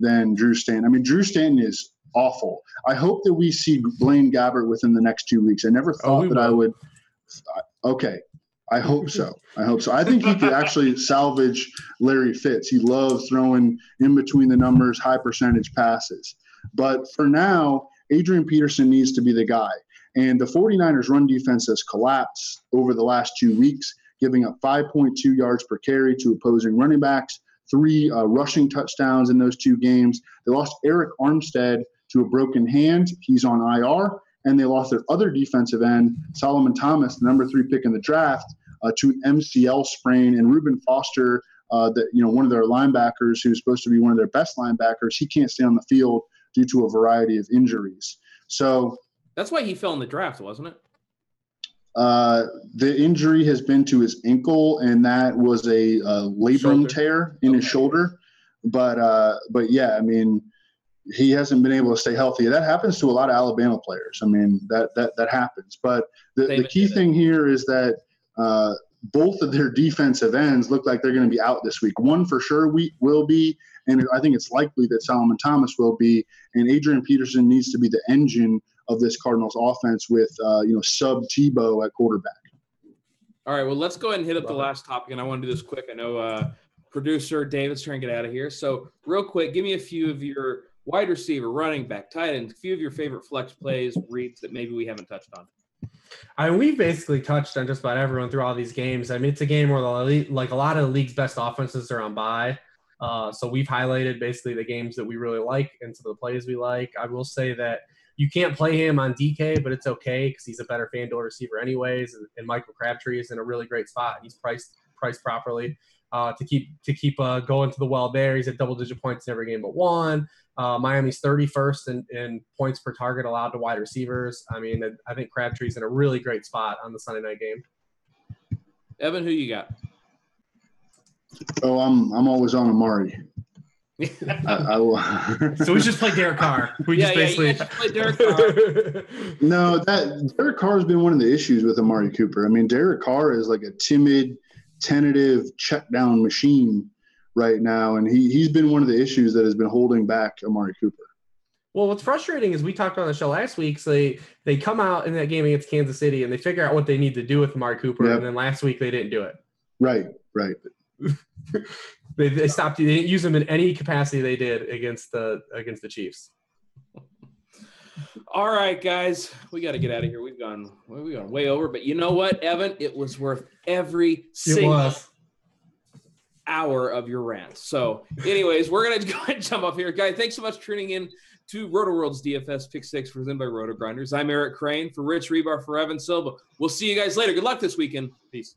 than 0.00 0.34
Drew 0.34 0.54
Stanton. 0.54 0.84
I 0.84 0.88
mean, 0.88 1.02
Drew 1.02 1.22
Stanton 1.22 1.60
is 1.60 1.92
awful. 2.14 2.62
I 2.86 2.94
hope 2.94 3.22
that 3.24 3.34
we 3.34 3.52
see 3.52 3.82
Blaine 3.98 4.32
Gabbert 4.32 4.68
within 4.68 4.92
the 4.92 5.00
next 5.00 5.24
two 5.28 5.44
weeks. 5.44 5.64
I 5.64 5.70
never 5.70 5.94
oh, 6.02 6.22
thought 6.22 6.24
oh, 6.24 6.28
that 6.28 6.34
will. 6.34 6.44
I 6.44 6.50
would. 6.50 6.72
Okay. 7.84 8.18
I 8.72 8.80
hope 8.80 9.10
so. 9.10 9.32
I 9.58 9.64
hope 9.64 9.82
so. 9.82 9.92
I 9.92 10.04
think 10.04 10.24
he 10.24 10.34
could 10.34 10.52
actually 10.52 10.96
salvage 11.10 11.70
Larry 12.00 12.32
Fitz. 12.32 12.68
He 12.68 12.78
loves 12.78 13.28
throwing 13.28 13.78
in 14.00 14.14
between 14.14 14.48
the 14.48 14.56
numbers, 14.56 14.98
high 14.98 15.18
percentage 15.18 15.72
passes. 15.74 16.34
But 16.72 17.06
for 17.14 17.28
now, 17.28 17.88
Adrian 18.10 18.44
Peterson 18.44 18.88
needs 18.88 19.12
to 19.12 19.20
be 19.20 19.32
the 19.32 19.44
guy. 19.44 19.70
And 20.16 20.40
the 20.40 20.46
49ers 20.46 21.08
run 21.08 21.26
defense 21.26 21.66
has 21.66 21.82
collapsed 21.82 22.62
over 22.72 22.94
the 22.94 23.02
last 23.02 23.34
two 23.38 23.58
weeks 23.58 23.92
giving 24.24 24.46
up 24.46 24.58
5.2 24.64 25.36
yards 25.36 25.64
per 25.64 25.76
carry 25.76 26.16
to 26.16 26.32
opposing 26.32 26.78
running 26.78 27.00
backs, 27.00 27.40
three 27.70 28.10
uh, 28.10 28.24
rushing 28.24 28.70
touchdowns 28.70 29.28
in 29.28 29.38
those 29.38 29.56
two 29.56 29.76
games. 29.76 30.22
They 30.46 30.52
lost 30.52 30.74
Arik 30.86 31.10
Armstead 31.20 31.82
to 32.12 32.22
a 32.22 32.24
broken 32.24 32.66
hand. 32.66 33.08
He's 33.20 33.44
on 33.44 33.60
IR. 33.60 34.10
And 34.46 34.58
they 34.58 34.64
lost 34.64 34.90
their 34.90 35.04
other 35.08 35.30
defensive 35.30 35.82
end, 35.82 36.16
Solomon 36.34 36.74
Thomas, 36.74 37.16
the 37.16 37.26
number 37.26 37.46
three 37.46 37.64
pick 37.64 37.84
in 37.84 37.92
the 37.92 38.00
draft, 38.00 38.46
uh, 38.82 38.92
to 38.98 39.10
an 39.10 39.38
MCL 39.38 39.86
sprain. 39.86 40.38
And 40.38 40.50
Reuben 40.50 40.80
Foster, 40.80 41.42
uh, 41.70 41.90
that 41.90 42.08
you 42.12 42.22
know 42.22 42.30
one 42.30 42.44
of 42.44 42.50
their 42.50 42.64
linebackers, 42.64 43.38
who's 43.42 43.58
supposed 43.58 43.84
to 43.84 43.90
be 43.90 43.98
one 43.98 44.12
of 44.12 44.18
their 44.18 44.28
best 44.28 44.58
linebackers, 44.58 45.16
he 45.16 45.26
can't 45.26 45.50
stay 45.50 45.64
on 45.64 45.74
the 45.74 45.82
field 45.88 46.22
due 46.54 46.66
to 46.66 46.84
a 46.84 46.90
variety 46.90 47.38
of 47.38 47.48
injuries. 47.54 48.18
So 48.48 48.98
that's 49.34 49.50
why 49.50 49.62
he 49.62 49.74
fell 49.74 49.94
in 49.94 49.98
the 49.98 50.06
draft, 50.06 50.40
wasn't 50.42 50.68
it? 50.68 50.80
Uh, 51.96 52.46
the 52.74 53.00
injury 53.00 53.44
has 53.44 53.60
been 53.60 53.84
to 53.84 54.00
his 54.00 54.20
ankle, 54.24 54.80
and 54.80 55.04
that 55.04 55.36
was 55.36 55.66
a, 55.68 55.98
a 56.00 56.28
labrum 56.30 56.60
shoulder. 56.60 56.88
tear 56.88 57.38
in 57.42 57.50
okay. 57.50 57.56
his 57.58 57.64
shoulder. 57.64 58.18
But 58.64 58.98
uh, 58.98 59.38
but 59.50 59.70
yeah, 59.70 59.96
I 59.96 60.00
mean, 60.00 60.42
he 61.12 61.30
hasn't 61.30 61.62
been 61.62 61.72
able 61.72 61.94
to 61.94 62.00
stay 62.00 62.14
healthy. 62.14 62.46
That 62.46 62.64
happens 62.64 62.98
to 63.00 63.10
a 63.10 63.12
lot 63.12 63.28
of 63.28 63.36
Alabama 63.36 63.78
players. 63.78 64.20
I 64.22 64.26
mean, 64.26 64.60
that 64.68 64.94
that 64.96 65.12
that 65.16 65.30
happens. 65.30 65.78
But 65.82 66.04
the, 66.34 66.46
the 66.46 66.68
key 66.68 66.88
thing 66.88 67.12
here 67.12 67.48
is 67.48 67.64
that 67.66 67.98
uh, 68.38 68.74
both 69.12 69.40
of 69.42 69.52
their 69.52 69.70
defensive 69.70 70.34
ends 70.34 70.70
look 70.70 70.86
like 70.86 71.02
they're 71.02 71.12
going 71.12 71.28
to 71.28 71.34
be 71.34 71.40
out 71.40 71.60
this 71.62 71.82
week. 71.82 71.98
One 71.98 72.24
for 72.24 72.40
sure 72.40 72.68
we 72.68 72.92
will 73.00 73.26
be, 73.26 73.56
and 73.86 74.04
I 74.12 74.18
think 74.20 74.34
it's 74.34 74.50
likely 74.50 74.86
that 74.88 75.02
Solomon 75.02 75.36
Thomas 75.36 75.74
will 75.78 75.96
be. 75.96 76.24
And 76.54 76.70
Adrian 76.70 77.02
Peterson 77.02 77.48
needs 77.48 77.70
to 77.72 77.78
be 77.78 77.88
the 77.88 78.02
engine 78.08 78.60
of 78.88 79.00
this 79.00 79.20
Cardinals 79.20 79.56
offense 79.58 80.08
with 80.08 80.34
uh, 80.44 80.62
you 80.62 80.74
know 80.74 80.82
sub 80.82 81.24
Tebow 81.24 81.84
at 81.84 81.92
quarterback. 81.92 82.32
All 83.46 83.54
right, 83.54 83.64
well 83.64 83.76
let's 83.76 83.96
go 83.96 84.08
ahead 84.08 84.20
and 84.20 84.26
hit 84.26 84.36
up 84.36 84.46
the 84.46 84.52
last 84.52 84.86
topic, 84.86 85.12
and 85.12 85.20
I 85.20 85.24
want 85.24 85.42
to 85.42 85.48
do 85.48 85.52
this 85.52 85.62
quick. 85.62 85.86
I 85.90 85.94
know 85.94 86.16
uh, 86.16 86.50
producer 86.90 87.44
David's 87.44 87.82
trying 87.82 88.00
to 88.00 88.06
get 88.06 88.16
out 88.16 88.24
of 88.24 88.32
here, 88.32 88.50
so 88.50 88.88
real 89.06 89.24
quick, 89.24 89.52
give 89.52 89.64
me 89.64 89.74
a 89.74 89.78
few 89.78 90.10
of 90.10 90.22
your 90.22 90.64
wide 90.86 91.08
receiver, 91.08 91.50
running 91.50 91.86
back, 91.86 92.10
tight 92.10 92.34
end, 92.34 92.50
a 92.50 92.54
few 92.54 92.74
of 92.74 92.80
your 92.80 92.90
favorite 92.90 93.24
flex 93.24 93.52
plays, 93.52 93.96
reads 94.08 94.40
that 94.40 94.52
maybe 94.52 94.74
we 94.74 94.86
haven't 94.86 95.06
touched 95.06 95.30
on. 95.36 95.46
I 96.36 96.48
mean, 96.48 96.58
we've 96.58 96.78
basically 96.78 97.20
touched 97.20 97.56
on 97.56 97.66
just 97.66 97.80
about 97.80 97.96
everyone 97.96 98.30
through 98.30 98.42
all 98.42 98.54
these 98.54 98.72
games. 98.72 99.10
I 99.10 99.18
mean, 99.18 99.32
it's 99.32 99.40
a 99.40 99.46
game 99.46 99.70
where 99.70 99.80
the 99.80 100.26
like 100.30 100.50
a 100.50 100.54
lot 100.54 100.76
of 100.76 100.86
the 100.86 100.92
league's 100.92 101.14
best 101.14 101.36
offenses 101.38 101.90
are 101.90 102.00
on 102.00 102.14
bye. 102.14 102.58
Uh, 103.00 103.32
so 103.32 103.48
we've 103.48 103.66
highlighted 103.66 104.20
basically 104.20 104.54
the 104.54 104.64
games 104.64 104.96
that 104.96 105.04
we 105.04 105.16
really 105.16 105.38
like 105.38 105.72
and 105.80 105.94
some 105.96 106.10
of 106.10 106.16
the 106.16 106.20
plays 106.20 106.46
we 106.46 106.56
like. 106.56 106.92
I 107.00 107.06
will 107.06 107.24
say 107.24 107.52
that 107.54 107.80
you 108.16 108.30
can't 108.30 108.56
play 108.56 108.76
him 108.76 108.98
on 108.98 109.14
DK, 109.14 109.62
but 109.62 109.72
it's 109.72 109.86
okay 109.86 110.28
because 110.28 110.44
he's 110.44 110.60
a 110.60 110.64
better 110.64 110.88
FanDuel 110.94 111.22
receiver 111.22 111.58
anyways. 111.58 112.14
And, 112.14 112.26
and, 112.36 112.46
Michael 112.46 112.74
Crabtree 112.74 113.18
is 113.18 113.30
in 113.30 113.38
a 113.38 113.42
really 113.42 113.66
great 113.66 113.88
spot. 113.88 114.18
He's 114.22 114.34
priced 114.34 114.76
priced 114.96 115.22
properly 115.22 115.76
uh, 116.12 116.32
to 116.34 116.44
keep 116.44 116.68
to 116.84 116.94
keep 116.94 117.18
uh, 117.18 117.40
going 117.40 117.70
to 117.70 117.78
the 117.78 117.86
well 117.86 118.10
there. 118.10 118.36
He's 118.36 118.48
at 118.48 118.56
double 118.56 118.76
digit 118.76 119.02
points 119.02 119.26
in 119.26 119.32
every 119.32 119.46
game 119.46 119.62
but 119.62 119.74
one. 119.74 120.28
Uh, 120.56 120.78
Miami's 120.78 121.20
31st 121.20 121.88
in, 121.88 122.06
in 122.10 122.40
points 122.56 122.78
per 122.78 122.92
target 122.92 123.26
allowed 123.26 123.50
to 123.50 123.58
wide 123.58 123.80
receivers. 123.80 124.44
I 124.52 124.60
mean, 124.60 124.84
I 125.08 125.14
think 125.14 125.30
Crabtree's 125.32 125.76
in 125.76 125.82
a 125.82 125.88
really 125.88 126.20
great 126.20 126.46
spot 126.46 126.78
on 126.84 126.92
the 126.92 127.00
Sunday 127.00 127.22
night 127.22 127.40
game. 127.40 127.60
Evan, 129.00 129.24
who 129.24 129.30
you 129.30 129.48
got? 129.48 129.68
Oh, 131.64 131.80
I'm 131.80 132.12
I'm 132.12 132.28
always 132.28 132.54
on 132.54 132.70
Amari. 132.70 133.18
I, 134.00 134.06
I 134.48 135.54
so 135.54 135.72
we 135.72 135.80
just 135.80 136.00
play 136.00 136.12
Derek 136.14 136.38
Carr. 136.38 136.74
We 136.86 136.98
yeah, 136.98 137.14
just 137.14 137.38
yeah, 137.38 137.52
basically 137.52 137.66
play 137.66 137.88
Derek 137.88 138.18
Carr. 138.18 139.04
no, 139.40 139.78
that 139.78 140.34
Derek 140.36 140.58
Carr 140.58 140.76
has 140.76 140.84
been 140.84 141.00
one 141.00 141.12
of 141.12 141.20
the 141.20 141.32
issues 141.32 141.62
with 141.62 141.78
Amari 141.78 142.10
Cooper. 142.10 142.44
I 142.44 142.48
mean, 142.48 142.66
Derek 142.66 143.02
Carr 143.02 143.32
is 143.32 143.46
like 143.46 143.62
a 143.62 143.70
timid, 143.70 144.36
tentative 144.80 145.56
check 145.58 145.88
down 145.92 146.22
machine 146.22 146.90
right 147.36 147.60
now, 147.60 147.96
and 147.96 148.08
he 148.08 148.32
he's 148.32 148.48
been 148.48 148.70
one 148.70 148.82
of 148.82 148.88
the 148.88 149.00
issues 149.00 149.32
that 149.34 149.44
has 149.44 149.54
been 149.54 149.68
holding 149.68 150.06
back 150.06 150.38
Amari 150.44 150.74
Cooper. 150.80 151.04
Well, 151.72 151.88
what's 151.88 152.02
frustrating 152.02 152.52
is 152.52 152.62
we 152.64 152.72
talked 152.72 152.98
on 152.98 153.06
the 153.06 153.14
show 153.14 153.28
last 153.28 153.58
week. 153.58 153.78
So 153.78 153.90
they 153.90 154.18
they 154.44 154.56
come 154.56 154.80
out 154.80 155.06
in 155.06 155.14
that 155.14 155.28
game 155.28 155.44
against 155.44 155.70
Kansas 155.70 155.98
City 155.98 156.24
and 156.24 156.32
they 156.32 156.36
figure 156.36 156.64
out 156.66 156.74
what 156.74 156.86
they 156.86 156.98
need 156.98 157.14
to 157.14 157.22
do 157.22 157.38
with 157.38 157.54
Amari 157.54 157.78
Cooper, 157.78 158.06
Yep. 158.06 158.16
and 158.16 158.26
then 158.26 158.34
last 158.34 158.64
week 158.64 158.80
they 158.80 158.90
didn't 158.90 159.10
do 159.10 159.22
it. 159.22 159.36
Right, 159.78 160.06
right. 160.34 160.56
They, 162.16 162.28
they 162.28 162.48
stopped. 162.48 162.78
They 162.78 162.84
didn't 162.84 163.08
use 163.08 163.24
him 163.24 163.34
in 163.34 163.48
any 163.48 163.74
capacity 163.74 164.22
they 164.22 164.36
did 164.36 164.68
against 164.68 165.12
the 165.12 165.40
against 165.54 165.82
the 165.82 165.88
Chiefs. 165.88 166.30
All 168.32 168.50
right, 168.50 168.80
guys, 168.80 169.32
we 169.52 169.60
got 169.60 169.72
to 169.72 169.78
get 169.78 169.92
out 169.92 170.02
of 170.02 170.10
here. 170.10 170.20
We've 170.20 170.38
gone, 170.38 170.68
we've 170.88 171.14
gone 171.16 171.30
way 171.30 171.48
over, 171.48 171.68
but 171.68 171.84
you 171.84 171.94
know 171.94 172.10
what, 172.10 172.42
Evan? 172.42 172.74
It 172.80 172.96
was 172.96 173.16
worth 173.18 173.44
every 173.68 174.26
single 174.32 174.92
hour 176.46 176.90
of 176.90 177.08
your 177.08 177.22
rant. 177.22 177.56
So, 177.56 178.04
anyways, 178.24 178.70
we're 178.70 178.90
gonna 178.90 179.04
go 179.12 179.18
ahead 179.18 179.36
and 179.36 179.44
jump 179.44 179.64
off 179.64 179.76
here, 179.76 179.92
guys. 179.92 180.16
Thanks 180.16 180.34
so 180.34 180.42
much 180.42 180.58
for 180.58 180.64
tuning 180.64 180.90
in 180.90 181.08
to 181.48 181.68
Rotoworld's 181.68 182.22
DFS 182.22 182.72
Pick 182.72 182.84
Six 182.84 183.10
presented 183.10 183.38
by 183.38 183.44
RotoGrinders. 183.44 184.16
I'm 184.16 184.30
Eric 184.30 184.56
Crain 184.56 184.92
for 184.92 185.02
Rich 185.02 185.30
Hribar 185.30 185.64
for 185.64 185.78
Evan 185.78 185.98
Silva. 185.98 186.32
We'll 186.58 186.68
see 186.68 186.88
you 186.88 187.00
guys 187.00 187.16
later. 187.16 187.34
Good 187.34 187.44
luck 187.44 187.60
this 187.60 187.76
weekend. 187.76 188.10
Peace. 188.32 188.54